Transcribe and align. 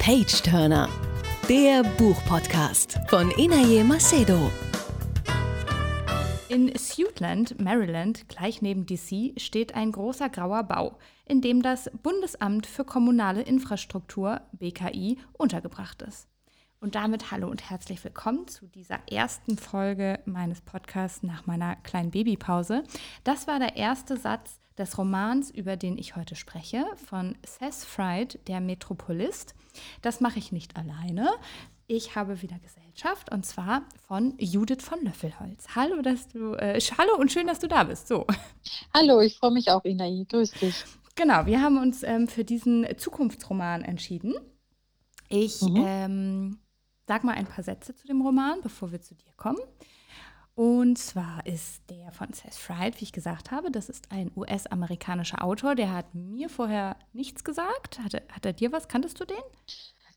Page 0.00 0.40
Turner, 0.40 0.88
der 1.46 1.82
Buchpodcast 1.98 2.98
von 3.08 3.30
Inaye 3.32 3.84
Macedo. 3.84 4.50
In 6.48 6.74
Suitland, 6.74 7.60
Maryland, 7.60 8.26
gleich 8.30 8.62
neben 8.62 8.86
DC, 8.86 9.38
steht 9.38 9.74
ein 9.74 9.92
großer 9.92 10.30
grauer 10.30 10.62
Bau, 10.62 10.96
in 11.26 11.42
dem 11.42 11.60
das 11.60 11.90
Bundesamt 12.02 12.66
für 12.66 12.84
kommunale 12.84 13.42
Infrastruktur, 13.42 14.40
BKI, 14.52 15.18
untergebracht 15.34 16.00
ist. 16.00 16.28
Und 16.80 16.94
damit 16.94 17.30
hallo 17.30 17.50
und 17.50 17.68
herzlich 17.68 18.02
willkommen 18.02 18.48
zu 18.48 18.68
dieser 18.68 19.00
ersten 19.12 19.58
Folge 19.58 20.18
meines 20.24 20.62
Podcasts 20.62 21.22
nach 21.22 21.44
meiner 21.44 21.76
kleinen 21.76 22.10
Babypause. 22.10 22.84
Das 23.22 23.46
war 23.46 23.58
der 23.58 23.76
erste 23.76 24.16
Satz 24.16 24.59
des 24.80 24.98
Romans, 24.98 25.50
über 25.50 25.76
den 25.76 25.96
ich 25.98 26.16
heute 26.16 26.34
spreche, 26.34 26.84
von 27.06 27.36
Seth 27.46 27.84
Fried, 27.84 28.40
der 28.48 28.60
Metropolist. 28.60 29.54
Das 30.02 30.20
mache 30.20 30.38
ich 30.38 30.50
nicht 30.50 30.76
alleine. 30.76 31.28
Ich 31.86 32.16
habe 32.16 32.40
wieder 32.42 32.58
Gesellschaft 32.58 33.30
und 33.32 33.44
zwar 33.44 33.82
von 34.06 34.34
Judith 34.38 34.82
von 34.82 35.02
Löffelholz. 35.04 35.68
Hallo, 35.74 36.02
dass 36.02 36.28
du, 36.28 36.54
äh, 36.54 36.80
hallo 36.98 37.16
und 37.18 37.30
schön, 37.30 37.46
dass 37.46 37.58
du 37.58 37.68
da 37.68 37.84
bist. 37.84 38.08
So. 38.08 38.26
Hallo, 38.94 39.20
ich 39.20 39.36
freue 39.36 39.52
mich 39.52 39.70
auch, 39.70 39.84
Inai. 39.84 40.24
Grüß 40.28 40.52
dich. 40.52 40.84
Genau, 41.14 41.46
wir 41.46 41.60
haben 41.60 41.78
uns 41.78 42.02
ähm, 42.02 42.28
für 42.28 42.44
diesen 42.44 42.86
Zukunftsroman 42.96 43.82
entschieden. 43.82 44.34
Ich 45.28 45.60
mhm. 45.62 45.84
ähm, 45.84 46.58
sag 47.06 47.24
mal 47.24 47.34
ein 47.34 47.46
paar 47.46 47.64
Sätze 47.64 47.94
zu 47.94 48.06
dem 48.06 48.22
Roman, 48.22 48.60
bevor 48.62 48.92
wir 48.92 49.00
zu 49.00 49.14
dir 49.14 49.32
kommen. 49.36 49.58
Und 50.60 50.98
zwar 50.98 51.46
ist 51.46 51.80
der 51.88 52.12
von 52.12 52.34
Seth 52.34 52.52
Fried, 52.52 53.00
wie 53.00 53.04
ich 53.04 53.14
gesagt 53.14 53.50
habe, 53.50 53.70
das 53.70 53.88
ist 53.88 54.12
ein 54.12 54.30
US-amerikanischer 54.36 55.42
Autor, 55.42 55.74
der 55.74 55.90
hat 55.90 56.14
mir 56.14 56.50
vorher 56.50 56.96
nichts 57.14 57.44
gesagt. 57.44 57.98
Hat, 57.98 58.12
hat 58.12 58.44
er 58.44 58.52
dir 58.52 58.70
was? 58.70 58.86
Kanntest 58.86 59.18
du 59.18 59.24
den? 59.24 59.38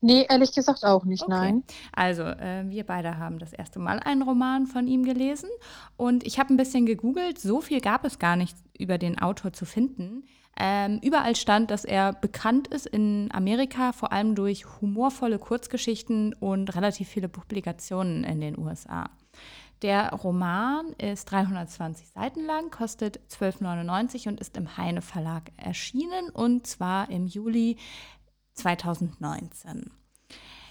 Nee, 0.02 0.26
ehrlich 0.28 0.52
gesagt 0.52 0.84
auch 0.84 1.06
nicht, 1.06 1.22
okay. 1.22 1.30
nein. 1.32 1.64
Also, 1.94 2.24
äh, 2.24 2.68
wir 2.68 2.84
beide 2.84 3.16
haben 3.16 3.38
das 3.38 3.54
erste 3.54 3.78
Mal 3.78 4.00
einen 4.00 4.20
Roman 4.20 4.66
von 4.66 4.86
ihm 4.86 5.04
gelesen 5.04 5.48
und 5.96 6.26
ich 6.26 6.38
habe 6.38 6.52
ein 6.52 6.58
bisschen 6.58 6.84
gegoogelt. 6.84 7.38
So 7.38 7.62
viel 7.62 7.80
gab 7.80 8.04
es 8.04 8.18
gar 8.18 8.36
nicht 8.36 8.54
über 8.78 8.98
den 8.98 9.18
Autor 9.18 9.54
zu 9.54 9.64
finden. 9.64 10.24
Ähm, 10.60 11.00
überall 11.02 11.36
stand, 11.36 11.70
dass 11.70 11.86
er 11.86 12.12
bekannt 12.12 12.68
ist 12.68 12.84
in 12.84 13.30
Amerika, 13.32 13.92
vor 13.92 14.12
allem 14.12 14.34
durch 14.34 14.66
humorvolle 14.82 15.38
Kurzgeschichten 15.38 16.34
und 16.34 16.76
relativ 16.76 17.08
viele 17.08 17.30
Publikationen 17.30 18.24
in 18.24 18.42
den 18.42 18.58
USA. 18.58 19.08
Der 19.82 20.10
Roman 20.12 20.92
ist 20.98 21.30
320 21.30 22.08
Seiten 22.08 22.44
lang, 22.44 22.70
kostet 22.70 23.20
12,99 23.30 24.28
und 24.28 24.40
ist 24.40 24.56
im 24.56 24.76
Heine 24.76 25.02
Verlag 25.02 25.50
erschienen 25.56 26.30
und 26.30 26.66
zwar 26.66 27.10
im 27.10 27.26
Juli 27.26 27.76
2019. 28.54 29.90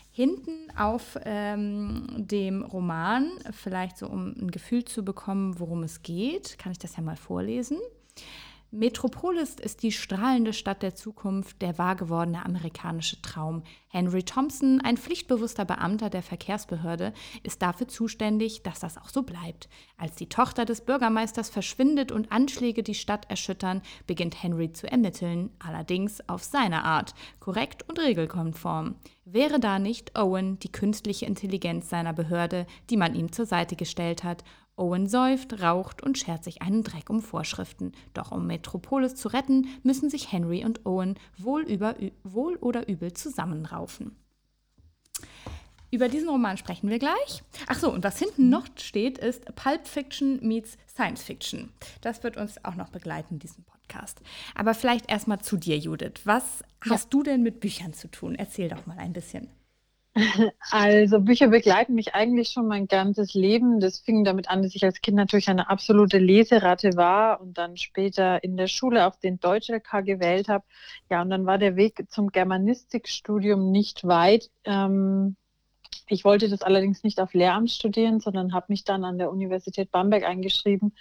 Hinten 0.09 0.72
auf 0.78 1.18
ähm, 1.26 2.08
dem 2.18 2.64
Roman, 2.64 3.31
vielleicht 3.52 3.98
so 3.98 4.08
um 4.08 4.28
ein 4.28 4.52
Gefühl 4.52 4.86
zu 4.86 5.04
bekommen, 5.04 5.59
worum 5.59 5.84
es 5.84 6.04
geht, 6.04 6.59
kann 6.59 6.72
ich 6.72 6.78
das 6.78 6.96
ja 6.96 7.02
mal 7.02 7.16
vorlesen. 7.16 7.80
Metropolis 8.75 9.57
ist 9.61 9.83
die 9.83 9.91
strahlende 9.91 10.52
Stadt 10.52 10.81
der 10.81 10.95
Zukunft, 10.95 11.61
der 11.61 11.77
wahrgewordene 11.77 12.43
amerikanische 12.43 13.21
Traum. 13.21 13.61
Henry 13.88 14.23
Thompson, 14.23 14.81
ein 14.81 14.97
pflichtbewusster 14.97 15.63
Beamter 15.63 16.09
der 16.09 16.23
Verkehrsbehörde, 16.23 17.13
ist 17.44 17.61
dafür 17.61 17.88
zuständig, 17.88 18.63
dass 18.63 18.79
das 18.79 18.97
auch 18.97 19.09
so 19.09 19.21
bleibt. 19.21 19.69
Als 19.95 20.16
die 20.16 20.27
Tochter 20.27 20.66
des 20.66 20.81
Bürgermeisters 20.81 21.51
verschwindet 21.51 22.11
und 22.11 22.31
Anschläge 22.31 22.81
die 22.81 22.95
Stadt 22.95 23.29
erschüttern, 23.29 23.83
beginnt 24.07 24.41
Henry 24.41 24.73
zu 24.73 24.91
ermitteln, 24.91 25.51
allerdings 25.59 26.27
auf 26.27 26.44
seine 26.44 26.83
Art, 26.83 27.13
korrekt 27.39 27.88
und 27.88 27.99
regelkonform. 27.99 28.95
Wäre 29.23 29.59
da 29.59 29.77
nicht 29.77 30.17
Owen 30.17 30.57
die 30.57 30.71
künstliche 30.71 31.27
Intelligenz 31.27 31.89
seiner 31.89 32.11
Behörde, 32.11 32.66
die 32.89 32.97
man 32.97 33.13
ihm 33.13 33.31
zur 33.31 33.45
Seite 33.45 33.75
gestellt 33.75 34.23
hat 34.23 34.44
Owen 34.75 35.07
säuft, 35.07 35.61
raucht 35.61 36.01
und 36.01 36.17
schert 36.17 36.44
sich 36.44 36.61
einen 36.61 36.84
Dreck 36.84 37.09
um 37.09 37.22
Vorschriften. 37.22 37.91
Doch 38.13 38.31
um 38.31 38.47
Metropolis 38.47 39.16
zu 39.16 39.28
retten, 39.28 39.67
müssen 39.84 40.09
sich 40.09 40.31
Henry 40.31 40.66
und 40.66 40.85
Owen 40.85 41.16
wohl, 41.38 41.61
über, 41.63 41.95
wohl 42.23 42.56
oder 42.57 42.88
übel 42.88 43.13
zusammenraufen. 43.13 44.16
Über 45.91 46.09
diesen 46.09 46.28
Roman 46.28 46.57
sprechen 46.57 46.89
wir 46.89 46.97
gleich. 46.97 47.44
Ach 47.67 47.78
so, 47.78 47.94
und 47.94 48.03
was 48.03 48.17
hinten 48.17 48.50
noch 48.50 48.66
steht, 48.79 49.19
ist 49.19 49.45
Pulp 49.56 49.88
Fiction 49.88 50.39
meets 50.41 50.75
Science 50.88 51.22
Fiction. 51.22 51.72
Das 52.01 52.23
wird 52.23 52.35
uns 52.35 52.66
auch 52.66 52.73
noch 52.73 52.89
begleiten 52.89 53.35
in 53.35 53.39
diesem 53.39 53.63
Podcast. 53.63 54.19
Aber 54.56 54.73
vielleicht 54.73 55.12
erstmal 55.12 55.41
zu 55.41 55.56
dir, 55.56 55.78
Judith. 55.78 56.22
Was 56.25 56.63
ja. 56.83 56.94
hast 56.94 57.13
du 57.13 57.22
denn 57.22 57.44
mit 57.44 57.59
Büchern 57.59 57.94
zu 57.94 58.09
tun? 58.09 58.33
Erzähl 58.33 58.69
doch 58.69 58.88
mal 58.88 58.97
ein 58.97 59.13
bisschen. 59.13 59.50
Also 60.69 61.19
Bücher 61.19 61.47
begleiten 61.47 61.96
mich 61.96 62.13
eigentlich 62.13 62.50
schon 62.50 62.68
mein 62.68 62.88
ganzes 62.88 63.34
Leben. 63.34 63.79
Das 63.79 64.00
fing 64.00 64.24
damit 64.24 64.50
an, 64.50 64.62
dass 64.62 64.75
ich 64.75 64.84
als 64.84 65.01
Kind 65.01 65.18
natürlich 65.18 65.50
eine 65.50 65.69
absolute 65.69 66.19
Leseratte 66.19 66.96
war 66.96 67.41
und 67.41 67.57
dann 67.57 67.78
später 67.78 68.44
in 68.44 68.56
der 68.56 68.68
Schule 68.68 69.07
auf 69.07 69.19
den 69.19 69.40
Deutsch-LK 69.40 70.06
gewählt 70.06 70.50
habe. 70.50 70.66
Ja, 71.09 71.22
und 71.22 71.29
dann 71.29 71.46
war 71.46 71.57
der 71.57 71.75
Weg 71.75 72.06
zum 72.09 72.29
Germanistikstudium 72.31 73.72
nicht 73.72 74.07
weit. 74.07 74.51
Ähm, 74.66 75.35
ich 76.07 76.24
wollte 76.25 76.50
das 76.50 76.62
allerdings 76.62 77.03
nicht 77.03 77.19
auf 77.19 77.34
Lehramt 77.34 77.72
studieren, 77.72 78.19
sondern 78.19 78.53
habe 78.53 78.68
mich 78.69 78.84
dann 78.84 79.03
an 79.03 79.18
der 79.18 79.31
Universität 79.31 79.91
Bamberg 79.91 80.24
eingeschrieben 80.25 80.94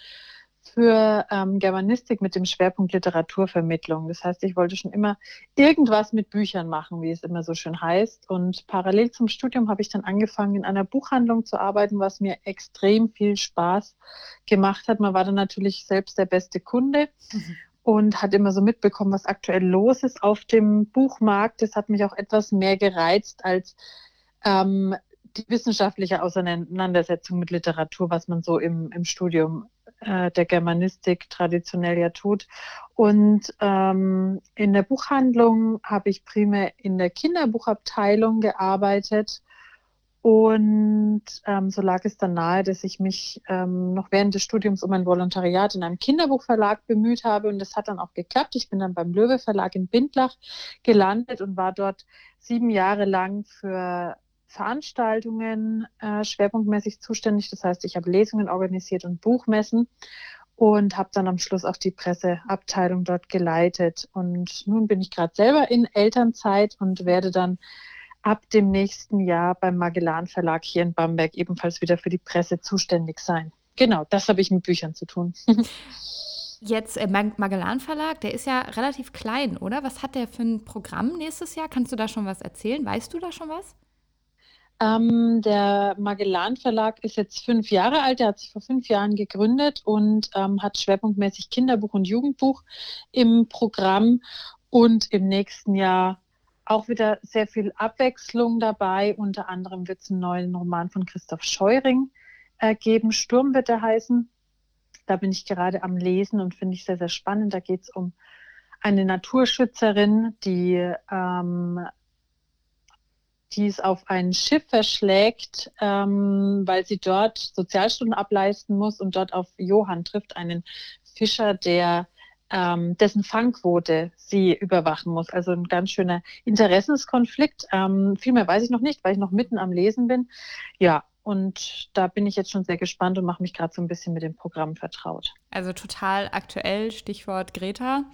für 0.62 1.26
ähm, 1.30 1.58
Germanistik 1.58 2.22
mit 2.22 2.34
dem 2.34 2.44
Schwerpunkt 2.44 2.92
Literaturvermittlung. 2.92 4.08
Das 4.08 4.22
heißt, 4.22 4.42
ich 4.44 4.56
wollte 4.56 4.76
schon 4.76 4.92
immer 4.92 5.18
irgendwas 5.56 6.12
mit 6.12 6.30
Büchern 6.30 6.68
machen, 6.68 7.02
wie 7.02 7.10
es 7.10 7.22
immer 7.22 7.42
so 7.42 7.54
schön 7.54 7.80
heißt. 7.80 8.30
Und 8.30 8.66
parallel 8.66 9.10
zum 9.10 9.28
Studium 9.28 9.68
habe 9.68 9.82
ich 9.82 9.88
dann 9.88 10.04
angefangen, 10.04 10.54
in 10.54 10.64
einer 10.64 10.84
Buchhandlung 10.84 11.44
zu 11.44 11.58
arbeiten, 11.58 11.98
was 11.98 12.20
mir 12.20 12.38
extrem 12.44 13.10
viel 13.10 13.36
Spaß 13.36 13.96
gemacht 14.46 14.88
hat. 14.88 15.00
Man 15.00 15.14
war 15.14 15.24
dann 15.24 15.34
natürlich 15.34 15.86
selbst 15.86 16.16
der 16.16 16.26
beste 16.26 16.60
Kunde. 16.60 17.08
Mhm. 17.32 17.56
Und 17.84 18.22
hat 18.22 18.32
immer 18.32 18.52
so 18.52 18.60
mitbekommen, 18.60 19.10
was 19.10 19.26
aktuell 19.26 19.64
los 19.64 20.04
ist 20.04 20.22
auf 20.22 20.44
dem 20.44 20.86
Buchmarkt. 20.86 21.62
Das 21.62 21.74
hat 21.74 21.88
mich 21.88 22.04
auch 22.04 22.12
etwas 22.16 22.52
mehr 22.52 22.76
gereizt 22.76 23.44
als 23.44 23.74
ähm, 24.44 24.94
die 25.36 25.44
wissenschaftliche 25.48 26.22
Auseinandersetzung 26.22 27.40
mit 27.40 27.50
Literatur, 27.50 28.08
was 28.08 28.28
man 28.28 28.42
so 28.42 28.60
im, 28.60 28.92
im 28.92 29.04
Studium 29.04 29.66
äh, 30.04 30.30
der 30.30 30.44
Germanistik 30.44 31.28
traditionell 31.30 31.98
ja 31.98 32.10
tut. 32.10 32.46
Und 32.94 33.54
ähm, 33.60 34.40
in 34.54 34.72
der 34.72 34.82
Buchhandlung 34.82 35.80
habe 35.82 36.10
ich 36.10 36.24
primär 36.24 36.72
in 36.76 36.98
der 36.98 37.10
Kinderbuchabteilung 37.10 38.40
gearbeitet. 38.40 39.42
Und 40.20 41.24
ähm, 41.46 41.70
so 41.70 41.82
lag 41.82 42.04
es 42.04 42.16
dann 42.16 42.34
nahe, 42.34 42.62
dass 42.62 42.84
ich 42.84 43.00
mich 43.00 43.42
ähm, 43.48 43.92
noch 43.92 44.12
während 44.12 44.34
des 44.34 44.44
Studiums 44.44 44.84
um 44.84 44.92
ein 44.92 45.04
Volontariat 45.04 45.74
in 45.74 45.82
einem 45.82 45.98
Kinderbuchverlag 45.98 46.86
bemüht 46.86 47.24
habe. 47.24 47.48
Und 47.48 47.58
das 47.58 47.74
hat 47.74 47.88
dann 47.88 47.98
auch 47.98 48.14
geklappt. 48.14 48.54
Ich 48.54 48.70
bin 48.70 48.78
dann 48.78 48.94
beim 48.94 49.12
Löwe 49.12 49.40
Verlag 49.40 49.74
in 49.74 49.88
Bindlach 49.88 50.36
gelandet 50.84 51.40
und 51.40 51.56
war 51.56 51.72
dort 51.72 52.06
sieben 52.38 52.70
Jahre 52.70 53.04
lang 53.04 53.44
für 53.44 54.16
Veranstaltungen 54.52 55.86
äh, 55.98 56.24
schwerpunktmäßig 56.24 57.00
zuständig. 57.00 57.48
Das 57.48 57.64
heißt, 57.64 57.86
ich 57.86 57.96
habe 57.96 58.10
Lesungen 58.10 58.50
organisiert 58.50 59.04
und 59.04 59.20
Buchmessen 59.20 59.88
und 60.56 60.98
habe 60.98 61.08
dann 61.12 61.26
am 61.26 61.38
Schluss 61.38 61.64
auch 61.64 61.78
die 61.78 61.90
Presseabteilung 61.90 63.04
dort 63.04 63.30
geleitet. 63.30 64.10
Und 64.12 64.66
nun 64.66 64.86
bin 64.86 65.00
ich 65.00 65.10
gerade 65.10 65.34
selber 65.34 65.70
in 65.70 65.86
Elternzeit 65.86 66.76
und 66.78 67.06
werde 67.06 67.30
dann 67.30 67.58
ab 68.20 68.48
dem 68.50 68.70
nächsten 68.70 69.20
Jahr 69.20 69.54
beim 69.54 69.78
Magellan 69.78 70.26
Verlag 70.26 70.64
hier 70.64 70.82
in 70.82 70.92
Bamberg 70.92 71.34
ebenfalls 71.34 71.80
wieder 71.80 71.96
für 71.96 72.10
die 72.10 72.18
Presse 72.18 72.60
zuständig 72.60 73.20
sein. 73.20 73.52
Genau, 73.76 74.04
das 74.10 74.28
habe 74.28 74.42
ich 74.42 74.50
mit 74.50 74.64
Büchern 74.64 74.94
zu 74.94 75.06
tun. 75.06 75.32
Jetzt 76.60 76.98
äh, 76.98 77.08
Magellan 77.08 77.80
Verlag, 77.80 78.20
der 78.20 78.34
ist 78.34 78.46
ja 78.46 78.60
relativ 78.60 79.14
klein, 79.14 79.56
oder? 79.56 79.82
Was 79.82 80.02
hat 80.02 80.14
der 80.14 80.28
für 80.28 80.42
ein 80.42 80.64
Programm 80.64 81.16
nächstes 81.16 81.54
Jahr? 81.54 81.68
Kannst 81.68 81.90
du 81.90 81.96
da 81.96 82.06
schon 82.06 82.26
was 82.26 82.42
erzählen? 82.42 82.84
Weißt 82.84 83.12
du 83.12 83.18
da 83.18 83.32
schon 83.32 83.48
was? 83.48 83.74
Ähm, 84.80 85.42
der 85.42 85.94
Magellan 85.98 86.56
Verlag 86.56 87.02
ist 87.04 87.16
jetzt 87.16 87.44
fünf 87.44 87.70
Jahre 87.70 88.02
alt. 88.02 88.20
Er 88.20 88.28
hat 88.28 88.40
sich 88.40 88.52
vor 88.52 88.62
fünf 88.62 88.88
Jahren 88.88 89.14
gegründet 89.14 89.82
und 89.84 90.30
ähm, 90.34 90.62
hat 90.62 90.78
schwerpunktmäßig 90.78 91.50
Kinderbuch 91.50 91.94
und 91.94 92.06
Jugendbuch 92.06 92.62
im 93.12 93.46
Programm 93.48 94.20
und 94.70 95.12
im 95.12 95.28
nächsten 95.28 95.74
Jahr 95.74 96.20
auch 96.64 96.88
wieder 96.88 97.18
sehr 97.22 97.46
viel 97.46 97.72
Abwechslung 97.76 98.58
dabei. 98.58 99.14
Unter 99.14 99.48
anderem 99.48 99.86
wird 99.88 100.00
es 100.00 100.10
einen 100.10 100.20
neuen 100.20 100.54
Roman 100.54 100.90
von 100.90 101.06
Christoph 101.06 101.42
Scheuring 101.42 102.10
äh, 102.58 102.74
geben. 102.74 103.12
Sturm 103.12 103.54
wird 103.54 103.68
er 103.68 103.82
heißen. 103.82 104.30
Da 105.06 105.16
bin 105.16 105.32
ich 105.32 105.44
gerade 105.44 105.82
am 105.82 105.96
Lesen 105.96 106.40
und 106.40 106.54
finde 106.54 106.74
ich 106.74 106.84
sehr, 106.84 106.96
sehr 106.96 107.08
spannend. 107.08 107.52
Da 107.52 107.60
geht 107.60 107.82
es 107.82 107.90
um 107.90 108.12
eine 108.80 109.04
Naturschützerin, 109.04 110.36
die 110.44 110.92
ähm, 111.10 111.86
die 113.56 113.66
es 113.66 113.80
auf 113.80 114.04
ein 114.06 114.32
Schiff 114.32 114.64
verschlägt, 114.68 115.70
ähm, 115.80 116.62
weil 116.66 116.86
sie 116.86 116.98
dort 116.98 117.38
Sozialstunden 117.38 118.14
ableisten 118.14 118.76
muss 118.76 119.00
und 119.00 119.16
dort 119.16 119.32
auf 119.32 119.48
Johann 119.56 120.04
trifft, 120.04 120.36
einen 120.36 120.64
Fischer, 121.14 121.54
der 121.54 122.08
ähm, 122.50 122.96
dessen 122.98 123.24
Fangquote 123.24 124.12
sie 124.16 124.54
überwachen 124.54 125.12
muss. 125.12 125.30
Also 125.30 125.52
ein 125.52 125.64
ganz 125.64 125.90
schöner 125.90 126.22
Interessenskonflikt. 126.44 127.66
Ähm, 127.72 128.16
viel 128.16 128.32
mehr 128.32 128.46
weiß 128.46 128.62
ich 128.62 128.70
noch 128.70 128.80
nicht, 128.80 129.02
weil 129.04 129.12
ich 129.12 129.18
noch 129.18 129.30
mitten 129.30 129.58
am 129.58 129.72
Lesen 129.72 130.06
bin. 130.06 130.28
Ja, 130.78 131.04
und 131.22 131.90
da 131.94 132.08
bin 132.08 132.26
ich 132.26 132.36
jetzt 132.36 132.50
schon 132.50 132.64
sehr 132.64 132.76
gespannt 132.76 133.16
und 133.16 133.24
mache 133.24 133.42
mich 133.42 133.54
gerade 133.54 133.72
so 133.72 133.80
ein 133.80 133.88
bisschen 133.88 134.12
mit 134.12 134.22
dem 134.22 134.34
Programm 134.34 134.76
vertraut. 134.76 135.32
Also 135.50 135.72
total 135.72 136.28
aktuell, 136.32 136.90
Stichwort 136.90 137.54
Greta. 137.54 138.04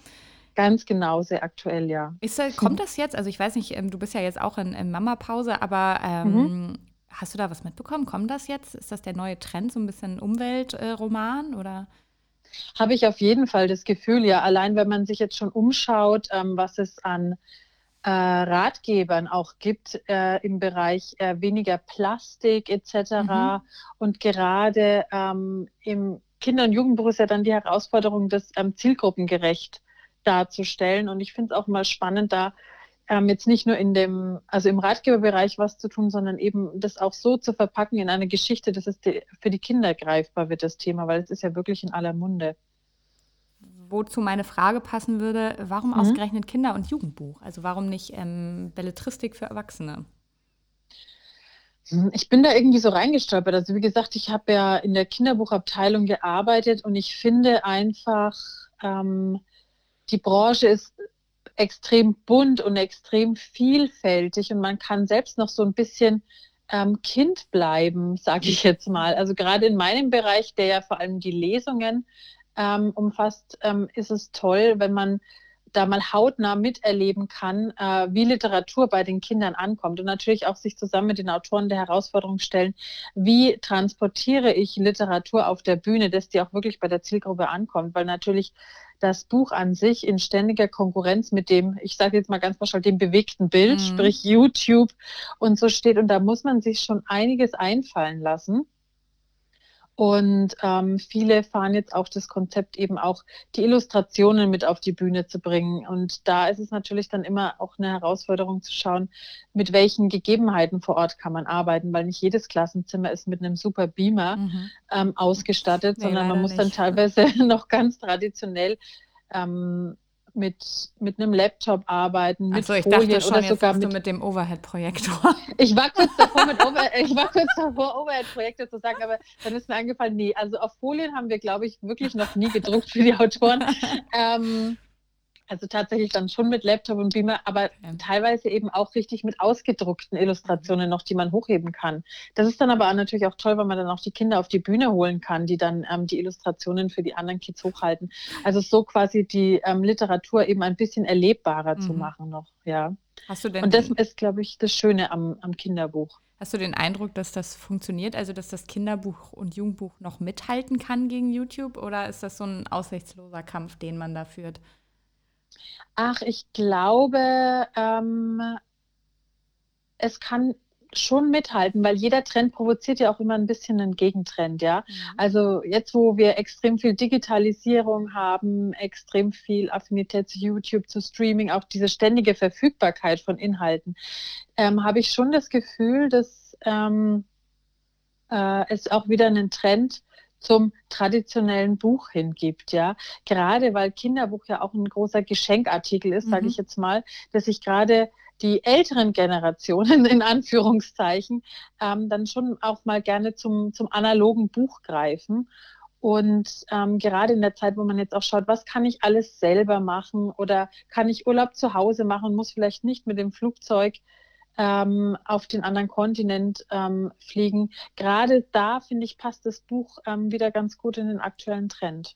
Ganz 0.59 0.85
genau, 0.85 1.21
sehr 1.21 1.41
aktuell, 1.41 1.89
ja. 1.89 2.15
Ist, 2.19 2.41
kommt 2.57 2.81
das 2.81 2.97
jetzt? 2.97 3.15
Also 3.15 3.29
ich 3.29 3.39
weiß 3.39 3.55
nicht, 3.55 3.77
ähm, 3.77 3.89
du 3.89 3.97
bist 3.97 4.13
ja 4.13 4.19
jetzt 4.19 4.41
auch 4.41 4.57
in, 4.57 4.73
in 4.73 4.91
Mama-Pause, 4.91 5.61
aber 5.61 6.01
ähm, 6.03 6.33
mhm. 6.33 6.79
hast 7.09 7.33
du 7.33 7.37
da 7.37 7.49
was 7.49 7.63
mitbekommen? 7.63 8.05
Kommt 8.05 8.29
das 8.29 8.49
jetzt? 8.49 8.75
Ist 8.75 8.91
das 8.91 9.01
der 9.01 9.15
neue 9.15 9.39
Trend, 9.39 9.71
so 9.71 9.79
ein 9.79 9.85
bisschen 9.85 10.19
Umweltroman 10.19 11.55
oder? 11.55 11.87
Habe 12.77 12.93
ich 12.93 13.07
auf 13.07 13.21
jeden 13.21 13.47
Fall 13.47 13.69
das 13.69 13.85
Gefühl, 13.85 14.25
ja. 14.25 14.41
Allein 14.41 14.75
wenn 14.75 14.89
man 14.89 15.05
sich 15.05 15.19
jetzt 15.19 15.37
schon 15.37 15.47
umschaut, 15.47 16.27
ähm, 16.31 16.57
was 16.57 16.77
es 16.77 17.01
an 17.05 17.35
äh, 18.03 18.09
Ratgebern 18.09 19.29
auch 19.29 19.53
gibt 19.59 20.01
äh, 20.09 20.45
im 20.45 20.59
Bereich 20.59 21.15
äh, 21.19 21.39
weniger 21.39 21.77
Plastik 21.77 22.69
etc. 22.69 23.11
Mhm. 23.23 23.61
Und 23.97 24.19
gerade 24.19 25.05
ähm, 25.13 25.69
im 25.79 26.19
Kinder- 26.41 26.65
und 26.65 26.73
Jugendbuch 26.73 27.07
ist 27.07 27.19
ja 27.19 27.27
dann 27.27 27.45
die 27.45 27.53
Herausforderung, 27.53 28.27
das 28.27 28.51
ähm, 28.57 28.75
zielgruppengerecht 28.75 29.81
darzustellen. 30.29 31.09
Und 31.09 31.19
ich 31.19 31.33
finde 31.33 31.53
es 31.53 31.59
auch 31.59 31.67
mal 31.67 31.85
spannend, 31.85 32.31
da 32.31 32.53
ähm, 33.07 33.27
jetzt 33.27 33.47
nicht 33.47 33.65
nur 33.65 33.77
in 33.77 33.93
dem, 33.93 34.39
also 34.47 34.69
im 34.69 34.79
Ratgeberbereich 34.79 35.57
was 35.57 35.77
zu 35.77 35.89
tun, 35.89 36.09
sondern 36.09 36.37
eben 36.37 36.79
das 36.79 36.97
auch 36.97 37.13
so 37.13 37.37
zu 37.37 37.53
verpacken 37.53 37.97
in 37.97 38.09
eine 38.09 38.27
Geschichte, 38.27 38.71
dass 38.71 38.87
es 38.87 38.99
die, 38.99 39.23
für 39.41 39.49
die 39.49 39.59
Kinder 39.59 39.93
greifbar 39.95 40.49
wird, 40.49 40.63
das 40.63 40.77
Thema, 40.77 41.07
weil 41.07 41.21
es 41.21 41.31
ist 41.31 41.41
ja 41.41 41.55
wirklich 41.55 41.83
in 41.83 41.91
aller 41.91 42.13
Munde 42.13 42.55
wozu 43.89 44.21
meine 44.21 44.43
Frage 44.43 44.79
passen 44.81 45.19
würde, 45.19 45.55
warum 45.59 45.91
mhm. 45.91 45.99
ausgerechnet 45.99 46.47
Kinder- 46.47 46.75
und 46.75 46.89
Jugendbuch? 46.89 47.41
Also 47.41 47.63
warum 47.63 47.89
nicht 47.89 48.11
ähm, 48.13 48.71
Belletristik 48.75 49.35
für 49.35 49.45
Erwachsene? 49.45 50.05
Hm, 51.89 52.11
ich 52.13 52.29
bin 52.29 52.43
da 52.43 52.53
irgendwie 52.53 52.79
so 52.79 52.89
reingestolpert. 52.89 53.53
Also 53.53 53.75
wie 53.75 53.81
gesagt, 53.81 54.15
ich 54.15 54.29
habe 54.29 54.53
ja 54.53 54.77
in 54.77 54.93
der 54.93 55.05
Kinderbuchabteilung 55.05 56.05
gearbeitet 56.05 56.85
und 56.85 56.95
ich 56.95 57.15
finde 57.15 57.65
einfach, 57.65 58.37
ähm, 58.81 59.39
die 60.11 60.17
Branche 60.17 60.67
ist 60.67 60.93
extrem 61.55 62.15
bunt 62.25 62.61
und 62.61 62.77
extrem 62.77 63.35
vielfältig 63.35 64.51
und 64.51 64.59
man 64.59 64.79
kann 64.79 65.07
selbst 65.07 65.37
noch 65.37 65.49
so 65.49 65.63
ein 65.63 65.73
bisschen 65.73 66.23
ähm, 66.69 67.01
Kind 67.01 67.51
bleiben, 67.51 68.17
sage 68.17 68.49
ich 68.49 68.63
jetzt 68.63 68.87
mal. 68.87 69.15
Also 69.15 69.33
gerade 69.35 69.65
in 69.65 69.75
meinem 69.75 70.09
Bereich, 70.09 70.53
der 70.55 70.65
ja 70.67 70.81
vor 70.81 70.99
allem 70.99 71.19
die 71.19 71.31
Lesungen 71.31 72.05
ähm, 72.55 72.91
umfasst, 72.95 73.57
ähm, 73.61 73.89
ist 73.93 74.11
es 74.11 74.31
toll, 74.31 74.75
wenn 74.77 74.93
man 74.93 75.19
da 75.73 75.85
mal 75.85 76.13
hautnah 76.13 76.55
miterleben 76.55 77.27
kann, 77.27 77.71
äh, 77.77 78.07
wie 78.11 78.25
Literatur 78.25 78.87
bei 78.87 79.03
den 79.03 79.21
Kindern 79.21 79.55
ankommt 79.55 79.99
und 79.99 80.05
natürlich 80.05 80.47
auch 80.47 80.55
sich 80.55 80.77
zusammen 80.77 81.07
mit 81.07 81.17
den 81.17 81.29
Autoren 81.29 81.69
der 81.69 81.77
Herausforderung 81.77 82.39
stellen, 82.39 82.75
wie 83.15 83.57
transportiere 83.61 84.53
ich 84.53 84.75
Literatur 84.77 85.47
auf 85.47 85.63
der 85.63 85.75
Bühne, 85.75 86.09
dass 86.09 86.29
die 86.29 86.41
auch 86.41 86.53
wirklich 86.53 86.79
bei 86.79 86.87
der 86.87 87.01
Zielgruppe 87.01 87.49
ankommt, 87.49 87.95
weil 87.95 88.05
natürlich 88.05 88.53
das 88.99 89.23
Buch 89.23 89.51
an 89.51 89.75
sich 89.75 90.05
in 90.05 90.19
ständiger 90.19 90.67
Konkurrenz 90.67 91.31
mit 91.31 91.49
dem, 91.49 91.77
ich 91.81 91.95
sage 91.95 92.17
jetzt 92.17 92.29
mal 92.29 92.39
ganz 92.39 92.57
pauschal, 92.57 92.81
dem 92.81 92.97
bewegten 92.97 93.49
Bild, 93.49 93.79
mhm. 93.79 93.83
sprich 93.83 94.23
YouTube 94.23 94.89
und 95.39 95.57
so 95.57 95.69
steht 95.69 95.97
und 95.97 96.07
da 96.07 96.19
muss 96.19 96.43
man 96.43 96.61
sich 96.61 96.81
schon 96.81 97.03
einiges 97.05 97.53
einfallen 97.53 98.19
lassen. 98.19 98.67
Und 99.99 100.55
ähm, 100.63 100.97
viele 100.97 101.43
fahren 101.43 101.73
jetzt 101.73 101.93
auch 101.93 102.07
das 102.07 102.29
Konzept, 102.29 102.77
eben 102.77 102.97
auch 102.97 103.25
die 103.57 103.65
Illustrationen 103.65 104.49
mit 104.49 104.63
auf 104.63 104.79
die 104.79 104.93
Bühne 104.93 105.27
zu 105.27 105.41
bringen. 105.41 105.85
Und 105.85 106.25
da 106.25 106.47
ist 106.47 106.59
es 106.59 106.71
natürlich 106.71 107.09
dann 107.09 107.25
immer 107.25 107.55
auch 107.59 107.77
eine 107.77 107.89
Herausforderung 107.89 108.61
zu 108.61 108.71
schauen, 108.71 109.09
mit 109.53 109.73
welchen 109.73 110.07
Gegebenheiten 110.07 110.79
vor 110.79 110.95
Ort 110.95 111.19
kann 111.19 111.33
man 111.33 111.47
arbeiten, 111.47 111.91
weil 111.91 112.05
nicht 112.05 112.21
jedes 112.21 112.47
Klassenzimmer 112.47 113.11
ist 113.11 113.27
mit 113.27 113.41
einem 113.41 113.57
super 113.57 113.87
Beamer 113.87 114.37
mhm. 114.37 114.69
ähm, 114.89 115.17
ausgestattet, 115.17 115.97
nee, 115.97 116.05
sondern 116.05 116.29
man 116.29 116.41
muss 116.41 116.51
nicht. 116.51 116.61
dann 116.61 116.71
teilweise 116.71 117.25
noch 117.45 117.67
ganz 117.67 117.99
traditionell 117.99 118.77
ähm, 119.33 119.97
mit, 120.35 120.89
mit 120.99 121.19
einem 121.19 121.33
Laptop 121.33 121.83
arbeiten, 121.85 122.49
mit 122.49 122.65
so, 122.65 122.73
ich 122.73 122.83
Folien 122.83 123.09
dachte 123.09 123.21
schon, 123.21 123.37
oder 123.37 123.43
sogar 123.43 123.73
mit, 123.73 123.93
mit 123.93 124.05
dem 124.05 124.21
Overhead-Projektor. 124.21 125.35
Ich 125.57 125.75
war 125.75 125.89
kurz 125.89 126.15
davor, 126.17 126.45
mit 126.45 126.65
Over, 126.65 126.83
ich 126.97 127.13
war 127.15 127.29
kurz 127.31 127.51
davor, 127.57 128.01
Overhead-Projektor 128.01 128.69
zu 128.69 128.79
sagen, 128.79 129.03
aber 129.03 129.19
dann 129.43 129.53
ist 129.55 129.67
mir 129.67 129.75
eingefallen, 129.75 130.15
nee, 130.15 130.33
also 130.33 130.57
auf 130.57 130.71
Folien 130.79 131.13
haben 131.15 131.27
wir, 131.29 131.37
glaube 131.37 131.65
ich, 131.65 131.77
wirklich 131.81 132.15
noch 132.15 132.35
nie 132.35 132.49
gedruckt 132.49 132.89
für 132.89 133.03
die 133.03 133.13
Autoren. 133.13 133.63
ähm, 134.13 134.77
also 135.49 135.67
tatsächlich 135.67 136.11
dann 136.11 136.29
schon 136.29 136.49
mit 136.49 136.63
Laptop 136.63 136.97
und 136.97 137.13
Beamer, 137.13 137.39
aber 137.45 137.65
okay. 137.65 137.97
teilweise 137.97 138.49
eben 138.49 138.69
auch 138.69 138.95
richtig 138.95 139.23
mit 139.23 139.39
ausgedruckten 139.39 140.17
Illustrationen 140.17 140.89
noch, 140.89 141.01
die 141.01 141.15
man 141.15 141.31
hochheben 141.31 141.71
kann. 141.71 142.03
Das 142.35 142.47
ist 142.47 142.61
dann 142.61 142.69
aber 142.69 142.93
natürlich 142.93 143.25
auch 143.25 143.35
toll, 143.35 143.57
weil 143.57 143.65
man 143.65 143.77
dann 143.77 143.87
auch 143.87 143.99
die 143.99 144.11
Kinder 144.11 144.39
auf 144.39 144.47
die 144.47 144.59
Bühne 144.59 144.91
holen 144.91 145.21
kann, 145.21 145.45
die 145.45 145.57
dann 145.57 145.85
ähm, 145.91 146.07
die 146.07 146.19
Illustrationen 146.19 146.89
für 146.89 147.03
die 147.03 147.15
anderen 147.15 147.39
Kids 147.39 147.63
hochhalten. 147.63 148.11
Also 148.43 148.61
so 148.61 148.83
quasi 148.83 149.25
die 149.25 149.61
ähm, 149.65 149.83
Literatur 149.83 150.47
eben 150.47 150.63
ein 150.63 150.75
bisschen 150.75 151.05
erlebbarer 151.05 151.75
mhm. 151.75 151.81
zu 151.81 151.93
machen 151.93 152.29
noch, 152.29 152.47
ja. 152.65 152.95
Hast 153.27 153.43
du 153.43 153.49
denn 153.49 153.63
und 153.63 153.73
das 153.73 153.89
ist, 153.89 154.17
glaube 154.17 154.41
ich, 154.41 154.57
das 154.57 154.71
Schöne 154.71 155.11
am, 155.11 155.37
am 155.41 155.57
Kinderbuch. 155.57 156.19
Hast 156.39 156.53
du 156.53 156.57
den 156.57 156.73
Eindruck, 156.73 157.13
dass 157.15 157.33
das 157.33 157.53
funktioniert, 157.55 158.15
also 158.15 158.31
dass 158.31 158.47
das 158.47 158.65
Kinderbuch 158.65 159.33
und 159.33 159.57
Jugendbuch 159.57 159.99
noch 159.99 160.21
mithalten 160.21 160.79
kann 160.79 161.09
gegen 161.09 161.33
YouTube 161.33 161.77
oder 161.77 162.07
ist 162.07 162.23
das 162.23 162.37
so 162.37 162.45
ein 162.45 162.65
aussichtsloser 162.67 163.43
Kampf, 163.43 163.75
den 163.75 163.97
man 163.97 164.15
da 164.15 164.23
führt? 164.23 164.61
Ach, 165.95 166.21
ich 166.21 166.45
glaube, 166.53 167.67
ähm, 167.75 168.41
es 169.97 170.19
kann 170.19 170.55
schon 170.93 171.29
mithalten, 171.29 171.83
weil 171.83 171.95
jeder 171.95 172.23
Trend 172.23 172.53
provoziert 172.53 172.99
ja 172.99 173.11
auch 173.13 173.19
immer 173.19 173.35
ein 173.35 173.45
bisschen 173.45 173.79
einen 173.79 173.95
Gegentrend, 173.95 174.61
ja. 174.61 174.83
Mhm. 174.87 174.93
Also 175.17 175.63
jetzt, 175.63 175.93
wo 175.93 176.17
wir 176.17 176.37
extrem 176.37 176.79
viel 176.79 176.95
Digitalisierung 176.95 178.13
haben, 178.13 178.73
extrem 178.73 179.31
viel 179.31 179.69
Affinität 179.69 180.29
zu 180.29 180.39
YouTube, 180.39 180.89
zu 180.89 181.01
Streaming, 181.01 181.51
auch 181.51 181.63
diese 181.63 181.89
ständige 181.89 182.33
Verfügbarkeit 182.33 183.19
von 183.19 183.37
Inhalten, 183.37 183.95
ähm, 184.57 184.83
habe 184.83 184.99
ich 184.99 185.11
schon 185.11 185.31
das 185.31 185.49
Gefühl, 185.49 186.09
dass 186.09 186.57
ähm, 186.65 187.25
äh, 188.31 188.65
es 188.69 188.89
auch 188.89 189.07
wieder 189.09 189.27
einen 189.27 189.49
Trend 189.49 190.01
zum 190.39 190.73
traditionellen 190.89 191.77
Buch 191.77 192.09
hingibt, 192.11 192.71
ja. 192.71 192.95
Gerade 193.25 193.73
weil 193.73 193.91
Kinderbuch 193.91 194.45
ja 194.47 194.61
auch 194.61 194.73
ein 194.73 194.85
großer 194.85 195.21
Geschenkartikel 195.21 196.13
ist, 196.13 196.27
mhm. 196.27 196.31
sage 196.31 196.47
ich 196.47 196.57
jetzt 196.57 196.77
mal, 196.77 197.03
dass 197.31 197.45
sich 197.45 197.61
gerade 197.61 198.09
die 198.41 198.63
älteren 198.63 199.13
Generationen 199.13 200.05
in 200.05 200.21
Anführungszeichen 200.21 201.43
ähm, 201.81 202.09
dann 202.09 202.27
schon 202.27 202.57
auch 202.61 202.85
mal 202.85 203.01
gerne 203.01 203.35
zum, 203.35 203.73
zum 203.73 203.91
analogen 203.91 204.49
Buch 204.49 204.81
greifen. 204.81 205.49
Und 206.01 206.63
ähm, 206.71 206.97
gerade 206.97 207.33
in 207.33 207.41
der 207.41 207.55
Zeit, 207.55 207.75
wo 207.75 207.83
man 207.83 207.97
jetzt 207.97 208.15
auch 208.15 208.23
schaut, 208.23 208.47
was 208.47 208.63
kann 208.63 208.85
ich 208.85 209.03
alles 209.03 209.39
selber 209.39 209.81
machen 209.81 210.31
oder 210.31 210.69
kann 210.87 211.09
ich 211.09 211.27
Urlaub 211.27 211.55
zu 211.55 211.73
Hause 211.73 212.05
machen, 212.05 212.35
muss 212.35 212.53
vielleicht 212.53 212.85
nicht 212.85 213.05
mit 213.05 213.17
dem 213.17 213.33
Flugzeug 213.33 213.95
ähm, 214.57 215.17
auf 215.25 215.47
den 215.47 215.63
anderen 215.63 215.87
Kontinent 215.87 216.65
ähm, 216.69 217.11
fliegen. 217.19 217.71
Gerade 217.95 218.45
da, 218.51 218.81
finde 218.81 219.05
ich, 219.05 219.17
passt 219.17 219.45
das 219.45 219.61
Buch 219.61 219.99
ähm, 220.05 220.31
wieder 220.31 220.51
ganz 220.51 220.77
gut 220.77 220.97
in 220.97 221.07
den 221.07 221.19
aktuellen 221.19 221.69
Trend. 221.69 222.15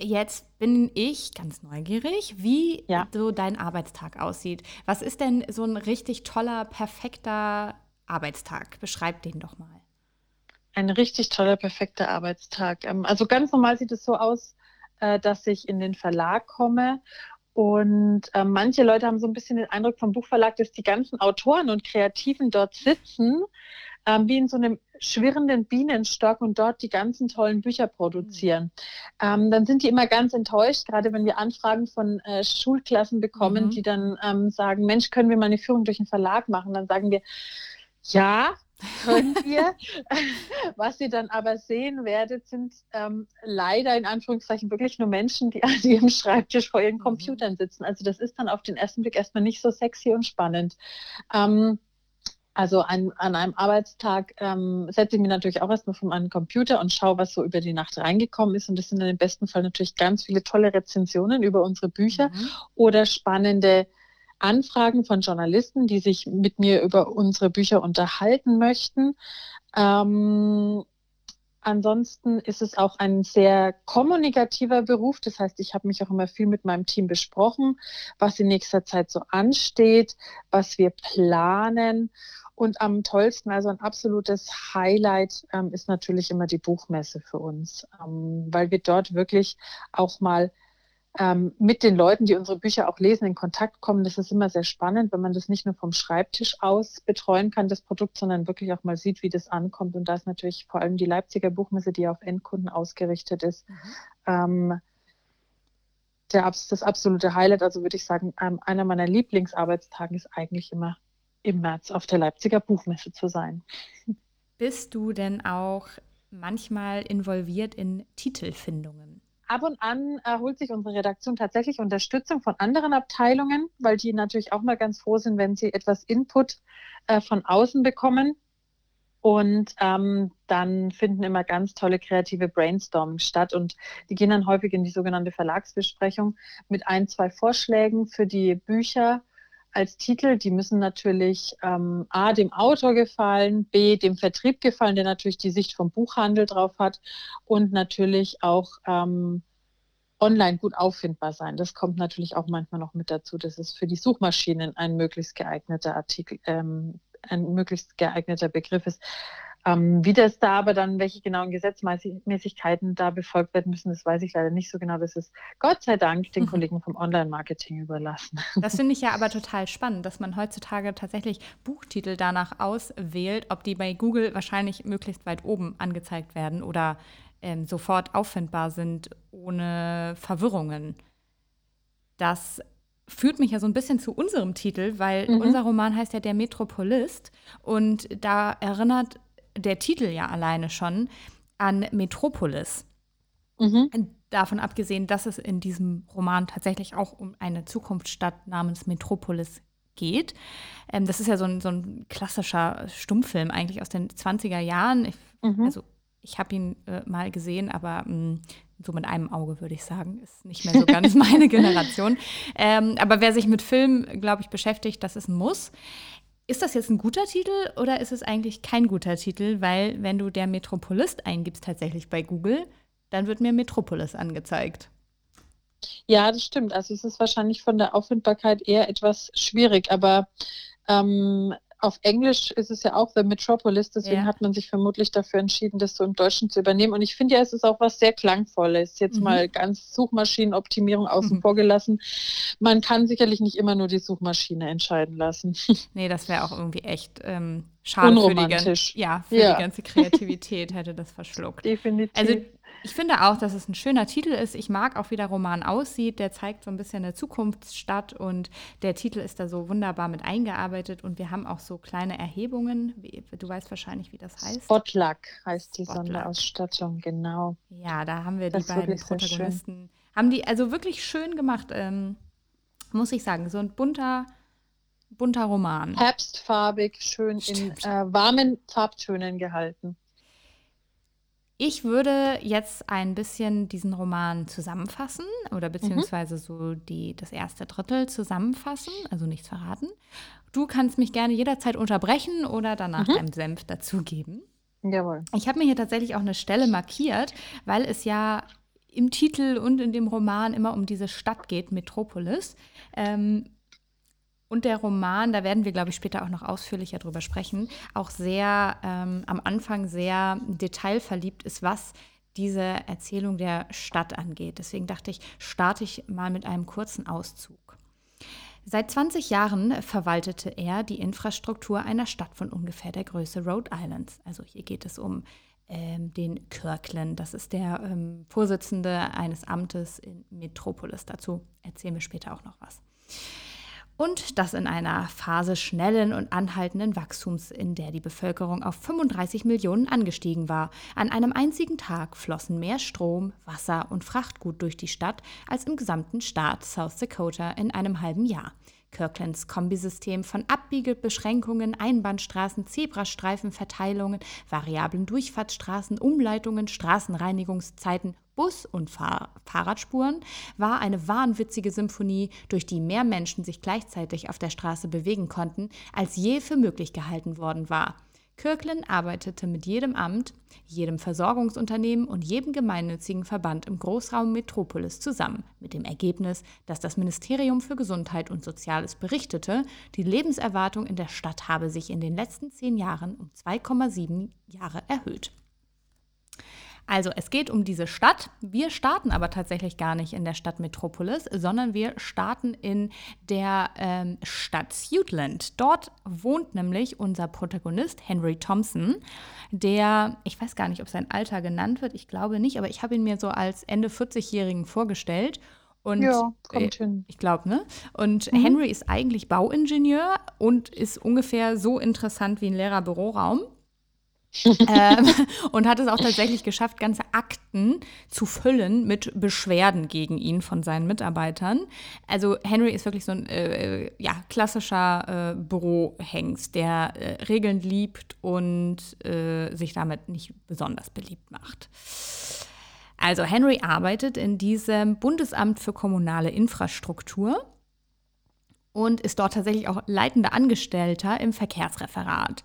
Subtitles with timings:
[0.00, 3.08] Jetzt bin ich ganz neugierig, wie ja.
[3.12, 4.62] so dein Arbeitstag aussieht.
[4.86, 7.74] Was ist denn so ein richtig toller, perfekter
[8.06, 8.78] Arbeitstag?
[8.78, 9.80] Beschreib den doch mal.
[10.74, 12.84] Ein richtig toller, perfekter Arbeitstag.
[12.84, 14.54] Ähm, also ganz normal sieht es so aus,
[15.00, 17.02] äh, dass ich in den Verlag komme
[17.58, 21.20] und äh, manche Leute haben so ein bisschen den Eindruck vom Buchverlag, dass die ganzen
[21.20, 23.42] Autoren und Kreativen dort sitzen,
[24.04, 28.70] äh, wie in so einem schwirrenden Bienenstock und dort die ganzen tollen Bücher produzieren.
[29.20, 33.64] Ähm, dann sind die immer ganz enttäuscht, gerade wenn wir Anfragen von äh, Schulklassen bekommen,
[33.64, 33.70] mhm.
[33.70, 36.74] die dann ähm, sagen, Mensch, können wir mal eine Führung durch den Verlag machen?
[36.74, 37.22] Dann sagen wir,
[38.04, 38.54] ja,
[39.04, 39.74] können wir.
[40.76, 45.62] Was ihr dann aber sehen werdet, sind ähm, leider in Anführungszeichen wirklich nur Menschen, die
[45.64, 47.00] an ihrem Schreibtisch vor ihren mhm.
[47.00, 47.84] Computern sitzen.
[47.84, 50.76] Also das ist dann auf den ersten Blick erstmal nicht so sexy und spannend.
[51.32, 51.78] Ähm,
[52.54, 56.80] Also ein, an einem Arbeitstag ähm, setze ich mich natürlich auch erstmal vor meinen Computer
[56.80, 58.68] und schaue, was so über die Nacht reingekommen ist.
[58.68, 62.30] Und das sind dann im besten Fall natürlich ganz viele tolle Rezensionen über unsere Bücher
[62.30, 62.48] mhm.
[62.74, 63.86] oder spannende
[64.38, 69.16] Anfragen von Journalisten, die sich mit mir über unsere Bücher unterhalten möchten.
[69.76, 70.84] Ähm,
[71.60, 75.20] ansonsten ist es auch ein sehr kommunikativer Beruf.
[75.20, 77.78] Das heißt, ich habe mich auch immer viel mit meinem Team besprochen,
[78.18, 80.16] was in nächster Zeit so ansteht,
[80.50, 82.10] was wir planen.
[82.54, 87.86] Und am tollsten, also ein absolutes Highlight ähm, ist natürlich immer die Buchmesse für uns,
[88.02, 89.56] ähm, weil wir dort wirklich
[89.92, 90.50] auch mal
[91.18, 94.04] ähm, mit den Leuten, die unsere Bücher auch lesen, in Kontakt kommen.
[94.04, 97.68] Das ist immer sehr spannend, wenn man das nicht nur vom Schreibtisch aus betreuen kann,
[97.68, 99.96] das Produkt, sondern wirklich auch mal sieht, wie das ankommt.
[99.96, 103.68] Und da ist natürlich vor allem die Leipziger Buchmesse, die auf Endkunden ausgerichtet ist.
[103.68, 103.74] Mhm.
[104.26, 104.80] Ähm,
[106.32, 110.98] der, das absolute Highlight, also würde ich sagen, ähm, einer meiner Lieblingsarbeitstage ist eigentlich immer
[111.42, 113.64] im März auf der Leipziger Buchmesse zu sein.
[114.56, 115.88] Bist du denn auch
[116.30, 119.20] manchmal involviert in Titelfindungen?
[119.48, 124.12] Ab und an äh, holt sich unsere Redaktion tatsächlich Unterstützung von anderen Abteilungen, weil die
[124.12, 126.58] natürlich auch mal ganz froh sind, wenn sie etwas Input
[127.06, 128.36] äh, von außen bekommen.
[129.20, 133.54] Und ähm, dann finden immer ganz tolle kreative Brainstorming statt.
[133.54, 133.74] Und
[134.10, 136.36] die gehen dann häufig in die sogenannte Verlagsbesprechung
[136.68, 139.22] mit ein, zwei Vorschlägen für die Bücher
[139.72, 145.04] als Titel, die müssen natürlich ähm, A, dem Autor gefallen, B, dem Vertrieb gefallen, der
[145.04, 147.00] natürlich die Sicht vom Buchhandel drauf hat
[147.44, 149.42] und natürlich auch ähm,
[150.20, 151.56] online gut auffindbar sein.
[151.56, 155.34] Das kommt natürlich auch manchmal noch mit dazu, dass es für die Suchmaschinen ein möglichst
[155.34, 159.02] geeigneter Artikel, ähm, ein möglichst geeigneter Begriff ist.
[159.72, 164.22] Ähm, wie das da aber dann, welche genauen Gesetzmäßigkeiten da befolgt werden müssen, das weiß
[164.22, 164.98] ich leider nicht so genau.
[164.98, 166.48] Das ist Gott sei Dank den mhm.
[166.48, 168.40] Kollegen vom Online-Marketing überlassen.
[168.56, 173.62] Das finde ich ja aber total spannend, dass man heutzutage tatsächlich Buchtitel danach auswählt, ob
[173.64, 176.96] die bei Google wahrscheinlich möglichst weit oben angezeigt werden oder
[177.42, 180.96] ähm, sofort auffindbar sind, ohne Verwirrungen.
[182.16, 182.60] Das
[183.06, 185.40] führt mich ja so ein bisschen zu unserem Titel, weil mhm.
[185.40, 187.32] unser Roman heißt ja Der Metropolist
[187.62, 189.18] und da erinnert
[189.58, 191.08] der Titel ja alleine schon
[191.58, 192.86] an Metropolis.
[193.58, 193.90] Mhm.
[194.30, 199.62] Davon abgesehen, dass es in diesem Roman tatsächlich auch um eine Zukunftsstadt namens Metropolis
[199.96, 200.34] geht.
[200.92, 205.06] Ähm, das ist ja so ein, so ein, klassischer Stummfilm eigentlich aus den 20er Jahren.
[205.06, 205.64] Ich, mhm.
[205.64, 205.82] Also
[206.22, 208.40] ich habe ihn äh, mal gesehen, aber mh, mm,
[208.84, 212.16] so mit einem Auge würde ich sagen, ist nicht mehr so ganz meine Generation.
[212.54, 215.72] Ähm, aber wer sich mit Film, glaube ich, beschäftigt, das ist ein Muss.
[216.48, 219.60] Ist das jetzt ein guter Titel oder ist es eigentlich kein guter Titel?
[219.60, 222.66] Weil, wenn du der Metropolist eingibst tatsächlich bei Google,
[223.10, 224.88] dann wird mir Metropolis angezeigt.
[226.06, 226.72] Ja, das stimmt.
[226.72, 230.26] Also es ist wahrscheinlich von der Auffindbarkeit eher etwas schwierig, aber
[230.88, 234.24] ähm, auf Englisch ist es ja auch The Metropolis, deswegen ja.
[234.24, 236.92] hat man sich vermutlich dafür entschieden, das so im Deutschen zu übernehmen.
[236.92, 238.98] Und ich finde ja, es ist auch was sehr Klangvolles.
[238.98, 239.24] Jetzt mhm.
[239.24, 241.42] mal ganz Suchmaschinenoptimierung außen mhm.
[241.42, 242.00] vor gelassen.
[242.58, 245.56] Man kann sicherlich nicht immer nur die Suchmaschine entscheiden lassen.
[245.94, 249.54] Nee, das wäre auch irgendwie echt ähm, schade für die, ja, für ja.
[249.54, 251.64] die ganze Kreativität, hätte das verschluckt.
[251.64, 252.16] Definitiv.
[252.16, 252.34] Also
[252.82, 254.54] ich finde auch, dass es ein schöner Titel ist.
[254.54, 256.18] Ich mag auch, wie der Roman aussieht.
[256.18, 258.50] Der zeigt so ein bisschen eine Zukunftsstadt und
[258.82, 262.94] der Titel ist da so wunderbar mit eingearbeitet und wir haben auch so kleine Erhebungen.
[263.38, 264.64] Du weißt wahrscheinlich, wie das heißt.
[264.64, 266.06] Spotluck heißt die Spotluck.
[266.06, 267.56] Sonderausstattung, genau.
[267.70, 269.90] Ja, da haben wir das die beiden Protagonisten.
[270.14, 272.16] Haben die also wirklich schön gemacht, ähm,
[272.92, 273.48] muss ich sagen.
[273.50, 274.26] So ein bunter,
[275.10, 275.96] bunter Roman.
[275.96, 277.84] Herbstfarbig, schön Stimmt.
[277.84, 279.96] in äh, warmen Farbtönen gehalten.
[281.60, 286.38] Ich würde jetzt ein bisschen diesen Roman zusammenfassen oder beziehungsweise mhm.
[286.38, 289.88] so die, das erste Drittel zusammenfassen, also nichts verraten.
[290.52, 293.14] Du kannst mich gerne jederzeit unterbrechen oder danach mhm.
[293.14, 294.42] deinen Senf dazugeben.
[294.82, 295.24] Jawohl.
[295.34, 297.34] Ich habe mir hier tatsächlich auch eine Stelle markiert,
[297.64, 298.44] weil es ja
[298.92, 302.54] im Titel und in dem Roman immer um diese Stadt geht, Metropolis.
[302.96, 303.46] Ähm,
[304.48, 308.10] und der Roman, da werden wir, glaube ich, später auch noch ausführlicher drüber sprechen, auch
[308.10, 311.92] sehr ähm, am Anfang sehr detailverliebt ist, was
[312.36, 314.58] diese Erzählung der Stadt angeht.
[314.58, 317.58] Deswegen dachte ich, starte ich mal mit einem kurzen Auszug.
[318.64, 324.20] Seit 20 Jahren verwaltete er die Infrastruktur einer Stadt von ungefähr der Größe Rhode Islands.
[324.24, 325.24] Also hier geht es um
[325.68, 327.18] ähm, den Kirkland.
[327.18, 331.06] Das ist der ähm, Vorsitzende eines Amtes in Metropolis.
[331.06, 332.80] Dazu erzählen wir später auch noch was
[333.98, 339.44] und das in einer Phase schnellen und anhaltenden Wachstums, in der die Bevölkerung auf 35
[339.44, 340.70] Millionen angestiegen war.
[340.94, 345.76] An einem einzigen Tag flossen mehr Strom, Wasser und Frachtgut durch die Stadt als im
[345.76, 348.52] gesamten Staat South Dakota in einem halben Jahr.
[348.92, 360.20] Kirklands Kombisystem von Abbiegebeschränkungen, Einbahnstraßen, Zebrastreifenverteilungen, variablen Durchfahrtsstraßen, Umleitungen, Straßenreinigungszeiten, Bus- und Fahr Fahrradspuren
[360.58, 365.70] war eine wahnwitzige Symphonie, durch die mehr Menschen sich gleichzeitig auf der Straße bewegen konnten,
[365.92, 367.96] als je für möglich gehalten worden war.
[368.36, 370.34] Kirkland arbeitete mit jedem Amt,
[370.68, 376.96] jedem Versorgungsunternehmen und jedem gemeinnützigen Verband im Großraum Metropolis zusammen, mit dem Ergebnis, dass das
[376.96, 379.64] Ministerium für Gesundheit und Soziales berichtete,
[379.96, 384.84] die Lebenserwartung in der Stadt habe sich in den letzten zehn Jahren um 2,7 Jahre
[384.86, 385.32] erhöht.
[386.88, 388.30] Also es geht um diese Stadt.
[388.40, 392.90] Wir starten aber tatsächlich gar nicht in der Stadt Metropolis, sondern wir starten in
[393.28, 395.60] der ähm, Stadt Suitland.
[395.60, 398.96] Dort wohnt nämlich unser Protagonist Henry Thompson,
[399.50, 402.82] der, ich weiß gar nicht, ob sein Alter genannt wird, ich glaube nicht, aber ich
[402.82, 405.40] habe ihn mir so als Ende 40-Jährigen vorgestellt.
[405.82, 407.04] Und ja, kommt äh, hin.
[407.06, 407.64] Ich glaube, ne?
[407.92, 408.42] Und Mhm.
[408.42, 413.42] Henry ist eigentlich Bauingenieur und ist ungefähr so interessant wie ein leerer Büroraum
[414.44, 415.06] ähm,
[415.52, 420.62] und hat es auch tatsächlich geschafft, ganze Akten zu füllen mit Beschwerden gegen ihn von
[420.62, 421.60] seinen Mitarbeitern.
[422.06, 428.16] Also Henry ist wirklich so ein äh, ja, klassischer äh, Bürohengst, der äh, Regeln liebt
[428.20, 431.68] und äh, sich damit nicht besonders beliebt macht.
[432.96, 437.46] Also Henry arbeitet in diesem Bundesamt für kommunale Infrastruktur
[438.72, 442.42] und ist dort tatsächlich auch leitender Angestellter im Verkehrsreferat.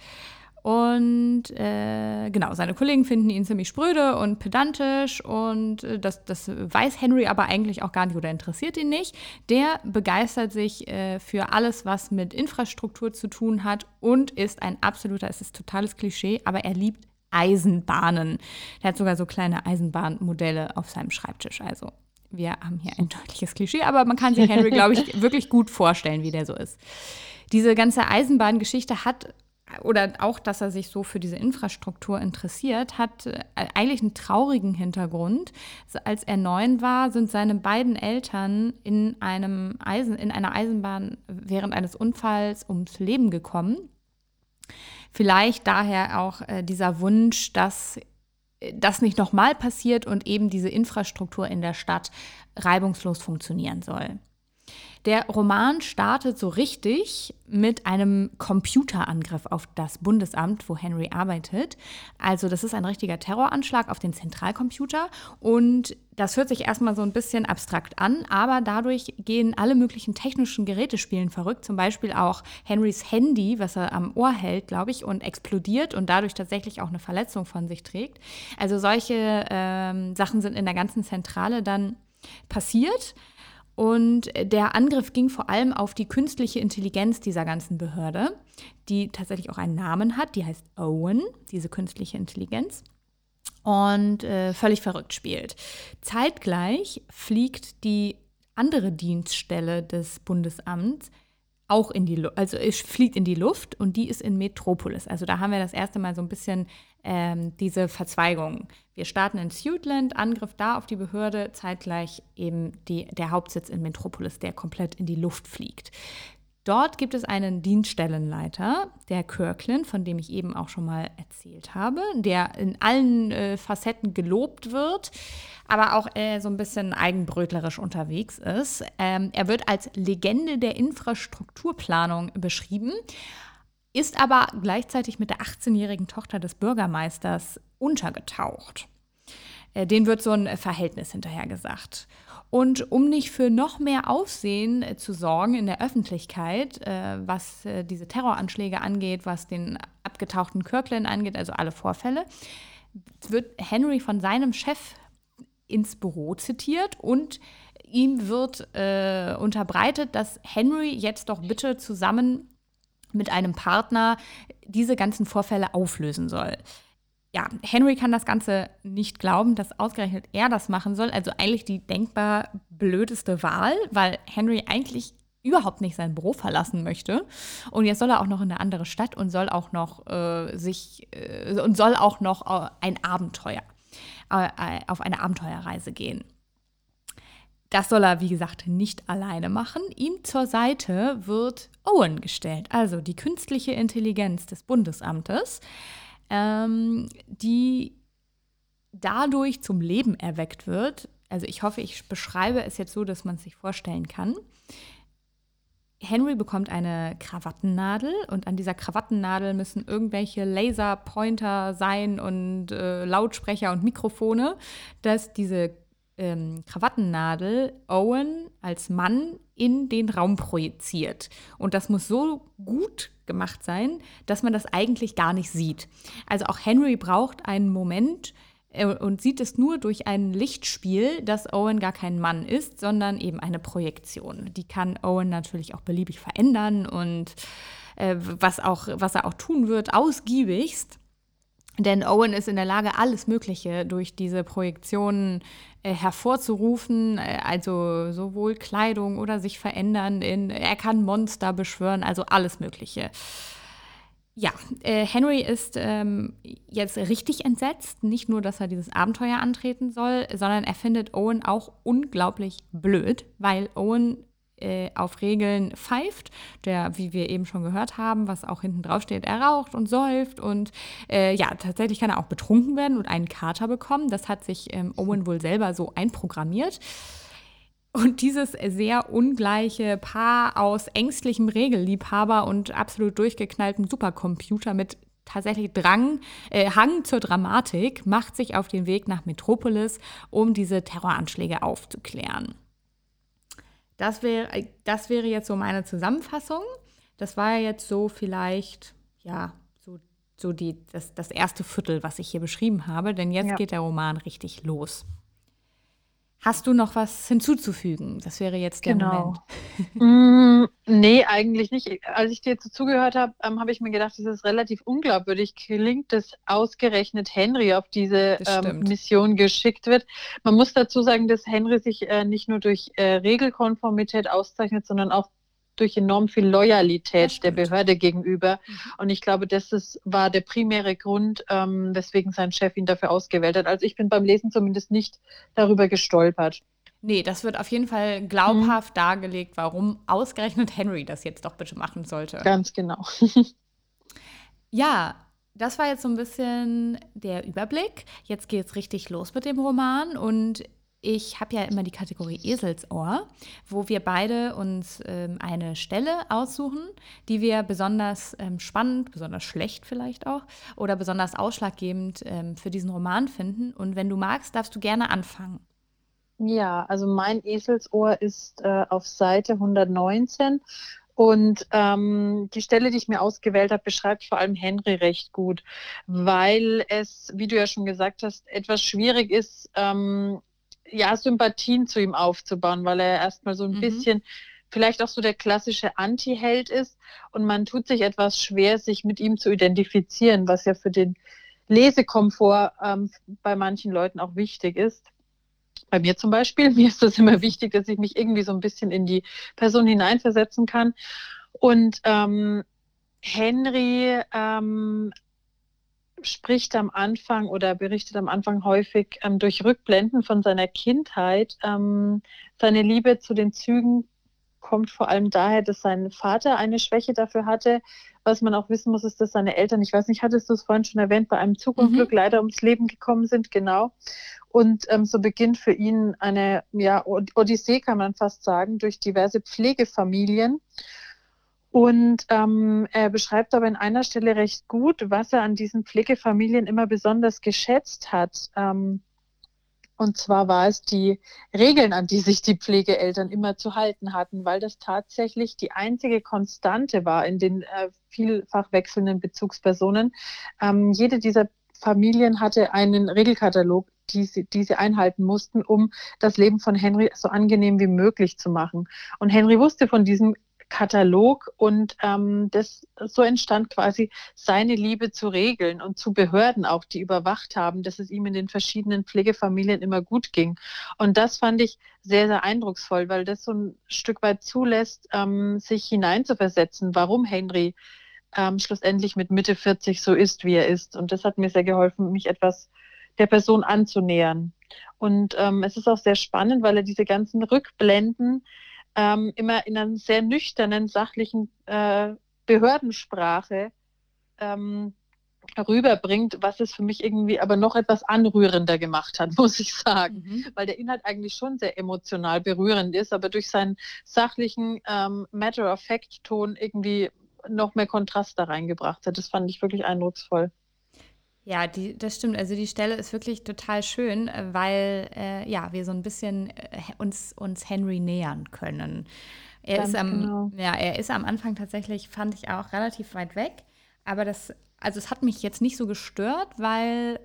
[0.63, 6.50] Und äh, genau, seine Kollegen finden ihn ziemlich spröde und pedantisch und äh, das, das
[6.50, 9.13] weiß Henry aber eigentlich auch gar nicht oder interessiert ihn nicht.
[9.50, 14.77] Der begeistert sich äh, für alles, was mit Infrastruktur zu tun hat und ist ein
[14.79, 18.38] absoluter, es ist totales Klischee, aber er liebt Eisenbahnen.
[18.82, 21.60] Er hat sogar so kleine Eisenbahnmodelle auf seinem Schreibtisch.
[21.60, 21.91] Also
[22.32, 25.70] wir haben hier ein deutliches Klischee, aber man kann sich Henry, glaube ich, wirklich gut
[25.70, 26.79] vorstellen, wie der so ist.
[27.51, 29.34] Diese ganze Eisenbahngeschichte hat
[29.81, 34.73] oder auch, dass er sich so für diese Infrastruktur interessiert, hat äh, eigentlich einen traurigen
[34.73, 35.51] Hintergrund.
[36.03, 41.73] Als er neun war, sind seine beiden Eltern in, einem Eisen, in einer Eisenbahn während
[41.73, 43.89] eines Unfalls ums Leben gekommen.
[45.11, 47.99] Vielleicht daher auch äh, dieser Wunsch, dass
[48.73, 52.12] das nicht nochmal passiert und eben diese Infrastruktur in der Stadt
[52.55, 54.19] reibungslos funktionieren soll.
[55.06, 61.78] Der Roman startet so richtig mit einem Computerangriff auf das Bundesamt, wo Henry arbeitet.
[62.17, 65.10] Also das ist ein richtiger Terroranschlag auf den Zentralcomputer
[65.41, 70.13] und das hört sich erstmal so ein bisschen abstrakt an, aber dadurch gehen alle möglichen
[70.13, 75.04] technischen Gerätespielen verrückt, zum Beispiel auch Henrys Handy, was er am Ohr hält, glaube ich,
[75.04, 78.19] und explodiert und dadurch tatsächlich auch eine Verletzung von sich trägt.
[78.58, 81.97] Also solche ähm, Sachen sind in der ganzen Zentrale dann
[82.47, 83.15] passiert.
[83.75, 88.38] Und der Angriff ging vor allem auf die künstliche Intelligenz dieser ganzen Behörde,
[88.89, 92.83] die tatsächlich auch einen Namen hat, die heißt Owen, diese künstliche Intelligenz,
[93.63, 95.55] und äh, völlig verrückt spielt.
[96.01, 98.17] Zeitgleich fliegt die
[98.55, 101.09] andere Dienststelle des Bundesamts
[101.67, 105.08] auch in die Luft, also es fliegt in die Luft und die ist in Metropolis.
[105.08, 106.67] Also da haben wir das erste Mal so ein bisschen
[107.04, 108.67] ähm, diese Verzweigung.
[108.95, 113.82] Wir starten in Suitland, Angriff da auf die Behörde, zeitgleich eben die, der Hauptsitz in
[113.82, 115.91] Metropolis, der komplett in die Luft fliegt.
[116.63, 121.76] Dort gibt es einen Dienststellenleiter, der Kirkland, von dem ich eben auch schon mal erzählt
[121.76, 125.12] habe, der in allen äh, Facetten gelobt wird,
[125.67, 128.86] aber auch äh, so ein bisschen eigenbrötlerisch unterwegs ist.
[128.97, 132.93] Ähm, er wird als Legende der Infrastrukturplanung beschrieben,
[133.91, 138.88] ist aber gleichzeitig mit der 18-jährigen Tochter des Bürgermeisters untergetaucht.
[139.73, 142.08] Äh, den wird so ein Verhältnis hinterher gesagt.
[142.53, 147.65] Und um nicht für noch mehr Aufsehen äh, zu sorgen in der Öffentlichkeit, äh, was
[147.65, 152.25] äh, diese Terroranschläge angeht, was den abgetauchten Kirkland angeht, also alle Vorfälle,
[153.27, 154.93] wird Henry von seinem Chef
[155.65, 157.39] ins Büro zitiert und
[157.85, 162.49] ihm wird äh, unterbreitet, dass Henry jetzt doch bitte zusammen
[163.13, 164.17] mit einem Partner
[164.63, 166.55] diese ganzen Vorfälle auflösen soll
[167.34, 171.10] ja, Henry kann das Ganze nicht glauben, dass ausgerechnet er das machen soll.
[171.10, 177.26] Also eigentlich die denkbar blödeste Wahl, weil Henry eigentlich überhaupt nicht sein Büro verlassen möchte.
[177.72, 180.56] Und jetzt soll er auch noch in eine andere Stadt und soll auch noch äh,
[180.58, 183.63] sich äh, und soll auch noch äh, ein Abenteuer
[184.30, 186.24] äh, auf eine Abenteuerreise gehen.
[187.72, 189.82] Das soll er, wie gesagt, nicht alleine machen.
[189.96, 195.60] Ihm zur Seite wird Owen gestellt, also die künstliche Intelligenz des Bundesamtes
[196.29, 197.95] ähm, die
[198.91, 201.09] dadurch zum Leben erweckt wird.
[201.29, 204.36] Also ich hoffe, ich beschreibe es jetzt so, dass man es sich vorstellen kann.
[205.99, 213.71] Henry bekommt eine Krawattennadel und an dieser Krawattennadel müssen irgendwelche Laserpointer sein und äh, Lautsprecher
[213.71, 214.57] und Mikrofone,
[215.01, 215.71] dass diese
[216.17, 221.29] ähm, Krawattennadel Owen als Mann in den Raum projiziert.
[221.57, 225.88] Und das muss so gut gemacht sein, dass man das eigentlich gar nicht sieht.
[226.27, 228.33] Also auch Henry braucht einen Moment,
[228.73, 233.19] äh, und sieht es nur durch ein Lichtspiel, dass Owen gar kein Mann ist, sondern
[233.19, 234.49] eben eine Projektion.
[234.55, 237.36] Die kann Owen natürlich auch beliebig verändern und
[237.95, 240.99] äh, was, auch, was er auch tun wird, ausgiebigst.
[241.79, 245.43] Denn Owen ist in der Lage, alles Mögliche durch diese Projektionen
[245.81, 250.21] äh, hervorzurufen, äh, also sowohl Kleidung oder sich verändern.
[250.21, 253.09] In, er kann Monster beschwören, also alles Mögliche.
[254.36, 256.33] Ja, äh, Henry ist ähm,
[256.69, 258.03] jetzt richtig entsetzt.
[258.03, 263.25] Nicht nur, dass er dieses Abenteuer antreten soll, sondern er findet Owen auch unglaublich blöd,
[263.38, 264.17] weil Owen
[264.63, 266.32] äh, auf Regeln pfeift,
[266.65, 269.88] der, wie wir eben schon gehört haben, was auch hinten drauf steht, er raucht und
[269.88, 270.71] säuft und
[271.12, 274.10] äh, ja, tatsächlich kann er auch betrunken werden und einen Kater bekommen.
[274.10, 276.80] Das hat sich ähm, Owen wohl selber so einprogrammiert.
[277.95, 286.19] Und dieses sehr ungleiche Paar aus ängstlichem Regelliebhaber und absolut durchgeknalltem Supercomputer mit tatsächlich Drang,
[286.49, 289.99] äh, Hang zur Dramatik, macht sich auf den Weg nach Metropolis,
[290.32, 292.56] um diese Terroranschläge aufzuklären.
[293.97, 294.49] Das, wär,
[294.84, 296.63] das wäre jetzt so meine Zusammenfassung.
[297.17, 299.99] Das war ja jetzt so vielleicht, ja, so,
[300.36, 303.56] so die, das, das erste Viertel, was ich hier beschrieben habe, denn jetzt ja.
[303.56, 305.06] geht der Roman richtig los.
[306.43, 308.19] Hast du noch was hinzuzufügen?
[308.21, 309.34] Das wäre jetzt der genau.
[309.95, 310.67] Moment.
[310.67, 312.06] mm, nee, eigentlich nicht.
[312.06, 315.56] Als ich dir jetzt zugehört habe, ähm, habe ich mir gedacht, das ist relativ unglaubwürdig.
[315.56, 320.06] Klingt es ausgerechnet Henry auf diese ähm, Mission geschickt wird.
[320.43, 325.13] Man muss dazu sagen, dass Henry sich äh, nicht nur durch äh, Regelkonformität auszeichnet, sondern
[325.13, 325.29] auch
[325.75, 328.59] durch enorm viel Loyalität der Behörde gegenüber.
[328.65, 328.79] Mhm.
[328.97, 333.12] Und ich glaube, das ist, war der primäre Grund, ähm, weswegen sein Chef ihn dafür
[333.12, 333.65] ausgewählt hat.
[333.65, 335.19] Also ich bin beim Lesen zumindest nicht
[335.55, 336.59] darüber gestolpert.
[337.01, 338.99] Nee, das wird auf jeden Fall glaubhaft mhm.
[338.99, 342.38] dargelegt, warum ausgerechnet Henry das jetzt doch bitte machen sollte.
[342.38, 343.05] Ganz genau.
[344.71, 345.15] ja,
[345.53, 348.05] das war jetzt so ein bisschen der Überblick.
[348.23, 350.63] Jetzt geht es richtig los mit dem Roman und
[351.03, 353.27] ich habe ja immer die Kategorie Eselsohr,
[353.67, 356.87] wo wir beide uns ähm, eine Stelle aussuchen,
[357.27, 360.43] die wir besonders ähm, spannend, besonders schlecht vielleicht auch
[360.77, 363.73] oder besonders ausschlaggebend ähm, für diesen Roman finden.
[363.73, 365.59] Und wenn du magst, darfst du gerne anfangen.
[366.37, 370.61] Ja, also mein Eselsohr ist äh, auf Seite 119
[371.15, 375.63] und ähm, die Stelle, die ich mir ausgewählt habe, beschreibt vor allem Henry recht gut,
[376.07, 380.41] weil es, wie du ja schon gesagt hast, etwas schwierig ist, ähm,
[380.89, 383.82] ja, Sympathien zu ihm aufzubauen, weil er erstmal so ein mhm.
[383.82, 384.24] bisschen
[384.74, 386.98] vielleicht auch so der klassische Anti-Held ist
[387.32, 391.15] und man tut sich etwas schwer, sich mit ihm zu identifizieren, was ja für den
[391.67, 393.12] Lesekomfort ähm,
[393.43, 395.06] bei manchen Leuten auch wichtig ist.
[395.89, 398.60] Bei mir zum Beispiel, mir ist das immer wichtig, dass ich mich irgendwie so ein
[398.60, 399.24] bisschen in die
[399.56, 400.93] Person hineinversetzen kann.
[401.52, 402.63] Und ähm,
[403.22, 405.13] Henry ähm,
[406.27, 411.57] spricht am Anfang oder berichtet am Anfang häufig ähm, durch Rückblenden von seiner Kindheit.
[411.63, 412.21] Ähm,
[412.59, 414.07] seine Liebe zu den Zügen
[414.59, 417.81] kommt vor allem daher, dass sein Vater eine Schwäche dafür hatte.
[418.23, 420.63] Was man auch wissen muss, ist, dass seine Eltern, ich weiß nicht, hattest du es
[420.63, 422.15] vorhin schon erwähnt, bei einem Zugunglück mhm.
[422.15, 423.91] leider ums Leben gekommen sind, genau.
[424.49, 429.41] Und ähm, so beginnt für ihn eine ja, Odyssee, kann man fast sagen, durch diverse
[429.41, 430.62] Pflegefamilien.
[431.73, 436.67] Und ähm, er beschreibt aber in einer Stelle recht gut, was er an diesen Pflegefamilien
[436.67, 438.51] immer besonders geschätzt hat.
[438.55, 439.01] Ähm,
[439.97, 441.19] und zwar war es die
[441.51, 446.21] Regeln, an die sich die Pflegeeltern immer zu halten hatten, weil das tatsächlich die einzige
[446.21, 450.13] Konstante war in den äh, vielfach wechselnden Bezugspersonen.
[450.62, 456.38] Ähm, jede dieser Familien hatte einen Regelkatalog, die sie, die sie einhalten mussten, um das
[456.38, 458.88] Leben von Henry so angenehm wie möglich zu machen.
[459.17, 460.36] Und Henry wusste von diesem
[460.73, 466.83] Katalog und ähm, das, so entstand quasi seine Liebe zu Regeln und zu Behörden auch,
[466.83, 470.55] die überwacht haben, dass es ihm in den verschiedenen Pflegefamilien immer gut ging.
[470.97, 475.59] Und das fand ich sehr, sehr eindrucksvoll, weil das so ein Stück weit zulässt, ähm,
[475.59, 477.75] sich hineinzuversetzen, warum Henry
[478.36, 480.95] ähm, schlussendlich mit Mitte 40 so ist, wie er ist.
[480.95, 482.71] Und das hat mir sehr geholfen, mich etwas
[483.19, 484.53] der Person anzunähern.
[484.97, 488.43] Und ähm, es ist auch sehr spannend, weil er diese ganzen Rückblenden
[488.95, 492.13] ähm, immer in einer sehr nüchternen, sachlichen äh,
[492.45, 493.71] Behördensprache
[494.39, 494.93] ähm,
[495.58, 500.23] rüberbringt, was es für mich irgendwie aber noch etwas anrührender gemacht hat, muss ich sagen.
[500.25, 500.45] Mhm.
[500.56, 506.56] Weil der Inhalt eigentlich schon sehr emotional berührend ist, aber durch seinen sachlichen ähm, Matter-of-Fact-Ton
[506.56, 507.10] irgendwie
[507.47, 509.17] noch mehr Kontrast da reingebracht hat.
[509.17, 510.51] Das fand ich wirklich eindrucksvoll.
[511.45, 512.38] Ja, die, das stimmt.
[512.38, 516.49] Also die Stelle ist wirklich total schön, äh, weil äh, ja, wir so ein bisschen
[516.49, 519.08] äh, uns, uns Henry nähern können.
[519.62, 520.51] Er Ganz ist, am, genau.
[520.56, 523.63] ja, er ist am Anfang tatsächlich, fand ich auch, relativ weit weg.
[524.06, 527.19] Aber das, also es hat mich jetzt nicht so gestört, weil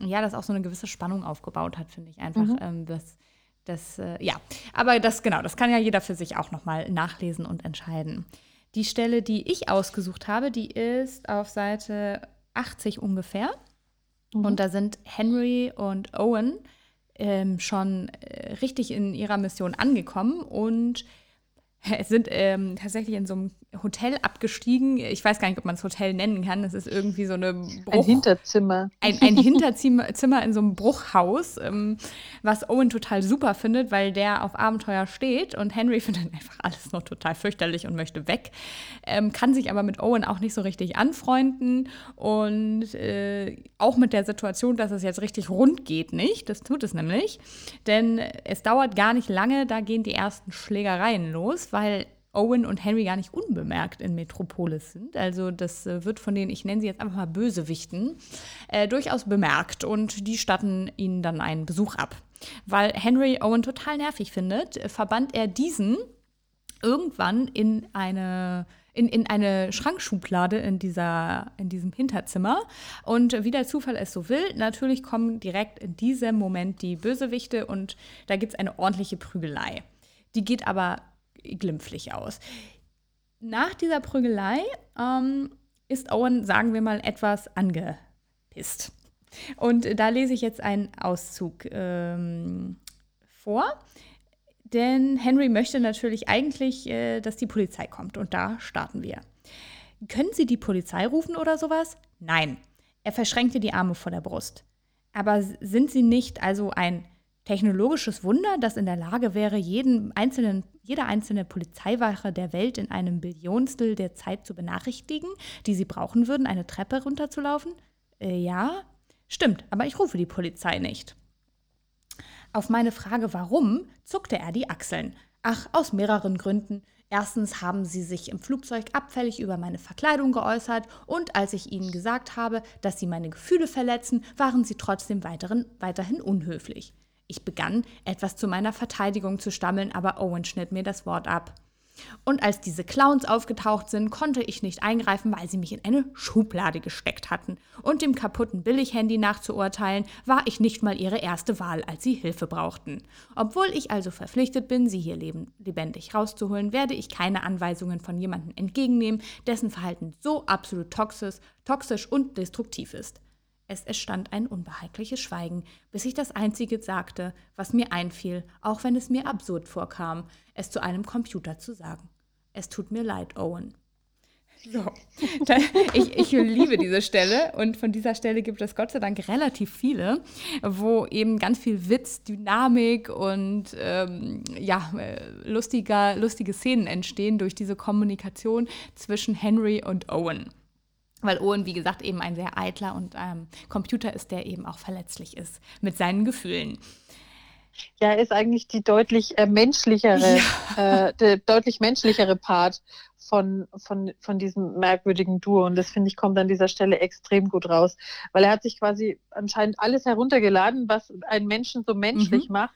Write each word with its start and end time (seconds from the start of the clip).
ja, 0.00 0.20
das 0.20 0.34
auch 0.34 0.42
so 0.42 0.52
eine 0.52 0.62
gewisse 0.62 0.86
Spannung 0.86 1.24
aufgebaut 1.24 1.78
hat, 1.78 1.90
finde 1.90 2.10
ich 2.10 2.18
einfach. 2.18 2.42
Mhm. 2.42 2.58
Ähm, 2.60 2.86
das, 2.86 3.16
das, 3.64 3.98
äh, 3.98 4.22
ja, 4.22 4.34
aber 4.72 4.98
das, 4.98 5.22
genau, 5.22 5.42
das 5.42 5.56
kann 5.56 5.70
ja 5.70 5.78
jeder 5.78 6.00
für 6.00 6.14
sich 6.16 6.36
auch 6.36 6.50
nochmal 6.50 6.90
nachlesen 6.90 7.46
und 7.46 7.64
entscheiden. 7.64 8.24
Die 8.74 8.84
Stelle, 8.84 9.22
die 9.22 9.50
ich 9.50 9.68
ausgesucht 9.68 10.26
habe, 10.26 10.50
die 10.50 10.68
ist 10.70 11.28
auf 11.28 11.48
Seite 11.48 12.22
80 12.54 13.00
ungefähr. 13.02 13.50
Mhm. 14.32 14.44
Und 14.44 14.60
da 14.60 14.68
sind 14.68 14.98
Henry 15.04 15.72
und 15.74 16.18
Owen 16.18 16.58
ähm, 17.16 17.60
schon 17.60 18.08
äh, 18.20 18.54
richtig 18.54 18.90
in 18.90 19.14
ihrer 19.14 19.36
Mission 19.36 19.74
angekommen 19.74 20.40
und 20.42 21.04
sind 22.08 22.28
ähm, 22.30 22.76
tatsächlich 22.76 23.16
in 23.16 23.26
so 23.26 23.34
einem 23.34 23.50
Hotel 23.82 24.16
abgestiegen. 24.22 24.96
Ich 24.98 25.24
weiß 25.24 25.38
gar 25.38 25.48
nicht, 25.48 25.58
ob 25.58 25.64
man 25.64 25.74
es 25.74 25.84
Hotel 25.84 26.14
nennen 26.14 26.44
kann. 26.44 26.62
Das 26.62 26.74
ist 26.74 26.86
irgendwie 26.86 27.26
so 27.26 27.34
eine 27.34 27.52
Bruch, 27.52 27.92
Ein 27.92 28.02
Hinterzimmer. 28.02 28.90
Ein, 29.00 29.18
ein 29.20 29.36
Hinterzimmer 29.36 30.42
in 30.42 30.52
so 30.52 30.60
einem 30.60 30.74
Bruchhaus, 30.74 31.58
ähm, 31.58 31.98
was 32.42 32.68
Owen 32.68 32.88
total 32.88 33.22
super 33.22 33.54
findet, 33.54 33.90
weil 33.90 34.12
der 34.12 34.44
auf 34.44 34.58
Abenteuer 34.58 35.06
steht 35.06 35.54
und 35.54 35.74
Henry 35.74 36.00
findet 36.04 36.32
einfach 36.32 36.54
alles 36.62 36.92
noch 36.92 37.02
total 37.02 37.34
fürchterlich 37.34 37.86
und 37.86 37.96
möchte 37.96 38.26
weg. 38.28 38.52
Ähm, 39.06 39.32
kann 39.32 39.54
sich 39.54 39.70
aber 39.70 39.82
mit 39.82 40.00
Owen 40.00 40.24
auch 40.24 40.40
nicht 40.40 40.54
so 40.54 40.62
richtig 40.62 40.96
anfreunden 40.96 41.88
und 42.16 42.94
äh, 42.94 43.56
auch 43.78 43.96
mit 43.96 44.12
der 44.12 44.24
Situation, 44.24 44.76
dass 44.76 44.90
es 44.90 45.02
jetzt 45.02 45.20
richtig 45.20 45.50
rund 45.50 45.84
geht, 45.84 46.12
nicht. 46.12 46.48
Das 46.48 46.60
tut 46.60 46.82
es 46.82 46.94
nämlich. 46.94 47.38
Denn 47.86 48.18
es 48.18 48.62
dauert 48.62 48.96
gar 48.96 49.12
nicht 49.12 49.28
lange, 49.28 49.66
da 49.66 49.80
gehen 49.80 50.02
die 50.02 50.14
ersten 50.14 50.52
Schlägereien 50.52 51.32
los, 51.32 51.72
weil 51.74 52.06
Owen 52.32 52.64
und 52.64 52.84
Henry 52.84 53.04
gar 53.04 53.16
nicht 53.16 53.34
unbemerkt 53.34 54.00
in 54.00 54.14
Metropolis 54.14 54.92
sind. 54.92 55.16
Also 55.16 55.50
das 55.50 55.86
äh, 55.86 56.04
wird 56.04 56.20
von 56.20 56.34
den, 56.34 56.48
ich 56.50 56.64
nenne 56.64 56.80
sie 56.80 56.86
jetzt 56.86 57.00
einfach 57.00 57.16
mal 57.16 57.26
Bösewichten, 57.26 58.16
äh, 58.68 58.86
durchaus 58.86 59.24
bemerkt 59.24 59.82
und 59.82 60.28
die 60.28 60.38
statten 60.38 60.90
ihnen 60.96 61.22
dann 61.22 61.40
einen 61.40 61.66
Besuch 61.66 61.96
ab. 61.96 62.14
Weil 62.64 62.92
Henry 62.92 63.38
Owen 63.40 63.62
total 63.62 63.96
nervig 63.96 64.30
findet, 64.30 64.78
verbannt 64.90 65.34
er 65.34 65.48
diesen 65.48 65.96
irgendwann 66.80 67.48
in 67.48 67.86
eine 67.92 68.66
in, 68.92 69.08
in 69.08 69.26
eine 69.26 69.72
Schrankschublade 69.72 70.58
in, 70.58 70.78
dieser, 70.78 71.50
in 71.56 71.68
diesem 71.68 71.92
Hinterzimmer. 71.92 72.62
Und 73.02 73.42
wie 73.42 73.50
der 73.50 73.66
Zufall 73.66 73.96
es 73.96 74.12
so 74.12 74.28
will, 74.28 74.54
natürlich 74.54 75.02
kommen 75.02 75.40
direkt 75.40 75.80
in 75.80 75.96
diesem 75.96 76.36
Moment 76.36 76.80
die 76.80 76.94
Bösewichte 76.94 77.66
und 77.66 77.96
da 78.28 78.36
gibt 78.36 78.52
es 78.52 78.58
eine 78.58 78.78
ordentliche 78.78 79.16
Prügelei. 79.16 79.82
Die 80.36 80.44
geht 80.44 80.68
aber 80.68 80.98
glimpflich 81.44 82.14
aus. 82.14 82.40
Nach 83.40 83.74
dieser 83.74 84.00
Prügelei 84.00 84.58
ähm, 84.98 85.50
ist 85.88 86.10
Owen, 86.10 86.44
sagen 86.44 86.72
wir 86.72 86.80
mal, 86.80 87.00
etwas 87.04 87.54
angepisst. 87.56 88.92
Und 89.56 89.98
da 89.98 90.08
lese 90.08 90.32
ich 90.32 90.40
jetzt 90.40 90.60
einen 90.60 90.90
Auszug 90.98 91.66
ähm, 91.70 92.76
vor. 93.42 93.64
Denn 94.64 95.16
Henry 95.16 95.48
möchte 95.48 95.78
natürlich 95.78 96.28
eigentlich, 96.28 96.88
äh, 96.88 97.20
dass 97.20 97.36
die 97.36 97.46
Polizei 97.46 97.86
kommt. 97.86 98.16
Und 98.16 98.34
da 98.34 98.58
starten 98.60 99.02
wir. 99.02 99.20
Können 100.08 100.30
Sie 100.32 100.46
die 100.46 100.56
Polizei 100.56 101.06
rufen 101.06 101.36
oder 101.36 101.58
sowas? 101.58 101.96
Nein. 102.18 102.56
Er 103.04 103.12
verschränkte 103.12 103.60
die 103.60 103.72
Arme 103.72 103.94
vor 103.94 104.10
der 104.10 104.20
Brust. 104.20 104.64
Aber 105.12 105.42
sind 105.42 105.90
Sie 105.90 106.02
nicht 106.02 106.42
also 106.42 106.70
ein 106.70 107.04
technologisches 107.44 108.24
Wunder, 108.24 108.56
das 108.58 108.76
in 108.76 108.86
der 108.86 108.96
Lage 108.96 109.34
wäre, 109.34 109.56
jeden 109.56 110.12
einzelnen, 110.16 110.64
jede 110.82 111.04
einzelne 111.04 111.44
Polizeiwache 111.44 112.32
der 112.32 112.52
Welt 112.52 112.78
in 112.78 112.90
einem 112.90 113.20
Billionstel 113.20 113.94
der 113.94 114.14
Zeit 114.14 114.46
zu 114.46 114.54
benachrichtigen, 114.54 115.28
die 115.66 115.74
sie 115.74 115.84
brauchen 115.84 116.26
würden, 116.26 116.46
eine 116.46 116.66
Treppe 116.66 117.02
runterzulaufen? 117.02 117.74
Äh, 118.18 118.36
ja, 118.36 118.82
stimmt, 119.28 119.64
aber 119.70 119.86
ich 119.86 119.98
rufe 119.98 120.16
die 120.16 120.26
Polizei 120.26 120.78
nicht. 120.78 121.16
Auf 122.52 122.70
meine 122.70 122.92
Frage 122.92 123.34
warum, 123.34 123.86
zuckte 124.04 124.38
er 124.38 124.52
die 124.52 124.70
Achseln. 124.70 125.14
Ach, 125.42 125.68
aus 125.72 125.92
mehreren 125.92 126.38
Gründen. 126.38 126.82
Erstens 127.10 127.60
haben 127.60 127.84
sie 127.84 128.02
sich 128.02 128.30
im 128.30 128.38
Flugzeug 128.38 128.86
abfällig 128.92 129.38
über 129.38 129.58
meine 129.58 129.78
Verkleidung 129.78 130.32
geäußert 130.32 130.88
und 131.06 131.36
als 131.36 131.52
ich 131.52 131.70
ihnen 131.70 131.92
gesagt 131.92 132.36
habe, 132.36 132.62
dass 132.80 132.98
sie 132.98 133.06
meine 133.06 133.28
Gefühle 133.28 133.66
verletzen, 133.66 134.24
waren 134.36 134.64
sie 134.64 134.76
trotzdem 134.76 135.22
weiteren, 135.22 135.66
weiterhin 135.78 136.20
unhöflich. 136.20 136.94
Ich 137.26 137.44
begann, 137.44 137.84
etwas 138.04 138.36
zu 138.36 138.46
meiner 138.46 138.72
Verteidigung 138.72 139.38
zu 139.38 139.50
stammeln, 139.50 139.92
aber 139.92 140.20
Owen 140.20 140.44
schnitt 140.44 140.72
mir 140.72 140.82
das 140.82 141.06
Wort 141.06 141.26
ab. 141.26 141.54
Und 142.24 142.42
als 142.42 142.60
diese 142.60 142.84
Clowns 142.84 143.24
aufgetaucht 143.24 143.88
sind, 143.88 144.10
konnte 144.10 144.42
ich 144.42 144.62
nicht 144.62 144.82
eingreifen, 144.82 145.32
weil 145.36 145.48
sie 145.48 145.58
mich 145.58 145.72
in 145.72 145.84
eine 145.84 146.04
Schublade 146.14 146.80
gesteckt 146.80 147.30
hatten. 147.30 147.56
Und 147.82 148.02
dem 148.02 148.14
kaputten 148.14 148.62
Billighandy 148.62 149.18
nachzuurteilen, 149.18 150.04
war 150.26 150.42
ich 150.46 150.58
nicht 150.58 150.82
mal 150.82 151.00
ihre 151.00 151.18
erste 151.18 151.60
Wahl, 151.60 151.84
als 151.84 152.02
sie 152.02 152.14
Hilfe 152.14 152.46
brauchten. 152.46 153.02
Obwohl 153.36 153.66
ich 153.72 153.90
also 153.90 154.10
verpflichtet 154.10 154.68
bin, 154.68 154.88
sie 154.88 155.00
hier 155.00 155.16
lebendig 155.16 156.14
rauszuholen, 156.14 156.72
werde 156.72 156.94
ich 156.94 157.08
keine 157.08 157.42
Anweisungen 157.42 158.00
von 158.00 158.18
jemandem 158.18 158.52
entgegennehmen, 158.56 159.22
dessen 159.46 159.70
Verhalten 159.70 160.14
so 160.20 160.46
absolut 160.46 160.90
toxisch, 160.90 161.36
toxisch 161.64 162.10
und 162.10 162.38
destruktiv 162.38 162.94
ist. 162.94 163.20
Es 163.66 163.82
entstand 163.84 164.32
ein 164.32 164.46
unbehagliches 164.46 165.20
Schweigen, 165.20 165.64
bis 165.90 166.04
ich 166.04 166.12
das 166.12 166.32
Einzige 166.32 166.82
sagte, 166.82 167.32
was 167.56 167.72
mir 167.72 167.92
einfiel, 167.92 168.44
auch 168.60 168.84
wenn 168.84 168.94
es 168.94 169.08
mir 169.08 169.26
absurd 169.26 169.68
vorkam, 169.68 170.28
es 170.52 170.70
zu 170.70 170.82
einem 170.82 171.06
Computer 171.06 171.56
zu 171.58 171.74
sagen. 171.74 172.10
Es 172.52 172.68
tut 172.68 172.90
mir 172.90 173.02
leid, 173.02 173.36
Owen. 173.36 173.74
So, 174.70 174.84
ich, 175.92 176.16
ich 176.16 176.32
liebe 176.32 176.78
diese 176.78 177.02
Stelle 177.02 177.52
und 177.56 177.76
von 177.76 177.92
dieser 177.92 178.14
Stelle 178.14 178.42
gibt 178.42 178.62
es 178.62 178.74
Gott 178.74 178.92
sei 178.92 178.98
Dank 178.98 179.28
relativ 179.28 179.74
viele, 179.74 180.22
wo 180.62 181.06
eben 181.06 181.38
ganz 181.38 181.58
viel 181.58 181.88
Witz, 181.88 182.22
Dynamik 182.22 183.10
und 183.10 183.76
ähm, 183.78 184.42
ja, 184.58 184.90
äh, 184.96 185.20
lustiger, 185.44 186.16
lustige 186.16 186.54
Szenen 186.54 186.86
entstehen 186.86 187.36
durch 187.36 187.54
diese 187.54 187.76
Kommunikation 187.76 188.68
zwischen 188.94 189.34
Henry 189.34 189.82
und 189.84 190.10
Owen 190.10 190.48
weil 191.26 191.38
Owen, 191.38 191.66
wie 191.66 191.72
gesagt, 191.72 192.02
eben 192.02 192.20
ein 192.20 192.34
sehr 192.34 192.56
eitler 192.58 192.94
und 192.94 193.14
ähm, 193.16 193.48
Computer 193.68 194.12
ist, 194.12 194.30
der 194.30 194.46
eben 194.46 194.66
auch 194.66 194.78
verletzlich 194.78 195.36
ist 195.36 195.60
mit 195.80 195.96
seinen 195.96 196.24
Gefühlen. 196.24 196.78
Ja, 198.00 198.10
er 198.10 198.18
ist 198.18 198.32
eigentlich 198.32 198.68
die 198.68 198.84
deutlich 198.84 199.36
äh, 199.36 199.46
menschlichere, 199.46 200.38
ja. 200.76 201.08
äh, 201.08 201.14
der 201.14 201.38
deutlich 201.38 201.80
menschlichere 201.80 202.36
Part 202.36 202.82
von, 203.18 203.66
von, 203.76 204.12
von 204.20 204.38
diesem 204.38 204.78
merkwürdigen 204.78 205.40
Duo. 205.40 205.66
Und 205.66 205.74
das 205.74 205.90
finde 205.90 206.08
ich 206.08 206.16
kommt 206.16 206.38
an 206.38 206.46
dieser 206.46 206.68
Stelle 206.68 207.00
extrem 207.00 207.48
gut 207.48 207.68
raus, 207.68 207.96
weil 208.32 208.44
er 208.44 208.50
hat 208.50 208.62
sich 208.62 208.78
quasi 208.78 209.18
anscheinend 209.30 209.80
alles 209.80 210.04
heruntergeladen, 210.04 210.88
was 210.88 211.12
einen 211.26 211.46
Menschen 211.46 211.84
so 211.84 211.94
menschlich 211.94 212.48
mhm. 212.48 212.52
macht 212.52 212.74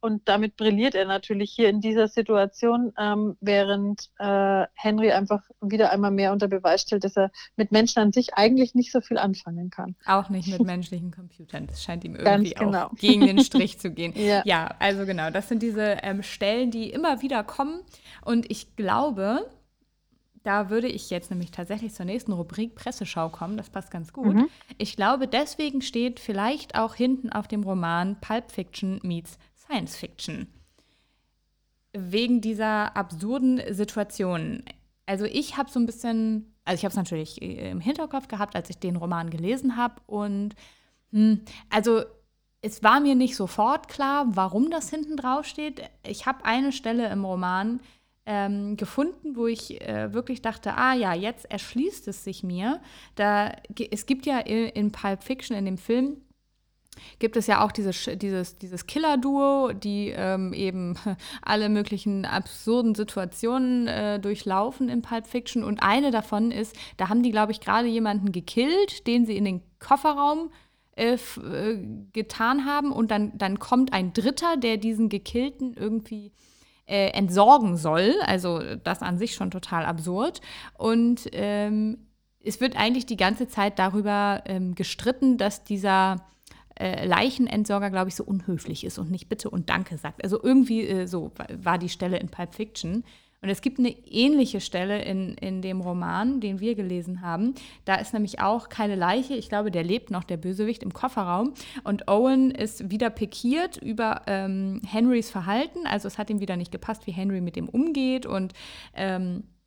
und 0.00 0.28
damit 0.28 0.56
brilliert 0.56 0.94
er 0.94 1.06
natürlich 1.06 1.52
hier 1.52 1.68
in 1.68 1.80
dieser 1.80 2.06
Situation, 2.06 2.92
ähm, 2.98 3.36
während 3.40 4.10
äh, 4.18 4.66
Henry 4.74 5.10
einfach 5.10 5.42
wieder 5.60 5.90
einmal 5.90 6.12
mehr 6.12 6.32
unter 6.32 6.46
Beweis 6.46 6.82
stellt, 6.82 7.04
dass 7.04 7.16
er 7.16 7.32
mit 7.56 7.72
Menschen 7.72 8.00
an 8.00 8.12
sich 8.12 8.34
eigentlich 8.34 8.74
nicht 8.74 8.92
so 8.92 9.00
viel 9.00 9.18
anfangen 9.18 9.70
kann. 9.70 9.96
Auch 10.06 10.28
nicht 10.28 10.48
mit 10.48 10.62
menschlichen 10.62 11.10
Computern. 11.10 11.66
Das 11.66 11.82
scheint 11.82 12.04
ihm 12.04 12.14
irgendwie 12.14 12.54
genau. 12.54 12.86
auch 12.86 12.94
gegen 12.94 13.26
den 13.26 13.40
Strich 13.40 13.80
zu 13.80 13.90
gehen. 13.90 14.12
ja. 14.16 14.42
ja. 14.44 14.70
also 14.78 15.04
genau, 15.04 15.30
das 15.30 15.48
sind 15.48 15.62
diese 15.62 15.98
ähm, 16.02 16.22
Stellen, 16.22 16.70
die 16.70 16.90
immer 16.90 17.20
wieder 17.22 17.42
kommen. 17.42 17.80
Und 18.24 18.48
ich 18.50 18.76
glaube, 18.76 19.48
da 20.44 20.70
würde 20.70 20.88
ich 20.88 21.10
jetzt 21.10 21.30
nämlich 21.30 21.50
tatsächlich 21.50 21.92
zur 21.92 22.06
nächsten 22.06 22.32
Rubrik 22.32 22.74
Presseschau 22.74 23.28
kommen. 23.28 23.56
Das 23.56 23.70
passt 23.70 23.90
ganz 23.90 24.12
gut. 24.12 24.34
Mhm. 24.34 24.48
Ich 24.78 24.96
glaube, 24.96 25.26
deswegen 25.26 25.82
steht 25.82 26.20
vielleicht 26.20 26.74
auch 26.76 26.94
hinten 26.94 27.30
auf 27.30 27.48
dem 27.48 27.64
Roman 27.64 28.20
Pulp 28.20 28.50
Fiction 28.50 29.00
meets 29.02 29.38
Science 29.68 29.96
Fiction. 29.96 30.48
Wegen 31.92 32.40
dieser 32.40 32.96
absurden 32.96 33.62
Situation. 33.74 34.62
Also 35.06 35.24
ich 35.24 35.56
habe 35.56 35.70
so 35.70 35.80
ein 35.80 35.86
bisschen, 35.86 36.54
also 36.64 36.78
ich 36.78 36.84
habe 36.84 36.90
es 36.90 36.96
natürlich 36.96 37.40
äh, 37.40 37.70
im 37.70 37.80
Hinterkopf 37.80 38.28
gehabt, 38.28 38.56
als 38.56 38.70
ich 38.70 38.78
den 38.78 38.96
Roman 38.96 39.30
gelesen 39.30 39.76
habe. 39.76 40.00
Und 40.06 40.54
hm, 41.12 41.40
also 41.70 42.02
es 42.60 42.82
war 42.82 43.00
mir 43.00 43.14
nicht 43.14 43.36
sofort 43.36 43.88
klar, 43.88 44.26
warum 44.28 44.70
das 44.70 44.90
hinten 44.90 45.16
drauf 45.16 45.46
steht. 45.46 45.82
Ich 46.06 46.26
habe 46.26 46.44
eine 46.44 46.72
Stelle 46.72 47.08
im 47.10 47.24
Roman, 47.24 47.80
ähm, 48.30 48.76
gefunden, 48.76 49.36
wo 49.36 49.46
ich 49.46 49.80
äh, 49.80 50.12
wirklich 50.12 50.42
dachte, 50.42 50.74
ah 50.74 50.92
ja, 50.92 51.14
jetzt 51.14 51.50
erschließt 51.50 52.08
es 52.08 52.24
sich 52.24 52.42
mir. 52.42 52.78
Da, 53.14 53.52
es 53.90 54.04
gibt 54.04 54.26
ja 54.26 54.38
in, 54.40 54.68
in 54.68 54.92
Pulp 54.92 55.22
Fiction, 55.22 55.56
in 55.56 55.64
dem 55.64 55.78
Film, 55.78 56.18
gibt 57.18 57.36
es 57.36 57.46
ja 57.46 57.64
auch 57.64 57.72
dieses, 57.72 58.08
dieses, 58.16 58.58
dieses 58.58 58.86
Killer-Duo, 58.86 59.72
die 59.72 60.12
ähm, 60.16 60.52
eben 60.52 60.96
alle 61.42 61.68
möglichen 61.68 62.24
absurden 62.24 62.94
Situationen 62.94 63.86
äh, 63.86 64.20
durchlaufen 64.20 64.88
in 64.88 65.02
Pulp 65.02 65.26
Fiction. 65.26 65.64
Und 65.64 65.82
eine 65.82 66.10
davon 66.10 66.50
ist, 66.50 66.74
da 66.96 67.08
haben 67.08 67.22
die, 67.22 67.30
glaube 67.30 67.52
ich, 67.52 67.60
gerade 67.60 67.88
jemanden 67.88 68.32
gekillt, 68.32 69.06
den 69.06 69.26
sie 69.26 69.36
in 69.36 69.44
den 69.44 69.62
Kofferraum 69.78 70.50
äh, 70.98 71.14
äh, 71.14 71.86
getan 72.12 72.64
haben. 72.64 72.92
Und 72.92 73.10
dann, 73.10 73.36
dann 73.38 73.58
kommt 73.58 73.92
ein 73.92 74.12
Dritter, 74.12 74.56
der 74.56 74.78
diesen 74.78 75.08
Gekillten 75.08 75.74
irgendwie 75.74 76.32
äh, 76.86 77.10
entsorgen 77.10 77.76
soll. 77.76 78.14
Also 78.26 78.60
das 78.82 79.02
an 79.02 79.18
sich 79.18 79.34
schon 79.34 79.50
total 79.50 79.84
absurd. 79.84 80.40
Und 80.76 81.28
ähm, 81.32 82.08
es 82.42 82.60
wird 82.60 82.76
eigentlich 82.76 83.06
die 83.06 83.16
ganze 83.16 83.46
Zeit 83.46 83.78
darüber 83.78 84.42
ähm, 84.46 84.74
gestritten, 84.74 85.38
dass 85.38 85.64
dieser 85.64 86.16
äh, 86.78 87.06
Leichenentsorger, 87.06 87.90
glaube 87.90 88.08
ich, 88.08 88.14
so 88.14 88.24
unhöflich 88.24 88.84
ist 88.84 88.98
und 88.98 89.10
nicht 89.10 89.28
Bitte 89.28 89.50
und 89.50 89.68
Danke 89.68 89.98
sagt. 89.98 90.22
Also 90.22 90.42
irgendwie 90.42 90.86
äh, 90.86 91.06
so 91.06 91.32
war 91.62 91.78
die 91.78 91.88
Stelle 91.88 92.18
in 92.18 92.28
Pulp 92.28 92.54
Fiction. 92.54 93.04
Und 93.40 93.50
es 93.50 93.60
gibt 93.60 93.78
eine 93.78 93.90
ähnliche 93.90 94.60
Stelle 94.60 95.02
in, 95.02 95.34
in 95.34 95.62
dem 95.62 95.80
Roman, 95.80 96.40
den 96.40 96.58
wir 96.58 96.74
gelesen 96.74 97.20
haben. 97.20 97.54
Da 97.84 97.94
ist 97.94 98.12
nämlich 98.12 98.40
auch 98.40 98.68
keine 98.68 98.96
Leiche. 98.96 99.34
Ich 99.34 99.48
glaube, 99.48 99.70
der 99.70 99.84
lebt 99.84 100.10
noch, 100.10 100.24
der 100.24 100.36
Bösewicht, 100.36 100.82
im 100.82 100.92
Kofferraum. 100.92 101.54
Und 101.84 102.08
Owen 102.08 102.50
ist 102.50 102.90
wieder 102.90 103.10
pikiert 103.10 103.76
über 103.76 104.22
ähm, 104.26 104.80
Henrys 104.84 105.30
Verhalten. 105.30 105.86
Also 105.86 106.08
es 106.08 106.18
hat 106.18 106.30
ihm 106.30 106.40
wieder 106.40 106.56
nicht 106.56 106.72
gepasst, 106.72 107.06
wie 107.06 107.12
Henry 107.12 107.40
mit 107.40 107.56
ihm 107.56 107.68
umgeht. 107.68 108.26
Und 108.26 108.54
ähm, 108.94 109.44
äh, 109.44 109.57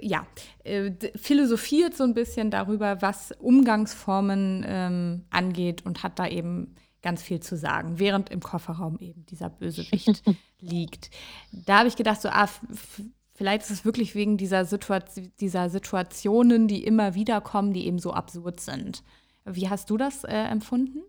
ja, 0.00 0.26
äh, 0.64 0.92
philosophiert 1.16 1.96
so 1.96 2.04
ein 2.04 2.14
bisschen 2.14 2.50
darüber, 2.50 3.00
was 3.02 3.32
Umgangsformen 3.38 4.64
ähm, 4.66 5.24
angeht 5.30 5.84
und 5.84 6.02
hat 6.02 6.18
da 6.18 6.26
eben 6.26 6.74
ganz 7.02 7.22
viel 7.22 7.40
zu 7.40 7.56
sagen, 7.56 7.98
während 7.98 8.30
im 8.30 8.40
Kofferraum 8.40 8.98
eben 9.00 9.26
dieser 9.26 9.50
Bösewicht 9.50 10.22
liegt. 10.60 11.10
Da 11.52 11.80
habe 11.80 11.88
ich 11.88 11.96
gedacht, 11.96 12.22
so, 12.22 12.28
ah, 12.28 12.48
vielleicht 13.34 13.64
ist 13.64 13.70
es 13.70 13.84
wirklich 13.84 14.14
wegen 14.14 14.36
dieser, 14.36 14.64
Situation, 14.64 15.32
dieser 15.40 15.68
Situationen, 15.68 16.68
die 16.68 16.84
immer 16.84 17.14
wieder 17.14 17.40
kommen, 17.40 17.72
die 17.72 17.86
eben 17.86 17.98
so 17.98 18.12
absurd 18.12 18.60
sind. 18.60 19.02
Wie 19.44 19.68
hast 19.68 19.90
du 19.90 19.96
das 19.96 20.24
äh, 20.24 20.32
empfunden? 20.32 21.02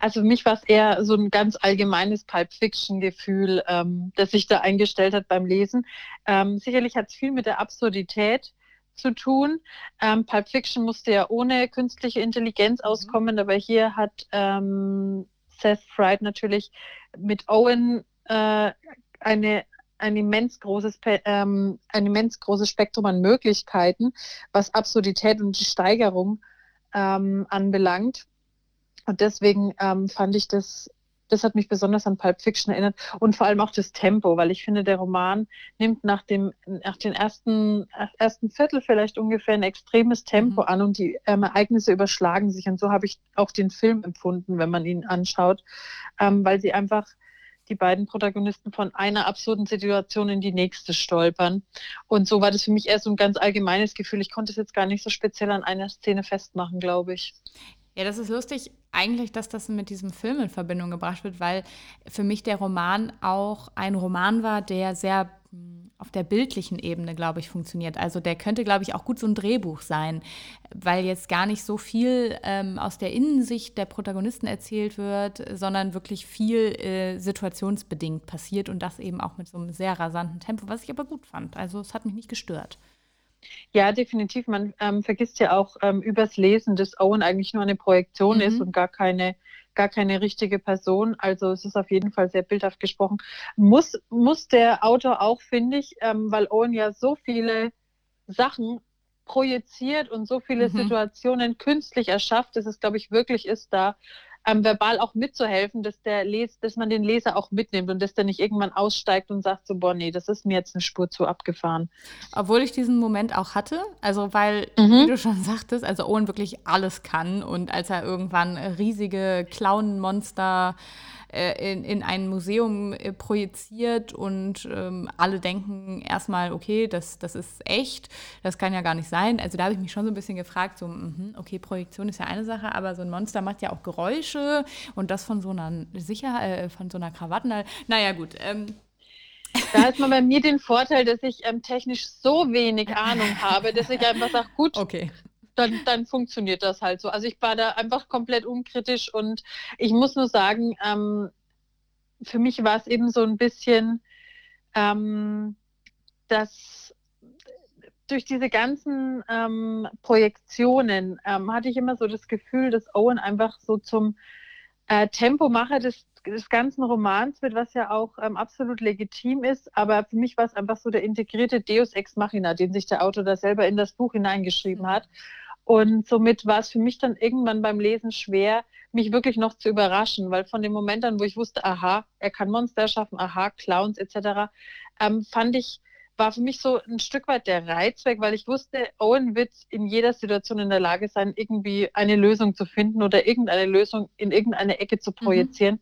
Also 0.00 0.20
für 0.20 0.26
mich 0.26 0.44
war 0.44 0.54
es 0.54 0.64
eher 0.64 1.04
so 1.04 1.14
ein 1.14 1.30
ganz 1.30 1.56
allgemeines 1.60 2.24
Pulp 2.24 2.52
Fiction-Gefühl, 2.52 3.62
ähm, 3.66 4.12
das 4.16 4.30
sich 4.30 4.46
da 4.46 4.60
eingestellt 4.60 5.14
hat 5.14 5.28
beim 5.28 5.46
Lesen. 5.46 5.86
Ähm, 6.26 6.58
sicherlich 6.58 6.96
hat 6.96 7.08
es 7.08 7.14
viel 7.14 7.32
mit 7.32 7.46
der 7.46 7.60
Absurdität 7.60 8.52
zu 8.94 9.14
tun. 9.14 9.60
Ähm, 10.00 10.24
Pulp 10.26 10.48
Fiction 10.48 10.84
musste 10.84 11.12
ja 11.12 11.26
ohne 11.28 11.68
künstliche 11.68 12.20
Intelligenz 12.20 12.80
mhm. 12.80 12.86
auskommen, 12.88 13.38
aber 13.38 13.54
hier 13.54 13.96
hat 13.96 14.26
ähm, 14.32 15.28
Seth 15.48 15.80
Fried 15.94 16.22
natürlich 16.22 16.70
mit 17.16 17.48
Owen 17.48 18.04
äh, 18.24 18.72
eine 19.20 19.64
ein 19.98 20.16
immens 20.16 20.60
großes, 20.60 21.00
ähm, 21.24 21.78
ein 21.88 22.06
immens 22.06 22.38
großes 22.40 22.68
Spektrum 22.68 23.06
an 23.06 23.20
Möglichkeiten, 23.22 24.12
was 24.52 24.74
Absurdität 24.74 25.40
und 25.40 25.58
die 25.58 25.64
Steigerung 25.64 26.42
ähm, 26.94 27.46
anbelangt. 27.48 28.26
Und 29.06 29.20
deswegen 29.20 29.72
ähm, 29.80 30.08
fand 30.08 30.34
ich 30.36 30.48
das, 30.48 30.90
das 31.28 31.44
hat 31.44 31.54
mich 31.54 31.68
besonders 31.68 32.06
an 32.06 32.16
Pulp 32.16 32.40
Fiction 32.40 32.72
erinnert 32.72 32.96
und 33.20 33.34
vor 33.34 33.46
allem 33.46 33.60
auch 33.60 33.70
das 33.70 33.92
Tempo, 33.92 34.36
weil 34.36 34.50
ich 34.50 34.64
finde, 34.64 34.84
der 34.84 34.96
Roman 34.96 35.46
nimmt 35.78 36.04
nach 36.04 36.22
dem, 36.22 36.52
nach 36.66 36.96
den 36.96 37.12
ersten, 37.12 37.86
ersten 38.18 38.50
Viertel 38.50 38.80
vielleicht 38.80 39.18
ungefähr 39.18 39.54
ein 39.54 39.62
extremes 39.62 40.24
Tempo 40.24 40.62
mhm. 40.62 40.68
an 40.68 40.82
und 40.82 40.98
die 40.98 41.18
ähm, 41.26 41.42
Ereignisse 41.42 41.92
überschlagen 41.92 42.50
sich. 42.50 42.66
Und 42.66 42.78
so 42.78 42.90
habe 42.90 43.06
ich 43.06 43.18
auch 43.34 43.50
den 43.50 43.70
Film 43.70 44.04
empfunden, 44.04 44.58
wenn 44.58 44.70
man 44.70 44.84
ihn 44.86 45.04
anschaut, 45.04 45.64
ähm, 46.20 46.44
weil 46.44 46.60
sie 46.60 46.72
einfach 46.72 47.06
die 47.68 47.74
beiden 47.74 48.06
Protagonisten 48.06 48.72
von 48.72 48.94
einer 48.94 49.26
absurden 49.26 49.66
Situation 49.66 50.28
in 50.28 50.40
die 50.40 50.52
nächste 50.52 50.94
stolpern. 50.94 51.62
Und 52.06 52.28
so 52.28 52.40
war 52.40 52.50
das 52.50 52.62
für 52.62 52.70
mich 52.70 52.88
eher 52.88 53.00
so 53.00 53.10
ein 53.10 53.16
ganz 53.16 53.36
allgemeines 53.36 53.94
Gefühl. 53.94 54.20
Ich 54.20 54.30
konnte 54.30 54.52
es 54.52 54.56
jetzt 54.56 54.74
gar 54.74 54.86
nicht 54.86 55.02
so 55.02 55.10
speziell 55.10 55.50
an 55.50 55.64
einer 55.64 55.88
Szene 55.88 56.22
festmachen, 56.22 56.80
glaube 56.80 57.14
ich. 57.14 57.34
Ja, 57.96 58.04
das 58.04 58.18
ist 58.18 58.28
lustig 58.28 58.70
eigentlich, 58.92 59.32
dass 59.32 59.48
das 59.48 59.68
mit 59.68 59.88
diesem 59.88 60.10
Film 60.10 60.40
in 60.40 60.50
Verbindung 60.50 60.90
gebracht 60.90 61.24
wird, 61.24 61.40
weil 61.40 61.64
für 62.06 62.24
mich 62.24 62.42
der 62.42 62.56
Roman 62.56 63.12
auch 63.22 63.68
ein 63.74 63.94
Roman 63.94 64.42
war, 64.42 64.60
der 64.60 64.94
sehr 64.94 65.30
hm, 65.50 65.90
auf 65.96 66.10
der 66.10 66.22
bildlichen 66.22 66.78
Ebene, 66.78 67.14
glaube 67.14 67.40
ich, 67.40 67.48
funktioniert. 67.48 67.96
Also 67.96 68.20
der 68.20 68.36
könnte, 68.36 68.64
glaube 68.64 68.82
ich, 68.82 68.94
auch 68.94 69.06
gut 69.06 69.18
so 69.18 69.26
ein 69.26 69.34
Drehbuch 69.34 69.80
sein, 69.80 70.20
weil 70.74 71.06
jetzt 71.06 71.30
gar 71.30 71.46
nicht 71.46 71.64
so 71.64 71.78
viel 71.78 72.38
ähm, 72.42 72.78
aus 72.78 72.98
der 72.98 73.12
Innensicht 73.12 73.78
der 73.78 73.86
Protagonisten 73.86 74.46
erzählt 74.46 74.98
wird, 74.98 75.42
sondern 75.58 75.94
wirklich 75.94 76.26
viel 76.26 76.78
äh, 76.78 77.18
situationsbedingt 77.18 78.26
passiert 78.26 78.68
und 78.68 78.80
das 78.80 78.98
eben 78.98 79.22
auch 79.22 79.38
mit 79.38 79.48
so 79.48 79.56
einem 79.56 79.70
sehr 79.70 79.98
rasanten 79.98 80.40
Tempo, 80.40 80.68
was 80.68 80.82
ich 80.82 80.90
aber 80.90 81.06
gut 81.06 81.26
fand. 81.26 81.56
Also 81.56 81.80
es 81.80 81.94
hat 81.94 82.04
mich 82.04 82.14
nicht 82.14 82.28
gestört. 82.28 82.78
Ja, 83.72 83.92
definitiv. 83.92 84.46
Man 84.46 84.74
ähm, 84.80 85.02
vergisst 85.02 85.38
ja 85.38 85.56
auch 85.56 85.76
ähm, 85.82 86.02
übers 86.02 86.36
Lesen, 86.36 86.76
dass 86.76 86.98
Owen 86.98 87.22
eigentlich 87.22 87.54
nur 87.54 87.62
eine 87.62 87.76
Projektion 87.76 88.38
mhm. 88.38 88.42
ist 88.42 88.60
und 88.60 88.72
gar 88.72 88.88
keine, 88.88 89.36
gar 89.74 89.88
keine 89.88 90.20
richtige 90.20 90.58
Person. 90.58 91.16
Also 91.18 91.50
es 91.50 91.64
ist 91.64 91.76
auf 91.76 91.90
jeden 91.90 92.12
Fall 92.12 92.30
sehr 92.30 92.42
bildhaft 92.42 92.80
gesprochen. 92.80 93.18
Muss, 93.56 94.00
muss 94.08 94.48
der 94.48 94.84
Autor 94.84 95.22
auch, 95.22 95.40
finde 95.40 95.78
ich, 95.78 95.96
ähm, 96.00 96.30
weil 96.30 96.46
Owen 96.50 96.72
ja 96.72 96.92
so 96.92 97.16
viele 97.16 97.72
Sachen 98.26 98.80
projiziert 99.26 100.08
und 100.08 100.26
so 100.26 100.40
viele 100.40 100.68
mhm. 100.68 100.76
Situationen 100.76 101.58
künstlich 101.58 102.08
erschafft, 102.08 102.56
dass 102.56 102.66
es, 102.66 102.80
glaube 102.80 102.96
ich, 102.96 103.10
wirklich 103.10 103.46
ist, 103.46 103.72
da 103.72 103.96
ähm, 104.46 104.64
verbal 104.64 105.00
auch 105.00 105.14
mitzuhelfen, 105.14 105.82
dass 105.82 106.00
der 106.02 106.24
Les 106.24 106.58
dass 106.60 106.76
man 106.76 106.88
den 106.88 107.02
Leser 107.02 107.36
auch 107.36 107.50
mitnimmt 107.50 107.90
und 107.90 108.00
dass 108.00 108.14
der 108.14 108.24
nicht 108.24 108.40
irgendwann 108.40 108.72
aussteigt 108.72 109.30
und 109.30 109.42
sagt 109.42 109.66
so, 109.66 109.74
boah, 109.74 109.92
nee, 109.92 110.12
das 110.12 110.28
ist 110.28 110.46
mir 110.46 110.54
jetzt 110.54 110.74
eine 110.74 110.82
Spur 110.82 111.10
zu 111.10 111.26
abgefahren. 111.26 111.90
Obwohl 112.32 112.60
ich 112.60 112.72
diesen 112.72 112.98
Moment 112.98 113.36
auch 113.36 113.54
hatte, 113.54 113.80
also 114.00 114.32
weil, 114.32 114.68
mhm. 114.78 115.02
wie 115.02 115.06
du 115.08 115.18
schon 115.18 115.42
sagtest, 115.42 115.84
also 115.84 116.06
Owen 116.06 116.28
wirklich 116.28 116.66
alles 116.66 117.02
kann 117.02 117.42
und 117.42 117.74
als 117.74 117.90
er 117.90 118.04
irgendwann 118.04 118.56
riesige 118.56 119.46
Clown-Monster 119.50 120.76
äh, 121.36 121.72
in, 121.72 121.84
in 121.84 122.02
ein 122.02 122.28
Museum 122.28 122.92
äh, 122.94 123.12
projiziert 123.12 124.12
und 124.12 124.66
ähm, 124.72 125.08
alle 125.16 125.38
denken 125.38 126.00
erstmal, 126.00 126.52
okay, 126.52 126.88
das, 126.88 127.18
das 127.18 127.34
ist 127.34 127.60
echt, 127.68 128.08
das 128.42 128.58
kann 128.58 128.72
ja 128.72 128.80
gar 128.80 128.94
nicht 128.94 129.08
sein. 129.08 129.38
Also 129.38 129.58
da 129.58 129.64
habe 129.64 129.74
ich 129.74 129.80
mich 129.80 129.92
schon 129.92 130.04
so 130.04 130.10
ein 130.10 130.14
bisschen 130.14 130.36
gefragt, 130.36 130.78
so, 130.78 130.88
mh, 130.88 131.38
okay, 131.38 131.58
Projektion 131.58 132.08
ist 132.08 132.18
ja 132.18 132.26
eine 132.26 132.44
Sache, 132.44 132.74
aber 132.74 132.94
so 132.94 133.02
ein 133.02 133.10
Monster 133.10 133.42
macht 133.42 133.60
ja 133.62 133.70
auch 133.70 133.82
Geräusche 133.82 134.64
und 134.94 135.10
das 135.10 135.24
von 135.24 135.42
so 135.42 135.50
einer 135.50 135.86
Sicherheit, 135.94 136.58
äh, 136.58 136.68
von 136.70 136.90
so 136.90 136.96
einer 136.96 137.10
Krawatten. 137.10 137.52
Naja, 137.86 138.12
gut. 138.12 138.34
Ähm, 138.40 138.66
da 139.72 139.82
hat 139.82 139.98
man 139.98 140.10
bei 140.10 140.22
mir 140.22 140.40
den 140.40 140.58
Vorteil, 140.58 141.04
dass 141.04 141.22
ich 141.22 141.40
ähm, 141.44 141.62
technisch 141.62 142.06
so 142.06 142.52
wenig 142.52 142.88
Ahnung 142.96 143.40
habe, 143.40 143.72
dass 143.72 143.90
ich 143.90 144.04
einfach 144.06 144.30
sage, 144.30 144.48
gut, 144.56 144.76
okay 144.78 145.10
dann, 145.56 145.80
dann 145.84 146.06
funktioniert 146.06 146.62
das 146.62 146.82
halt 146.82 147.00
so. 147.00 147.08
Also 147.08 147.26
ich 147.26 147.40
war 147.40 147.56
da 147.56 147.70
einfach 147.70 148.08
komplett 148.08 148.46
unkritisch 148.46 149.12
und 149.12 149.42
ich 149.78 149.92
muss 149.92 150.14
nur 150.14 150.28
sagen, 150.28 150.76
ähm, 150.84 151.30
für 152.22 152.38
mich 152.38 152.62
war 152.64 152.76
es 152.76 152.86
eben 152.86 153.10
so 153.10 153.22
ein 153.22 153.36
bisschen, 153.36 154.02
ähm, 154.74 155.56
dass 156.28 156.94
durch 158.08 158.24
diese 158.24 158.48
ganzen 158.48 159.24
ähm, 159.28 159.88
Projektionen 160.02 161.20
ähm, 161.24 161.52
hatte 161.52 161.68
ich 161.68 161.76
immer 161.76 161.96
so 161.96 162.06
das 162.06 162.28
Gefühl, 162.28 162.70
dass 162.70 162.94
Owen 162.94 163.18
einfach 163.18 163.58
so 163.60 163.78
zum 163.78 164.16
äh, 164.86 165.08
Tempomacher 165.08 165.80
des, 165.80 166.06
des 166.24 166.48
ganzen 166.48 166.84
Romans 166.84 167.42
wird, 167.42 167.54
was 167.54 167.74
ja 167.74 167.90
auch 167.90 168.18
ähm, 168.20 168.36
absolut 168.36 168.80
legitim 168.80 169.42
ist. 169.42 169.76
Aber 169.76 170.04
für 170.04 170.16
mich 170.16 170.36
war 170.36 170.44
es 170.44 170.54
einfach 170.54 170.76
so 170.76 170.90
der 170.90 171.02
integrierte 171.02 171.60
Deus 171.60 171.94
Ex 171.94 172.16
Machina, 172.16 172.54
den 172.54 172.72
sich 172.72 172.86
der 172.86 173.02
Autor 173.02 173.24
da 173.24 173.36
selber 173.36 173.66
in 173.66 173.76
das 173.76 173.92
Buch 173.92 174.12
hineingeschrieben 174.12 174.84
mhm. 174.84 174.90
hat. 174.90 175.08
Und 175.66 176.06
somit 176.06 176.46
war 176.46 176.60
es 176.60 176.70
für 176.70 176.78
mich 176.78 176.98
dann 176.98 177.16
irgendwann 177.16 177.60
beim 177.60 177.80
Lesen 177.80 178.12
schwer, 178.12 178.64
mich 178.92 179.10
wirklich 179.10 179.36
noch 179.36 179.54
zu 179.54 179.68
überraschen, 179.68 180.30
weil 180.30 180.44
von 180.44 180.62
dem 180.62 180.72
Moment 180.72 181.04
an, 181.04 181.18
wo 181.18 181.24
ich 181.24 181.36
wusste, 181.36 181.64
aha, 181.64 182.06
er 182.20 182.30
kann 182.30 182.50
Monster 182.50 182.86
schaffen, 182.86 183.18
aha, 183.18 183.50
Clowns 183.50 183.98
etc., 183.98 184.48
ähm, 185.00 185.26
fand 185.28 185.56
ich, 185.56 185.80
war 186.16 186.30
für 186.30 186.40
mich 186.40 186.60
so 186.60 186.80
ein 186.84 187.00
Stück 187.00 187.26
weit 187.26 187.48
der 187.48 187.66
Reiz 187.66 188.04
weg, 188.04 188.20
weil 188.20 188.32
ich 188.32 188.46
wusste, 188.46 188.86
Owen 189.00 189.34
wird 189.34 189.50
in 189.68 189.88
jeder 189.88 190.12
Situation 190.12 190.60
in 190.60 190.70
der 190.70 190.78
Lage 190.78 191.08
sein, 191.08 191.32
irgendwie 191.34 191.90
eine 191.94 192.14
Lösung 192.14 192.54
zu 192.54 192.64
finden 192.64 193.02
oder 193.02 193.26
irgendeine 193.26 193.66
Lösung 193.66 194.08
in 194.16 194.30
irgendeine 194.30 194.78
Ecke 194.78 195.00
zu 195.00 195.10
mhm. 195.10 195.14
projizieren. 195.16 195.74
Mhm. 195.74 195.80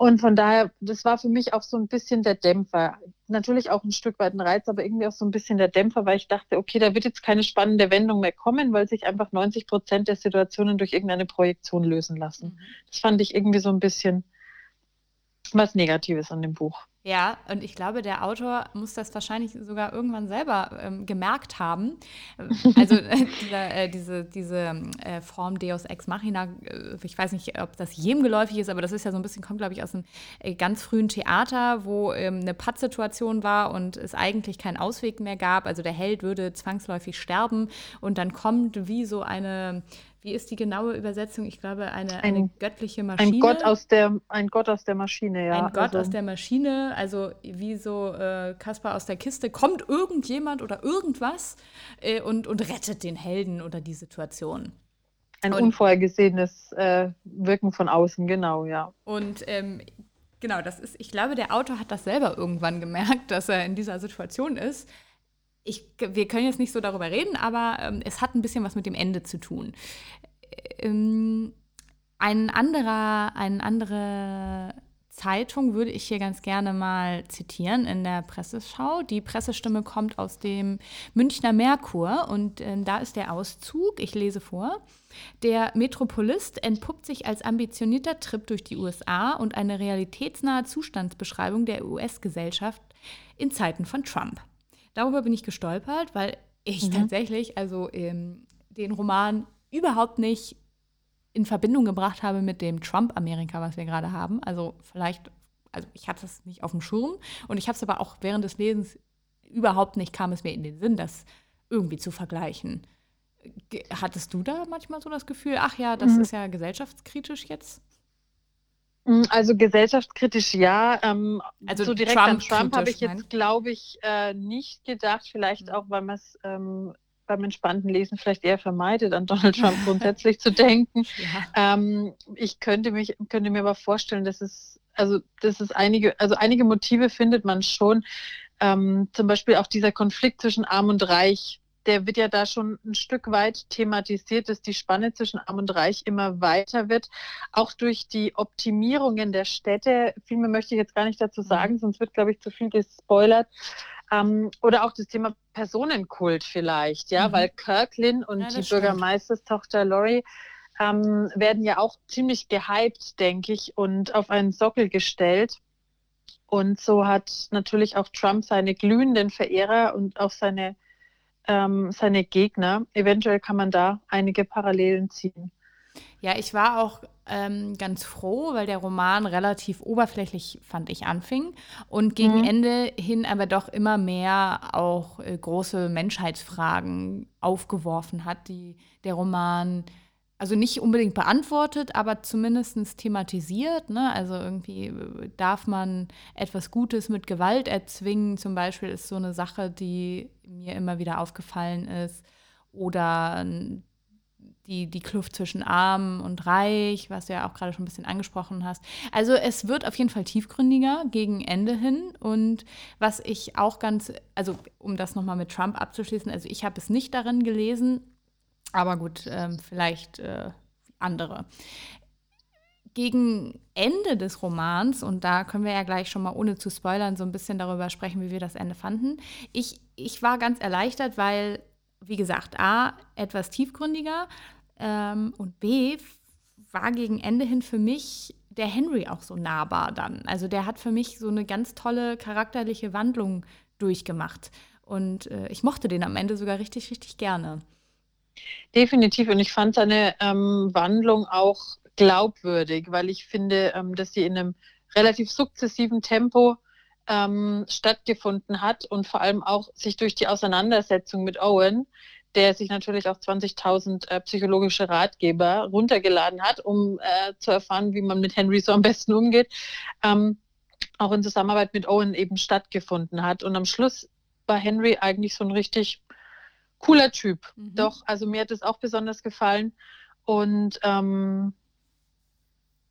Und 0.00 0.18
von 0.18 0.34
daher, 0.34 0.70
das 0.80 1.04
war 1.04 1.18
für 1.18 1.28
mich 1.28 1.52
auch 1.52 1.60
so 1.60 1.76
ein 1.76 1.86
bisschen 1.86 2.22
der 2.22 2.34
Dämpfer. 2.34 2.96
Natürlich 3.28 3.68
auch 3.68 3.84
ein 3.84 3.92
Stück 3.92 4.18
weit 4.18 4.32
ein 4.32 4.40
Reiz, 4.40 4.66
aber 4.66 4.82
irgendwie 4.82 5.06
auch 5.06 5.12
so 5.12 5.26
ein 5.26 5.30
bisschen 5.30 5.58
der 5.58 5.68
Dämpfer, 5.68 6.06
weil 6.06 6.16
ich 6.16 6.26
dachte, 6.26 6.56
okay, 6.56 6.78
da 6.78 6.94
wird 6.94 7.04
jetzt 7.04 7.22
keine 7.22 7.42
spannende 7.42 7.90
Wendung 7.90 8.20
mehr 8.20 8.32
kommen, 8.32 8.72
weil 8.72 8.88
sich 8.88 9.04
einfach 9.04 9.30
90 9.32 9.66
Prozent 9.66 10.08
der 10.08 10.16
Situationen 10.16 10.78
durch 10.78 10.94
irgendeine 10.94 11.26
Projektion 11.26 11.84
lösen 11.84 12.16
lassen. 12.16 12.54
Mhm. 12.54 12.58
Das 12.90 13.00
fand 13.00 13.20
ich 13.20 13.34
irgendwie 13.34 13.58
so 13.58 13.68
ein 13.68 13.78
bisschen 13.78 14.24
was 15.52 15.74
Negatives 15.74 16.30
an 16.30 16.40
dem 16.40 16.54
Buch. 16.54 16.86
Ja, 17.02 17.38
und 17.48 17.64
ich 17.64 17.74
glaube, 17.74 18.02
der 18.02 18.24
Autor 18.24 18.66
muss 18.74 18.92
das 18.92 19.14
wahrscheinlich 19.14 19.52
sogar 19.52 19.94
irgendwann 19.94 20.28
selber 20.28 20.78
ähm, 20.82 21.06
gemerkt 21.06 21.58
haben. 21.58 21.96
Also 22.76 22.96
äh, 22.96 23.26
diese, 23.40 23.56
äh, 23.56 23.88
diese, 23.88 24.24
diese 24.24 24.82
äh, 25.02 25.22
Form 25.22 25.58
Deus 25.58 25.86
Ex 25.86 26.06
Machina, 26.08 26.48
äh, 26.62 26.96
ich 27.02 27.16
weiß 27.16 27.32
nicht, 27.32 27.58
ob 27.58 27.74
das 27.78 27.96
jedem 27.96 28.22
geläufig 28.22 28.58
ist, 28.58 28.68
aber 28.68 28.82
das 28.82 28.92
ist 28.92 29.04
ja 29.04 29.12
so 29.12 29.16
ein 29.16 29.22
bisschen, 29.22 29.42
kommt, 29.42 29.60
glaube 29.60 29.72
ich, 29.72 29.82
aus 29.82 29.94
einem 29.94 30.04
äh, 30.40 30.54
ganz 30.54 30.82
frühen 30.82 31.08
Theater, 31.08 31.86
wo 31.86 32.12
ähm, 32.12 32.40
eine 32.40 32.52
Pattsituation 32.52 33.42
war 33.42 33.72
und 33.72 33.96
es 33.96 34.14
eigentlich 34.14 34.58
keinen 34.58 34.76
Ausweg 34.76 35.20
mehr 35.20 35.36
gab. 35.36 35.64
Also 35.64 35.80
der 35.80 35.92
Held 35.92 36.22
würde 36.22 36.52
zwangsläufig 36.52 37.18
sterben 37.18 37.70
und 38.02 38.18
dann 38.18 38.34
kommt 38.34 38.88
wie 38.88 39.06
so 39.06 39.22
eine 39.22 39.82
wie 40.22 40.34
ist 40.34 40.50
die 40.50 40.56
genaue 40.56 40.94
Übersetzung? 40.94 41.46
Ich 41.46 41.60
glaube, 41.60 41.92
eine, 41.92 42.22
eine 42.22 42.38
ein, 42.38 42.50
göttliche 42.58 43.02
Maschine. 43.02 43.36
Ein 43.36 43.40
Gott 43.40 43.64
aus 43.64 43.88
der, 43.88 44.16
ein 44.28 44.48
Gott 44.48 44.68
aus 44.68 44.84
der 44.84 44.94
Maschine, 44.94 45.46
ja. 45.46 45.66
Ein 45.66 45.72
Gott 45.72 45.94
also. 45.94 45.98
aus 46.00 46.10
der 46.10 46.20
Maschine, 46.20 46.89
also 46.90 47.32
wie 47.42 47.76
so 47.76 48.12
äh, 48.12 48.54
Kaspar 48.58 48.94
aus 48.94 49.06
der 49.06 49.16
Kiste, 49.16 49.50
kommt 49.50 49.88
irgendjemand 49.88 50.62
oder 50.62 50.82
irgendwas 50.82 51.56
äh, 52.00 52.20
und, 52.20 52.46
und 52.46 52.68
rettet 52.68 53.02
den 53.02 53.16
Helden 53.16 53.62
oder 53.62 53.80
die 53.80 53.94
Situation. 53.94 54.72
Ein 55.42 55.54
und, 55.54 55.62
unvorhergesehenes 55.62 56.72
äh, 56.72 57.10
Wirken 57.24 57.72
von 57.72 57.88
außen, 57.88 58.26
genau, 58.26 58.66
ja. 58.66 58.92
Und 59.04 59.42
ähm, 59.46 59.80
genau, 60.40 60.60
das 60.60 60.78
ist, 60.78 60.96
ich 60.98 61.10
glaube, 61.10 61.34
der 61.34 61.54
Autor 61.54 61.78
hat 61.78 61.90
das 61.90 62.04
selber 62.04 62.36
irgendwann 62.36 62.80
gemerkt, 62.80 63.30
dass 63.30 63.48
er 63.48 63.64
in 63.64 63.74
dieser 63.74 63.98
Situation 63.98 64.56
ist 64.56 64.88
ich, 65.64 65.86
wir 65.98 66.26
können 66.28 66.46
jetzt 66.46 66.58
nicht 66.58 66.72
so 66.72 66.80
darüber 66.80 67.10
reden, 67.10 67.36
aber 67.36 67.76
ähm, 67.80 68.00
es 68.04 68.20
hat 68.20 68.34
ein 68.34 68.42
bisschen 68.42 68.64
was 68.64 68.74
mit 68.74 68.86
dem 68.86 68.94
Ende 68.94 69.22
zu 69.22 69.38
tun. 69.38 69.72
Ähm, 70.78 71.52
ein 72.18 72.50
anderer, 72.50 73.36
eine 73.36 73.62
andere 73.62 74.74
Zeitung 75.20 75.74
würde 75.74 75.90
ich 75.90 76.04
hier 76.04 76.18
ganz 76.18 76.40
gerne 76.40 76.72
mal 76.72 77.24
zitieren 77.28 77.84
in 77.84 78.04
der 78.04 78.22
Presseschau. 78.22 79.02
Die 79.02 79.20
Pressestimme 79.20 79.82
kommt 79.82 80.18
aus 80.18 80.38
dem 80.38 80.78
Münchner 81.12 81.52
Merkur 81.52 82.28
und 82.30 82.62
äh, 82.62 82.80
da 82.82 82.98
ist 82.98 83.16
der 83.16 83.30
Auszug, 83.30 84.00
ich 84.00 84.14
lese 84.14 84.40
vor. 84.40 84.80
Der 85.42 85.72
Metropolist 85.74 86.64
entpuppt 86.64 87.04
sich 87.04 87.26
als 87.26 87.42
ambitionierter 87.42 88.18
Trip 88.18 88.46
durch 88.46 88.64
die 88.64 88.78
USA 88.78 89.32
und 89.32 89.56
eine 89.56 89.78
realitätsnahe 89.78 90.64
Zustandsbeschreibung 90.64 91.66
der 91.66 91.84
US-Gesellschaft 91.84 92.80
in 93.36 93.50
Zeiten 93.50 93.84
von 93.84 94.04
Trump. 94.04 94.40
Darüber 94.94 95.20
bin 95.20 95.34
ich 95.34 95.42
gestolpert, 95.42 96.14
weil 96.14 96.38
ich 96.64 96.86
mhm. 96.86 96.92
tatsächlich 96.92 97.58
also 97.58 97.90
ähm, 97.92 98.46
den 98.70 98.92
Roman 98.92 99.46
überhaupt 99.70 100.18
nicht 100.18 100.56
in 101.32 101.46
Verbindung 101.46 101.84
gebracht 101.84 102.22
habe 102.22 102.42
mit 102.42 102.60
dem 102.60 102.80
Trump-Amerika, 102.80 103.60
was 103.60 103.76
wir 103.76 103.84
gerade 103.84 104.12
haben. 104.12 104.42
Also 104.42 104.74
vielleicht, 104.92 105.30
also 105.72 105.86
ich 105.94 106.08
hatte 106.08 106.26
es 106.26 106.44
nicht 106.44 106.62
auf 106.62 106.72
dem 106.72 106.80
Schirm 106.80 107.16
und 107.48 107.56
ich 107.56 107.68
habe 107.68 107.76
es 107.76 107.82
aber 107.82 108.00
auch 108.00 108.16
während 108.20 108.44
des 108.44 108.58
Lesens 108.58 108.98
überhaupt 109.44 109.96
nicht, 109.96 110.12
kam 110.12 110.32
es 110.32 110.44
mir 110.44 110.52
in 110.52 110.62
den 110.62 110.78
Sinn, 110.78 110.96
das 110.96 111.24
irgendwie 111.68 111.98
zu 111.98 112.10
vergleichen. 112.10 112.86
Hattest 113.90 114.34
du 114.34 114.42
da 114.42 114.64
manchmal 114.68 115.00
so 115.00 115.08
das 115.08 115.26
Gefühl, 115.26 115.56
ach 115.58 115.78
ja, 115.78 115.96
das 115.96 116.12
mhm. 116.12 116.20
ist 116.20 116.32
ja 116.32 116.46
gesellschaftskritisch 116.46 117.46
jetzt? 117.46 117.80
Mm, 119.04 119.22
also 119.30 119.56
gesellschaftskritisch 119.56 120.54
ja. 120.54 121.00
Ähm, 121.02 121.40
also 121.66 121.84
so 121.84 121.94
direkt 121.94 122.16
Trump 122.16 122.28
an 122.28 122.38
Trump 122.40 122.76
habe 122.76 122.90
ich 122.90 123.00
jetzt, 123.00 123.30
glaube 123.30 123.70
ich, 123.70 123.98
äh, 124.02 124.34
nicht 124.34 124.84
gedacht. 124.84 125.28
Vielleicht 125.30 125.68
mhm. 125.68 125.72
auch, 125.72 125.84
weil 125.88 126.02
man 126.02 126.16
es 126.16 126.38
ähm, 126.44 126.92
beim 127.30 127.44
entspannten 127.44 127.88
Lesen 127.88 128.18
vielleicht 128.18 128.42
eher 128.42 128.58
vermeidet, 128.58 129.12
an 129.12 129.24
Donald 129.24 129.56
Trump 129.56 129.76
grundsätzlich 129.84 130.40
zu 130.40 130.50
denken. 130.50 131.04
Ja. 131.16 131.74
Ähm, 131.74 132.12
ich 132.34 132.58
könnte 132.58 132.90
mich, 132.90 133.16
könnte 133.28 133.50
mir 133.50 133.60
aber 133.60 133.76
vorstellen, 133.76 134.24
dass 134.24 134.40
es, 134.40 134.80
also, 134.94 135.20
dass 135.40 135.60
es 135.60 135.70
einige, 135.70 136.18
also 136.18 136.34
einige 136.34 136.64
Motive 136.64 137.08
findet 137.08 137.44
man 137.44 137.62
schon. 137.62 138.04
Ähm, 138.58 139.08
zum 139.12 139.28
Beispiel 139.28 139.54
auch 139.56 139.68
dieser 139.68 139.92
Konflikt 139.92 140.40
zwischen 140.40 140.64
Arm 140.64 140.88
und 140.88 141.08
Reich 141.08 141.60
der 141.86 142.06
wird 142.06 142.16
ja 142.16 142.28
da 142.28 142.46
schon 142.46 142.78
ein 142.84 142.94
Stück 142.94 143.30
weit 143.30 143.68
thematisiert, 143.70 144.48
dass 144.48 144.60
die 144.60 144.74
Spanne 144.74 145.12
zwischen 145.12 145.38
Arm 145.38 145.58
und 145.58 145.74
Reich 145.74 146.02
immer 146.04 146.40
weiter 146.40 146.88
wird, 146.88 147.08
auch 147.52 147.72
durch 147.72 148.06
die 148.08 148.34
Optimierungen 148.36 149.32
der 149.32 149.44
Städte. 149.44 150.14
Viel 150.24 150.36
mehr 150.36 150.50
möchte 150.50 150.74
ich 150.74 150.78
jetzt 150.78 150.94
gar 150.94 151.04
nicht 151.04 151.20
dazu 151.20 151.42
sagen, 151.42 151.74
mhm. 151.74 151.78
sonst 151.78 152.00
wird, 152.00 152.14
glaube 152.14 152.32
ich, 152.32 152.40
zu 152.40 152.50
viel 152.50 152.70
gespoilert. 152.70 153.48
Ähm, 154.12 154.50
oder 154.60 154.84
auch 154.84 154.92
das 154.92 155.06
Thema 155.06 155.34
Personenkult 155.52 156.44
vielleicht, 156.44 157.10
ja, 157.10 157.28
mhm. 157.28 157.32
weil 157.32 157.48
Kirklin 157.48 158.24
und 158.24 158.40
ja, 158.40 158.48
die 158.48 158.68
Bürgermeisterstochter 158.68 159.84
Lori 159.84 160.24
ähm, 160.80 161.30
werden 161.34 161.62
ja 161.62 161.78
auch 161.78 161.96
ziemlich 162.08 162.48
gehypt, 162.48 163.20
denke 163.20 163.52
ich, 163.52 163.76
und 163.76 164.14
auf 164.14 164.30
einen 164.30 164.52
Sockel 164.52 164.88
gestellt. 164.88 165.58
Und 166.46 166.80
so 166.80 167.06
hat 167.06 167.48
natürlich 167.52 167.96
auch 167.96 168.08
Trump 168.08 168.44
seine 168.44 168.74
glühenden 168.74 169.30
Verehrer 169.30 169.94
und 169.94 170.18
auch 170.18 170.32
seine 170.32 170.74
ähm, 171.48 171.92
seine 171.92 172.24
Gegner. 172.24 172.86
Eventuell 172.92 173.40
kann 173.40 173.56
man 173.56 173.70
da 173.70 174.00
einige 174.08 174.44
Parallelen 174.44 175.10
ziehen. 175.10 175.50
Ja, 176.20 176.36
ich 176.36 176.54
war 176.54 176.82
auch 176.82 177.02
ähm, 177.26 177.76
ganz 177.78 178.04
froh, 178.04 178.54
weil 178.54 178.66
der 178.66 178.78
Roman 178.78 179.26
relativ 179.26 179.80
oberflächlich, 179.80 180.60
fand 180.62 180.90
ich, 180.90 181.06
anfing 181.06 181.54
und 181.88 182.14
gegen 182.14 182.38
mhm. 182.38 182.44
Ende 182.44 182.92
hin 182.98 183.24
aber 183.24 183.46
doch 183.46 183.68
immer 183.68 183.98
mehr 183.98 184.60
auch 184.72 185.20
äh, 185.20 185.36
große 185.36 185.88
Menschheitsfragen 185.88 187.28
aufgeworfen 187.40 188.24
hat, 188.24 188.48
die 188.48 188.76
der 189.04 189.14
Roman 189.14 189.84
also 190.40 190.54
nicht 190.54 190.80
unbedingt 190.80 191.12
beantwortet, 191.12 191.94
aber 191.94 192.22
zumindest 192.22 192.96
thematisiert. 192.96 193.90
Ne? 193.90 194.10
Also 194.10 194.34
irgendwie 194.34 194.86
äh, 194.86 195.30
darf 195.36 195.66
man 195.66 196.08
etwas 196.34 196.70
Gutes 196.70 197.10
mit 197.10 197.26
Gewalt 197.26 197.68
erzwingen, 197.68 198.38
zum 198.38 198.54
Beispiel 198.54 198.88
ist 198.88 199.06
so 199.06 199.16
eine 199.16 199.34
Sache, 199.34 199.70
die 199.70 200.30
mir 200.48 200.76
immer 200.76 200.98
wieder 200.98 201.20
aufgefallen 201.20 201.86
ist. 201.88 202.24
Oder 202.72 203.44
die, 204.66 204.86
die 204.86 205.00
Kluft 205.00 205.36
zwischen 205.36 205.62
arm 205.62 206.22
und 206.22 206.46
reich, 206.46 207.10
was 207.10 207.26
du 207.26 207.34
ja 207.34 207.46
auch 207.46 207.52
gerade 207.52 207.74
schon 207.74 207.82
ein 207.82 207.86
bisschen 207.86 208.06
angesprochen 208.06 208.64
hast. 208.64 208.82
Also 209.12 209.34
es 209.34 209.68
wird 209.68 209.86
auf 209.86 209.96
jeden 209.96 210.08
Fall 210.08 210.24
tiefgründiger 210.24 211.04
gegen 211.10 211.42
Ende 211.42 211.76
hin. 211.76 212.14
Und 212.18 212.64
was 212.98 213.20
ich 213.20 213.58
auch 213.58 213.78
ganz, 213.78 214.10
also 214.34 214.56
um 214.78 214.96
das 214.96 215.14
nochmal 215.14 215.36
mit 215.36 215.50
Trump 215.50 215.78
abzuschließen, 215.78 216.32
also 216.32 216.48
ich 216.48 216.64
habe 216.64 216.80
es 216.80 216.88
nicht 216.88 217.12
darin 217.12 217.42
gelesen, 217.42 218.00
aber 218.72 218.96
gut, 218.96 219.24
ähm, 219.26 219.58
vielleicht 219.58 220.18
äh, 220.18 220.50
andere. 220.98 221.46
Gegen 222.94 223.60
Ende 223.74 224.16
des 224.16 224.42
Romans, 224.42 225.02
und 225.02 225.22
da 225.22 225.44
können 225.44 225.64
wir 225.64 225.72
ja 225.72 225.84
gleich 225.84 226.10
schon 226.10 226.22
mal 226.22 226.32
ohne 226.32 226.56
zu 226.56 226.70
spoilern 226.70 227.16
so 227.16 227.24
ein 227.24 227.32
bisschen 227.32 227.58
darüber 227.58 227.88
sprechen, 227.88 228.20
wie 228.20 228.30
wir 228.30 228.40
das 228.40 228.56
Ende 228.56 228.74
fanden. 228.74 229.18
Ich, 229.52 229.80
ich 229.94 230.22
war 230.22 230.38
ganz 230.38 230.60
erleichtert, 230.60 231.16
weil, 231.16 231.62
wie 232.00 232.16
gesagt, 232.16 232.58
A, 232.58 232.94
etwas 233.14 233.50
tiefgründiger 233.50 234.28
ähm, 234.78 235.32
und 235.38 235.60
B, 235.60 235.98
war 236.72 236.92
gegen 236.92 237.20
Ende 237.20 237.44
hin 237.44 237.62
für 237.62 237.78
mich 237.78 238.34
der 238.50 238.66
Henry 238.66 239.06
auch 239.06 239.22
so 239.22 239.36
nahbar 239.36 239.92
dann. 239.92 240.22
Also 240.26 240.48
der 240.48 240.66
hat 240.66 240.78
für 240.78 240.90
mich 240.90 241.18
so 241.18 241.28
eine 241.28 241.44
ganz 241.44 241.74
tolle 241.74 242.16
charakterliche 242.16 242.92
Wandlung 242.92 243.46
durchgemacht. 243.78 244.50
Und 244.82 245.30
äh, 245.30 245.48
ich 245.48 245.62
mochte 245.62 245.88
den 245.88 246.02
am 246.02 246.16
Ende 246.16 246.36
sogar 246.36 246.58
richtig, 246.58 246.90
richtig 246.90 247.16
gerne. 247.16 247.60
Definitiv. 248.74 249.28
Und 249.28 249.40
ich 249.40 249.52
fand 249.52 249.74
seine 249.74 250.14
ähm, 250.20 250.70
Wandlung 250.72 251.26
auch 251.26 251.60
glaubwürdig, 251.96 252.90
weil 252.90 253.10
ich 253.10 253.26
finde, 253.26 253.72
ähm, 253.74 253.94
dass 253.94 254.12
sie 254.12 254.24
in 254.24 254.38
einem 254.38 254.54
relativ 254.94 255.30
sukzessiven 255.30 256.02
Tempo 256.02 256.56
ähm, 257.06 257.66
stattgefunden 257.68 258.60
hat 258.60 258.84
und 258.84 259.06
vor 259.06 259.20
allem 259.20 259.42
auch 259.42 259.68
sich 259.74 259.96
durch 259.96 260.14
die 260.14 260.28
Auseinandersetzung 260.28 261.24
mit 261.24 261.40
Owen, 261.40 261.86
der 262.34 262.54
sich 262.54 262.68
natürlich 262.68 263.08
auch 263.08 263.18
20.000 263.18 264.08
äh, 264.08 264.20
psychologische 264.20 264.88
Ratgeber 264.88 265.68
runtergeladen 265.70 266.42
hat, 266.42 266.60
um 266.60 267.00
äh, 267.00 267.34
zu 267.38 267.50
erfahren, 267.50 267.92
wie 267.92 268.02
man 268.02 268.20
mit 268.20 268.36
Henry 268.36 268.60
so 268.60 268.72
am 268.72 268.82
besten 268.82 269.12
umgeht, 269.12 269.52
ähm, 270.02 270.38
auch 270.98 271.12
in 271.12 271.22
Zusammenarbeit 271.22 271.74
mit 271.74 271.88
Owen 271.88 272.14
eben 272.14 272.36
stattgefunden 272.36 273.22
hat. 273.22 273.42
Und 273.42 273.56
am 273.56 273.64
Schluss 273.64 274.08
war 274.46 274.58
Henry 274.58 274.98
eigentlich 275.00 275.34
so 275.34 275.44
ein 275.44 275.50
richtig 275.50 276.02
cooler 276.80 277.12
Typ. 277.12 277.46
Mhm. 277.54 277.76
Doch, 277.76 278.02
also 278.06 278.26
mir 278.26 278.40
hat 278.40 278.50
es 278.50 278.62
auch 278.62 278.78
besonders 278.78 279.22
gefallen. 279.22 279.72
Und 280.24 280.80
ähm, 280.82 281.54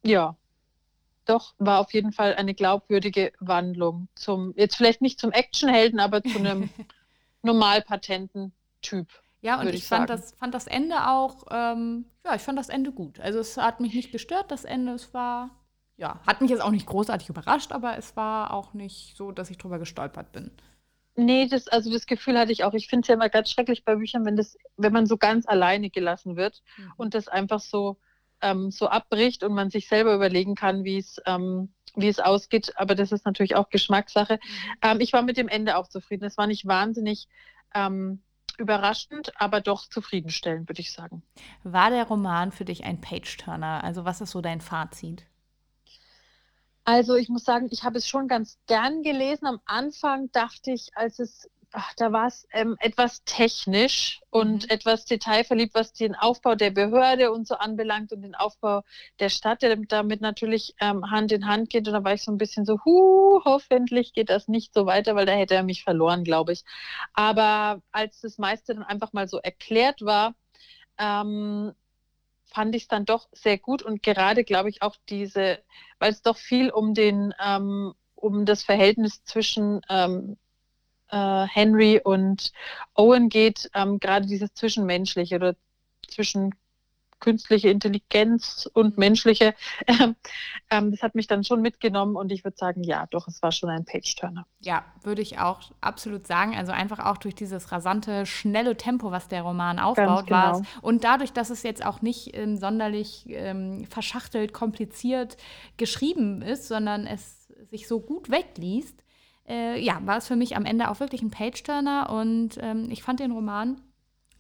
ja, 0.03 0.35
doch, 1.25 1.53
war 1.59 1.79
auf 1.79 1.93
jeden 1.93 2.11
Fall 2.11 2.35
eine 2.35 2.53
glaubwürdige 2.53 3.33
Wandlung 3.39 4.07
zum, 4.15 4.53
jetzt 4.55 4.77
vielleicht 4.77 5.01
nicht 5.01 5.19
zum 5.19 5.31
Actionhelden, 5.31 5.99
aber 5.99 6.23
zu 6.23 6.39
einem 6.39 6.69
normal 7.43 7.81
patenten 7.81 8.53
Typ. 8.81 9.07
Ja, 9.41 9.59
und 9.59 9.67
ich, 9.67 9.75
ich 9.75 9.85
fand, 9.85 10.09
das, 10.09 10.33
fand 10.33 10.53
das 10.53 10.67
Ende 10.67 11.07
auch, 11.07 11.45
ähm, 11.51 12.05
ja, 12.25 12.35
ich 12.35 12.41
fand 12.41 12.57
das 12.57 12.69
Ende 12.69 12.91
gut. 12.91 13.19
Also 13.19 13.39
es 13.39 13.57
hat 13.57 13.79
mich 13.79 13.93
nicht 13.93 14.11
gestört, 14.11 14.51
das 14.51 14.65
Ende, 14.65 14.93
es 14.93 15.13
war, 15.13 15.51
ja, 15.97 16.19
hat 16.25 16.41
mich 16.41 16.49
jetzt 16.49 16.61
auch 16.61 16.71
nicht 16.71 16.87
großartig 16.87 17.29
überrascht, 17.29 17.71
aber 17.71 17.97
es 17.97 18.15
war 18.15 18.53
auch 18.53 18.73
nicht 18.73 19.15
so, 19.15 19.31
dass 19.31 19.49
ich 19.49 19.57
drüber 19.57 19.79
gestolpert 19.79 20.31
bin. 20.31 20.51
Nee, 21.19 21.47
das, 21.47 21.67
also 21.67 21.91
das 21.91 22.05
Gefühl 22.05 22.39
hatte 22.39 22.51
ich 22.51 22.63
auch. 22.63 22.73
Ich 22.73 22.87
finde 22.87 23.01
es 23.01 23.07
ja 23.09 23.15
immer 23.15 23.29
ganz 23.29 23.51
schrecklich 23.51 23.83
bei 23.83 23.95
Büchern, 23.95 24.25
wenn 24.25 24.37
das, 24.37 24.57
wenn 24.77 24.93
man 24.93 25.05
so 25.05 25.17
ganz 25.17 25.47
alleine 25.47 25.89
gelassen 25.89 26.37
wird 26.37 26.61
mhm. 26.77 26.93
und 26.95 27.13
das 27.13 27.27
einfach 27.27 27.59
so, 27.59 27.97
ähm, 28.41 28.71
so 28.71 28.87
abbricht 28.87 29.43
und 29.43 29.53
man 29.53 29.69
sich 29.69 29.89
selber 29.89 30.15
überlegen 30.15 30.55
kann, 30.55 30.85
wie 30.85 30.97
es 30.97 31.21
ähm, 31.25 31.73
wie 31.95 32.07
es 32.07 32.19
ausgeht, 32.19 32.71
aber 32.77 32.95
das 32.95 33.11
ist 33.11 33.25
natürlich 33.25 33.55
auch 33.55 33.69
Geschmackssache. 33.69 34.35
Mhm. 34.35 34.73
Ähm, 34.81 34.99
ich 35.01 35.11
war 35.11 35.21
mit 35.21 35.37
dem 35.37 35.47
Ende 35.47 35.75
auch 35.75 35.87
zufrieden. 35.87 36.23
Es 36.23 36.37
war 36.37 36.47
nicht 36.47 36.65
wahnsinnig 36.65 37.27
ähm, 37.73 38.21
überraschend, 38.57 39.31
aber 39.35 39.59
doch 39.59 39.87
zufriedenstellend, 39.87 40.69
würde 40.69 40.81
ich 40.81 40.93
sagen. 40.93 41.23
War 41.63 41.89
der 41.89 42.05
Roman 42.05 42.51
für 42.51 42.65
dich 42.65 42.83
ein 42.83 43.01
Page-Turner? 43.01 43.83
Also 43.83 44.05
was 44.05 44.21
ist 44.21 44.31
so 44.31 44.41
dein 44.41 44.61
Fazit? 44.61 45.25
Also 46.83 47.15
ich 47.15 47.29
muss 47.29 47.43
sagen, 47.43 47.67
ich 47.71 47.83
habe 47.83 47.97
es 47.97 48.07
schon 48.07 48.27
ganz 48.27 48.57
gern 48.67 49.03
gelesen. 49.03 49.45
Am 49.45 49.59
Anfang 49.65 50.31
dachte 50.31 50.71
ich, 50.71 50.89
als 50.95 51.19
es 51.19 51.49
ach, 51.71 51.93
da 51.95 52.11
war 52.11 52.27
es 52.27 52.47
ähm, 52.51 52.75
etwas 52.79 53.23
technisch 53.23 54.21
und 54.29 54.63
mhm. 54.63 54.69
etwas 54.69 55.05
detailverliebt, 55.05 55.73
was 55.75 55.93
den 55.93 56.15
Aufbau 56.15 56.55
der 56.55 56.71
Behörde 56.71 57.31
und 57.31 57.47
so 57.47 57.55
anbelangt 57.55 58.11
und 58.11 58.21
den 58.21 58.35
Aufbau 58.35 58.83
der 59.19 59.29
Stadt, 59.29 59.61
der 59.61 59.75
damit 59.75 60.21
natürlich 60.21 60.75
ähm, 60.79 61.09
Hand 61.11 61.31
in 61.31 61.47
Hand 61.47 61.69
geht. 61.69 61.87
Und 61.87 61.93
da 61.93 62.03
war 62.03 62.13
ich 62.13 62.23
so 62.23 62.31
ein 62.31 62.37
bisschen 62.37 62.65
so, 62.65 62.79
hu, 62.85 63.41
hoffentlich 63.45 64.13
geht 64.13 64.29
das 64.29 64.47
nicht 64.47 64.73
so 64.73 64.85
weiter, 64.85 65.15
weil 65.15 65.25
da 65.25 65.33
hätte 65.33 65.55
er 65.55 65.63
mich 65.63 65.83
verloren, 65.83 66.23
glaube 66.23 66.53
ich. 66.53 66.63
Aber 67.13 67.81
als 67.91 68.21
das 68.21 68.37
meiste 68.37 68.73
dann 68.73 68.83
einfach 68.83 69.13
mal 69.13 69.27
so 69.27 69.37
erklärt 69.37 70.01
war, 70.01 70.35
ähm, 70.97 71.73
fand 72.51 72.75
ich 72.75 72.83
es 72.83 72.87
dann 72.87 73.05
doch 73.05 73.29
sehr 73.31 73.57
gut 73.57 73.81
und 73.83 74.03
gerade, 74.03 74.43
glaube 74.43 74.69
ich, 74.69 74.81
auch 74.81 74.95
diese, 75.09 75.59
weil 75.99 76.11
es 76.11 76.21
doch 76.21 76.37
viel 76.37 76.69
um 76.69 76.93
den, 76.93 77.33
ähm, 77.43 77.93
um 78.15 78.45
das 78.45 78.63
Verhältnis 78.63 79.23
zwischen 79.23 79.81
ähm, 79.89 80.37
äh, 81.09 81.45
Henry 81.47 82.01
und 82.03 82.51
Owen 82.95 83.29
geht, 83.29 83.69
ähm, 83.73 83.99
gerade 83.99 84.25
dieses 84.25 84.53
Zwischenmenschliche 84.53 85.35
oder 85.35 85.55
zwischen 86.07 86.55
künstliche 87.19 87.69
Intelligenz 87.69 88.69
und 88.73 88.97
mhm. 88.97 88.99
menschliche, 88.99 89.53
ähm, 89.87 90.15
ähm, 90.69 90.91
das 90.91 91.01
hat 91.01 91.15
mich 91.15 91.27
dann 91.27 91.43
schon 91.43 91.61
mitgenommen 91.61 92.15
und 92.15 92.31
ich 92.31 92.43
würde 92.43 92.57
sagen, 92.57 92.83
ja, 92.83 93.05
doch, 93.11 93.27
es 93.27 93.41
war 93.41 93.51
schon 93.51 93.69
ein 93.69 93.85
Page-Turner. 93.85 94.45
Ja, 94.59 94.85
würde 95.03 95.21
ich 95.21 95.39
auch 95.39 95.61
absolut 95.81 96.27
sagen. 96.27 96.55
Also 96.55 96.71
einfach 96.71 96.99
auch 96.99 97.17
durch 97.17 97.35
dieses 97.35 97.71
rasante, 97.71 98.25
schnelle 98.25 98.77
Tempo, 98.77 99.11
was 99.11 99.27
der 99.27 99.43
Roman 99.43 99.79
aufbaut, 99.79 100.27
genau. 100.27 100.37
war 100.37 100.51
es. 100.59 100.67
Und 100.81 101.03
dadurch, 101.03 101.33
dass 101.33 101.49
es 101.49 101.63
jetzt 101.63 101.85
auch 101.85 102.01
nicht 102.01 102.35
ähm, 102.35 102.57
sonderlich 102.57 103.25
ähm, 103.27 103.85
verschachtelt, 103.85 104.53
kompliziert 104.53 105.37
geschrieben 105.77 106.41
ist, 106.41 106.67
sondern 106.67 107.07
es 107.07 107.47
sich 107.69 107.87
so 107.87 107.99
gut 107.99 108.29
wegliest, 108.29 109.03
äh, 109.47 109.79
ja, 109.79 109.99
war 110.05 110.17
es 110.17 110.27
für 110.27 110.35
mich 110.35 110.55
am 110.55 110.65
Ende 110.65 110.89
auch 110.89 110.99
wirklich 110.99 111.21
ein 111.21 111.31
Page-Turner 111.31 112.09
und 112.09 112.57
ähm, 112.61 112.89
ich 112.91 113.03
fand 113.03 113.19
den 113.19 113.31
Roman 113.31 113.81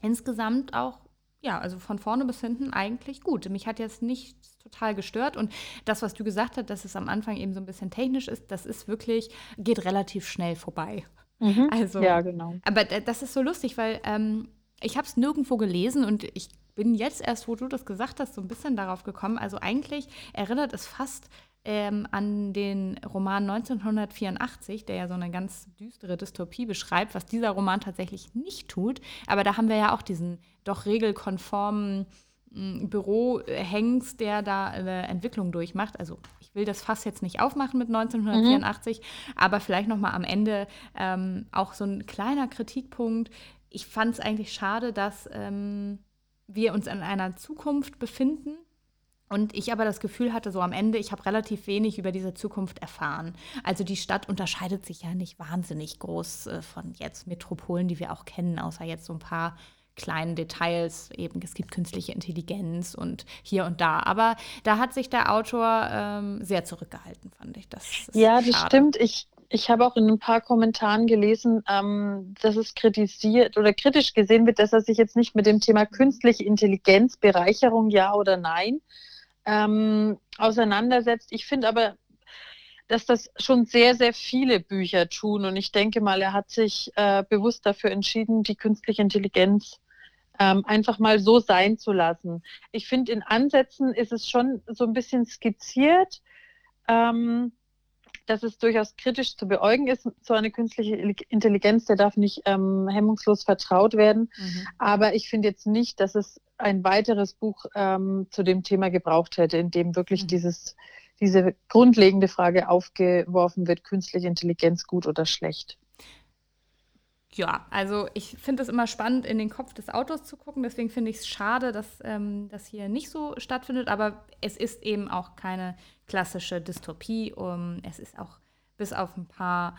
insgesamt 0.01 0.73
auch, 0.73 0.99
ja, 1.41 1.59
also 1.59 1.79
von 1.79 1.99
vorne 1.99 2.25
bis 2.25 2.41
hinten 2.41 2.73
eigentlich 2.73 3.21
gut. 3.21 3.49
Mich 3.49 3.67
hat 3.67 3.79
jetzt 3.79 4.01
nichts 4.01 4.57
total 4.57 4.93
gestört 4.93 5.37
und 5.37 5.51
das, 5.85 6.01
was 6.01 6.13
du 6.13 6.23
gesagt 6.23 6.57
hast, 6.57 6.69
dass 6.69 6.85
es 6.85 6.95
am 6.95 7.07
Anfang 7.07 7.37
eben 7.37 7.53
so 7.53 7.59
ein 7.59 7.65
bisschen 7.65 7.91
technisch 7.91 8.27
ist, 8.27 8.51
das 8.51 8.65
ist 8.65 8.87
wirklich, 8.87 9.29
geht 9.57 9.85
relativ 9.85 10.27
schnell 10.27 10.55
vorbei. 10.55 11.05
Mhm. 11.39 11.69
Also, 11.71 12.01
ja, 12.01 12.21
genau. 12.21 12.55
Aber 12.65 12.83
das 12.83 13.23
ist 13.23 13.33
so 13.33 13.41
lustig, 13.41 13.77
weil 13.77 14.01
ähm, 14.03 14.49
ich 14.81 14.97
habe 14.97 15.07
es 15.07 15.17
nirgendwo 15.17 15.57
gelesen 15.57 16.03
und 16.03 16.25
ich 16.33 16.49
bin 16.75 16.95
jetzt 16.95 17.21
erst, 17.21 17.47
wo 17.47 17.55
du 17.55 17.67
das 17.67 17.85
gesagt 17.85 18.19
hast, 18.19 18.35
so 18.35 18.41
ein 18.41 18.47
bisschen 18.47 18.75
darauf 18.75 19.03
gekommen. 19.03 19.37
Also 19.37 19.57
eigentlich 19.59 20.07
erinnert 20.33 20.73
es 20.73 20.85
fast 20.85 21.29
ähm, 21.65 22.07
an 22.11 22.53
den 22.53 22.97
Roman 22.99 23.49
1984, 23.49 24.85
der 24.85 24.95
ja 24.95 25.07
so 25.07 25.13
eine 25.13 25.29
ganz 25.29 25.67
düstere 25.79 26.15
Dystopie 26.15 26.65
beschreibt, 26.65 27.15
was 27.15 27.25
dieser 27.25 27.51
Roman 27.51 27.81
tatsächlich 27.81 28.33
nicht 28.33 28.69
tut. 28.69 29.01
Aber 29.27 29.43
da 29.43 29.57
haben 29.57 29.67
wir 29.67 29.75
ja 29.75 29.93
auch 29.93 30.01
diesen 30.01 30.39
doch 30.69 30.85
regelkonformen 30.85 32.05
hm, 32.53 32.89
Bürohengst, 32.89 34.19
der 34.19 34.41
da 34.41 34.67
eine 34.67 35.07
Entwicklung 35.07 35.51
durchmacht. 35.51 35.99
Also 35.99 36.19
ich 36.39 36.53
will 36.55 36.65
das 36.65 36.81
Fass 36.81 37.03
jetzt 37.03 37.21
nicht 37.21 37.41
aufmachen 37.41 37.77
mit 37.77 37.89
1984, 37.89 38.99
mhm. 38.99 39.33
aber 39.35 39.59
vielleicht 39.59 39.89
noch 39.89 39.97
mal 39.97 40.11
am 40.11 40.23
Ende 40.23 40.67
ähm, 40.97 41.47
auch 41.51 41.73
so 41.73 41.83
ein 41.83 42.05
kleiner 42.05 42.47
Kritikpunkt. 42.47 43.29
Ich 43.69 43.85
fand 43.85 44.13
es 44.13 44.19
eigentlich 44.19 44.53
schade, 44.53 44.93
dass 44.93 45.29
ähm, 45.31 45.99
wir 46.47 46.73
uns 46.73 46.87
in 46.87 47.01
einer 47.01 47.35
Zukunft 47.35 47.99
befinden, 47.99 48.57
und 49.29 49.55
ich 49.55 49.71
aber 49.71 49.85
das 49.85 49.99
Gefühl 49.99 50.33
hatte, 50.33 50.51
so 50.51 50.59
am 50.59 50.71
Ende, 50.71 50.97
ich 50.97 51.11
habe 51.11 51.25
relativ 51.25 51.67
wenig 51.67 51.99
über 51.99 52.11
diese 52.11 52.33
Zukunft 52.33 52.79
erfahren. 52.79 53.33
Also 53.63 53.83
die 53.83 53.95
Stadt 53.95 54.27
unterscheidet 54.27 54.85
sich 54.85 55.03
ja 55.03 55.13
nicht 55.13 55.37
wahnsinnig 55.37 55.99
groß 55.99 56.47
äh, 56.47 56.61
von 56.63 56.93
jetzt 56.93 57.27
Metropolen, 57.27 57.87
die 57.87 57.99
wir 57.99 58.11
auch 58.11 58.25
kennen, 58.25 58.57
außer 58.57 58.83
jetzt 58.83 59.05
so 59.05 59.13
ein 59.13 59.19
paar 59.19 59.55
kleinen 59.99 60.35
Details. 60.35 61.09
Eben, 61.15 61.41
es 61.43 61.53
gibt 61.53 61.71
künstliche 61.71 62.13
Intelligenz 62.13 62.95
und 62.95 63.25
hier 63.43 63.65
und 63.65 63.81
da. 63.81 63.99
Aber 63.99 64.35
da 64.63 64.77
hat 64.77 64.93
sich 64.93 65.09
der 65.09 65.31
Autor 65.31 65.89
ähm, 65.91 66.43
sehr 66.43 66.63
zurückgehalten, 66.63 67.31
fand 67.31 67.57
ich. 67.57 67.67
Das 67.67 68.09
ja, 68.13 68.37
das 68.37 68.49
schade. 68.49 68.65
stimmt. 68.65 68.95
Ich, 68.95 69.27
ich 69.49 69.69
habe 69.69 69.85
auch 69.85 69.95
in 69.95 70.09
ein 70.09 70.19
paar 70.19 70.41
Kommentaren 70.41 71.05
gelesen, 71.05 71.63
ähm, 71.69 72.33
dass 72.41 72.55
es 72.55 72.75
kritisiert 72.75 73.57
oder 73.57 73.73
kritisch 73.73 74.13
gesehen 74.13 74.47
wird, 74.47 74.59
dass 74.59 74.73
er 74.73 74.81
sich 74.81 74.97
jetzt 74.97 75.15
nicht 75.15 75.35
mit 75.35 75.45
dem 75.45 75.59
Thema 75.59 75.85
künstliche 75.85 76.45
Intelligenz, 76.45 77.17
Bereicherung, 77.17 77.89
ja 77.89 78.13
oder 78.13 78.37
nein, 78.37 78.81
ähm, 79.45 80.17
auseinandersetzt. 80.37 81.27
Ich 81.31 81.45
finde 81.45 81.67
aber, 81.67 81.95
dass 82.87 83.05
das 83.05 83.29
schon 83.37 83.65
sehr, 83.65 83.95
sehr 83.95 84.13
viele 84.13 84.59
Bücher 84.59 85.09
tun. 85.09 85.45
Und 85.45 85.55
ich 85.57 85.71
denke 85.71 86.01
mal, 86.01 86.21
er 86.21 86.33
hat 86.33 86.49
sich 86.49 86.91
äh, 86.95 87.23
bewusst 87.27 87.65
dafür 87.65 87.91
entschieden, 87.91 88.43
die 88.43 88.55
künstliche 88.55 89.01
Intelligenz 89.01 89.79
ähm, 90.39 90.65
einfach 90.65 90.99
mal 90.99 91.19
so 91.19 91.39
sein 91.39 91.77
zu 91.77 91.91
lassen. 91.91 92.43
Ich 92.71 92.87
finde, 92.87 93.11
in 93.11 93.21
Ansätzen 93.21 93.93
ist 93.93 94.11
es 94.11 94.27
schon 94.27 94.61
so 94.67 94.85
ein 94.85 94.93
bisschen 94.93 95.25
skizziert. 95.25 96.21
Ähm, 96.87 97.51
dass 98.29 98.43
es 98.43 98.59
durchaus 98.59 98.95
kritisch 98.95 99.35
zu 99.35 99.47
beäugen 99.47 99.87
ist. 99.87 100.07
So 100.21 100.35
eine 100.35 100.51
künstliche 100.51 100.95
Intelligenz, 101.29 101.85
der 101.85 101.95
darf 101.95 102.15
nicht 102.15 102.43
ähm, 102.45 102.87
hemmungslos 102.87 103.43
vertraut 103.43 103.95
werden. 103.95 104.29
Mhm. 104.37 104.67
Aber 104.77 105.15
ich 105.15 105.29
finde 105.29 105.47
jetzt 105.47 105.65
nicht, 105.65 105.99
dass 105.99 106.15
es 106.15 106.39
ein 106.57 106.83
weiteres 106.83 107.33
Buch 107.33 107.65
ähm, 107.75 108.27
zu 108.29 108.43
dem 108.43 108.63
Thema 108.63 108.89
gebraucht 108.89 109.37
hätte, 109.37 109.57
in 109.57 109.71
dem 109.71 109.95
wirklich 109.95 110.23
mhm. 110.23 110.27
dieses, 110.27 110.75
diese 111.19 111.55
grundlegende 111.69 112.27
Frage 112.27 112.69
aufgeworfen 112.69 113.67
wird, 113.67 113.83
künstliche 113.83 114.27
Intelligenz 114.27 114.85
gut 114.85 115.07
oder 115.07 115.25
schlecht. 115.25 115.77
Ja, 117.33 117.67
also 117.69 118.07
ich 118.15 118.37
finde 118.39 118.63
es 118.63 118.69
immer 118.69 118.87
spannend, 118.87 119.25
in 119.25 119.37
den 119.37 119.49
Kopf 119.49 119.73
des 119.73 119.89
Autors 119.89 120.23
zu 120.23 120.35
gucken. 120.35 120.63
Deswegen 120.63 120.89
finde 120.89 121.11
ich 121.11 121.17
es 121.17 121.27
schade, 121.27 121.71
dass 121.71 121.99
ähm, 122.03 122.49
das 122.49 122.65
hier 122.65 122.89
nicht 122.89 123.09
so 123.09 123.35
stattfindet. 123.37 123.87
Aber 123.87 124.25
es 124.41 124.57
ist 124.57 124.81
eben 124.83 125.07
auch 125.09 125.35
keine 125.35 125.75
klassische 126.07 126.59
Dystopie. 126.59 127.33
Um, 127.33 127.81
es 127.83 127.99
ist 127.99 128.17
auch 128.17 128.39
bis 128.77 128.93
auf 128.93 129.15
ein 129.15 129.27
paar, 129.27 129.75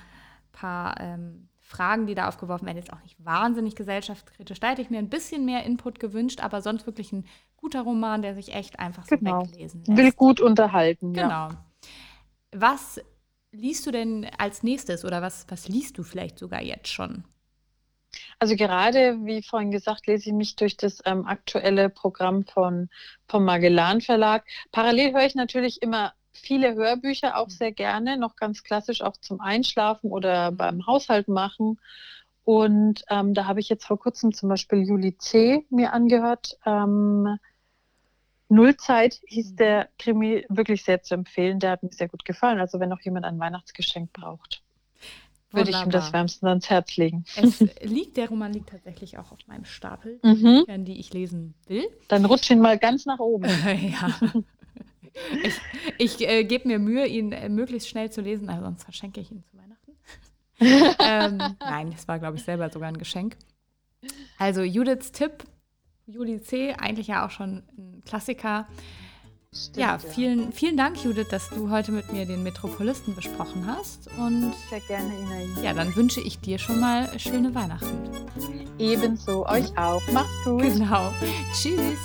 paar 0.53 1.01
ähm, 1.01 1.49
Fragen, 1.59 2.07
die 2.07 2.15
da 2.15 2.29
aufgeworfen 2.29 2.67
werden, 2.67 2.79
jetzt 2.79 2.93
auch 2.93 3.03
nicht 3.03 3.25
wahnsinnig 3.25 3.75
gesellschaftskritisch. 3.75 4.61
Da 4.61 4.71
hätte 4.71 4.83
ich 4.83 4.91
mir 4.91 4.99
ein 4.99 5.09
bisschen 5.09 5.45
mehr 5.45 5.65
Input 5.65 5.99
gewünscht, 5.99 6.41
aber 6.41 6.63
sonst 6.63 6.87
wirklich 6.87 7.13
ein 7.13 7.25
guter 7.57 7.83
Roman, 7.83 8.23
der 8.23 8.35
sich 8.35 8.55
echt 8.55 8.79
einfach 8.79 9.07
so 9.07 9.17
genau. 9.17 9.43
weglesen 9.43 9.85
lässt. 9.85 9.99
Will 9.99 10.13
gut 10.13 10.41
unterhalten. 10.41 11.13
Genau. 11.13 11.49
Ja. 11.49 11.65
Was 12.53 13.01
liest 13.53 13.87
du 13.87 13.91
denn 13.91 14.27
als 14.39 14.63
nächstes 14.63 15.05
oder 15.05 15.21
was, 15.23 15.47
was 15.49 15.69
liest 15.69 15.99
du 15.99 16.03
vielleicht 16.03 16.39
sogar 16.39 16.63
jetzt 16.63 16.89
schon? 16.89 17.25
Also 18.41 18.57
gerade, 18.57 19.19
wie 19.27 19.43
vorhin 19.43 19.71
gesagt, 19.71 20.07
lese 20.07 20.31
ich 20.31 20.35
mich 20.35 20.57
durch 20.57 20.79
das 20.79 21.03
ähm, 21.05 21.27
aktuelle 21.27 21.91
Programm 21.91 22.47
von, 22.47 22.89
vom 23.29 23.45
Magellan 23.45 24.01
Verlag. 24.01 24.47
Parallel 24.73 25.13
höre 25.13 25.27
ich 25.27 25.35
natürlich 25.35 25.83
immer 25.83 26.15
viele 26.33 26.75
Hörbücher 26.75 27.37
auch 27.37 27.49
mhm. 27.49 27.51
sehr 27.51 27.73
gerne, 27.73 28.17
noch 28.17 28.37
ganz 28.37 28.63
klassisch 28.63 29.03
auch 29.03 29.19
zum 29.19 29.43
Einschlafen 29.43 30.11
oder 30.11 30.53
beim 30.53 30.87
Haushalt 30.87 31.29
machen. 31.29 31.79
Und 32.45 33.05
ähm, 33.11 33.35
da 33.35 33.45
habe 33.45 33.61
ich 33.61 33.69
jetzt 33.69 33.85
vor 33.85 33.99
kurzem 33.99 34.33
zum 34.33 34.49
Beispiel 34.49 34.89
Juli 34.89 35.19
C. 35.19 35.67
mir 35.69 35.93
angehört. 35.93 36.59
Ähm, 36.65 37.37
Nullzeit 38.49 39.21
hieß 39.27 39.53
mhm. 39.53 39.57
der 39.57 39.89
Krimi 39.99 40.47
wirklich 40.49 40.83
sehr 40.83 41.03
zu 41.03 41.13
empfehlen. 41.13 41.61
Der 41.61 41.73
hat 41.73 41.83
mir 41.83 41.93
sehr 41.93 42.09
gut 42.09 42.25
gefallen. 42.25 42.59
Also 42.59 42.81
wenn 42.81 42.89
noch 42.89 43.03
jemand 43.03 43.27
ein 43.27 43.39
Weihnachtsgeschenk 43.39 44.15
braucht, 44.15 44.60
würde 45.53 45.71
ich 45.71 45.83
ihm 45.83 45.91
das 45.91 46.13
wärmstens 46.13 46.49
ans 46.49 46.71
Herz 46.71 46.97
legen. 46.97 47.25
Es 47.37 47.61
liegt, 47.83 48.17
der 48.17 48.29
Roman 48.29 48.53
liegt 48.53 48.71
tatsächlich 48.71 49.19
auch 49.19 49.33
auf 49.33 49.39
meinem 49.47 49.65
Stapel, 49.65 50.21
mhm. 50.23 50.65
die 50.85 51.01
ich 51.01 51.13
lesen 51.13 51.55
will. 51.67 51.85
Dann 52.09 52.25
rutsch 52.25 52.51
ihn 52.51 52.61
mal 52.61 52.79
ganz 52.79 53.07
nach 53.07 53.19
oben. 53.19 53.45
ja. 53.65 54.19
Ich, 55.43 55.61
ich 55.99 56.29
äh, 56.29 56.45
gebe 56.45 56.69
mir 56.69 56.79
Mühe, 56.79 57.07
ihn 57.07 57.33
äh, 57.33 57.49
möglichst 57.49 57.89
schnell 57.89 58.11
zu 58.11 58.21
lesen, 58.21 58.49
also 58.49 58.63
sonst 58.65 58.85
verschenke 58.85 59.21
ich 59.21 59.31
ihn 59.33 59.43
zu 59.43 59.57
Weihnachten. 59.57 59.93
ähm, 61.01 61.57
nein, 61.61 61.91
das 61.91 62.07
war, 62.07 62.19
glaube 62.19 62.37
ich, 62.37 62.45
selber 62.45 62.71
sogar 62.71 62.89
ein 62.89 62.99
Geschenk. 62.99 63.37
Also 64.39 64.63
Judiths 64.63 65.13
Tipp, 65.13 65.45
Juli 66.07 66.41
C., 66.41 66.75
eigentlich 66.75 67.09
ja 67.09 67.27
auch 67.27 67.31
schon 67.31 67.63
ein 67.77 68.03
Klassiker. 68.05 68.69
Stimmt, 69.53 69.79
ja, 69.79 69.99
vielen, 69.99 70.45
ja. 70.45 70.51
vielen 70.53 70.77
Dank, 70.77 71.03
Judith, 71.03 71.27
dass 71.29 71.49
du 71.49 71.71
heute 71.71 71.91
mit 71.91 72.13
mir 72.13 72.25
den 72.25 72.45
Metropolisten 72.45 73.17
besprochen 73.17 73.67
hast. 73.67 74.09
Und 74.17 74.55
Sehr 74.69 74.79
gerne, 74.81 75.13
Ina. 75.13 75.61
Ja, 75.63 75.75
dann 75.75 75.95
wünsche 75.97 76.21
ich 76.21 76.39
dir 76.39 76.57
schon 76.57 76.79
mal 76.79 77.19
schöne 77.19 77.53
Weihnachten. 77.53 77.99
Ebenso, 78.79 79.45
euch 79.49 79.77
auch. 79.77 80.03
Mach's 80.13 80.31
gut. 80.45 80.63
Genau. 80.63 81.13
Tschüss. 81.53 81.99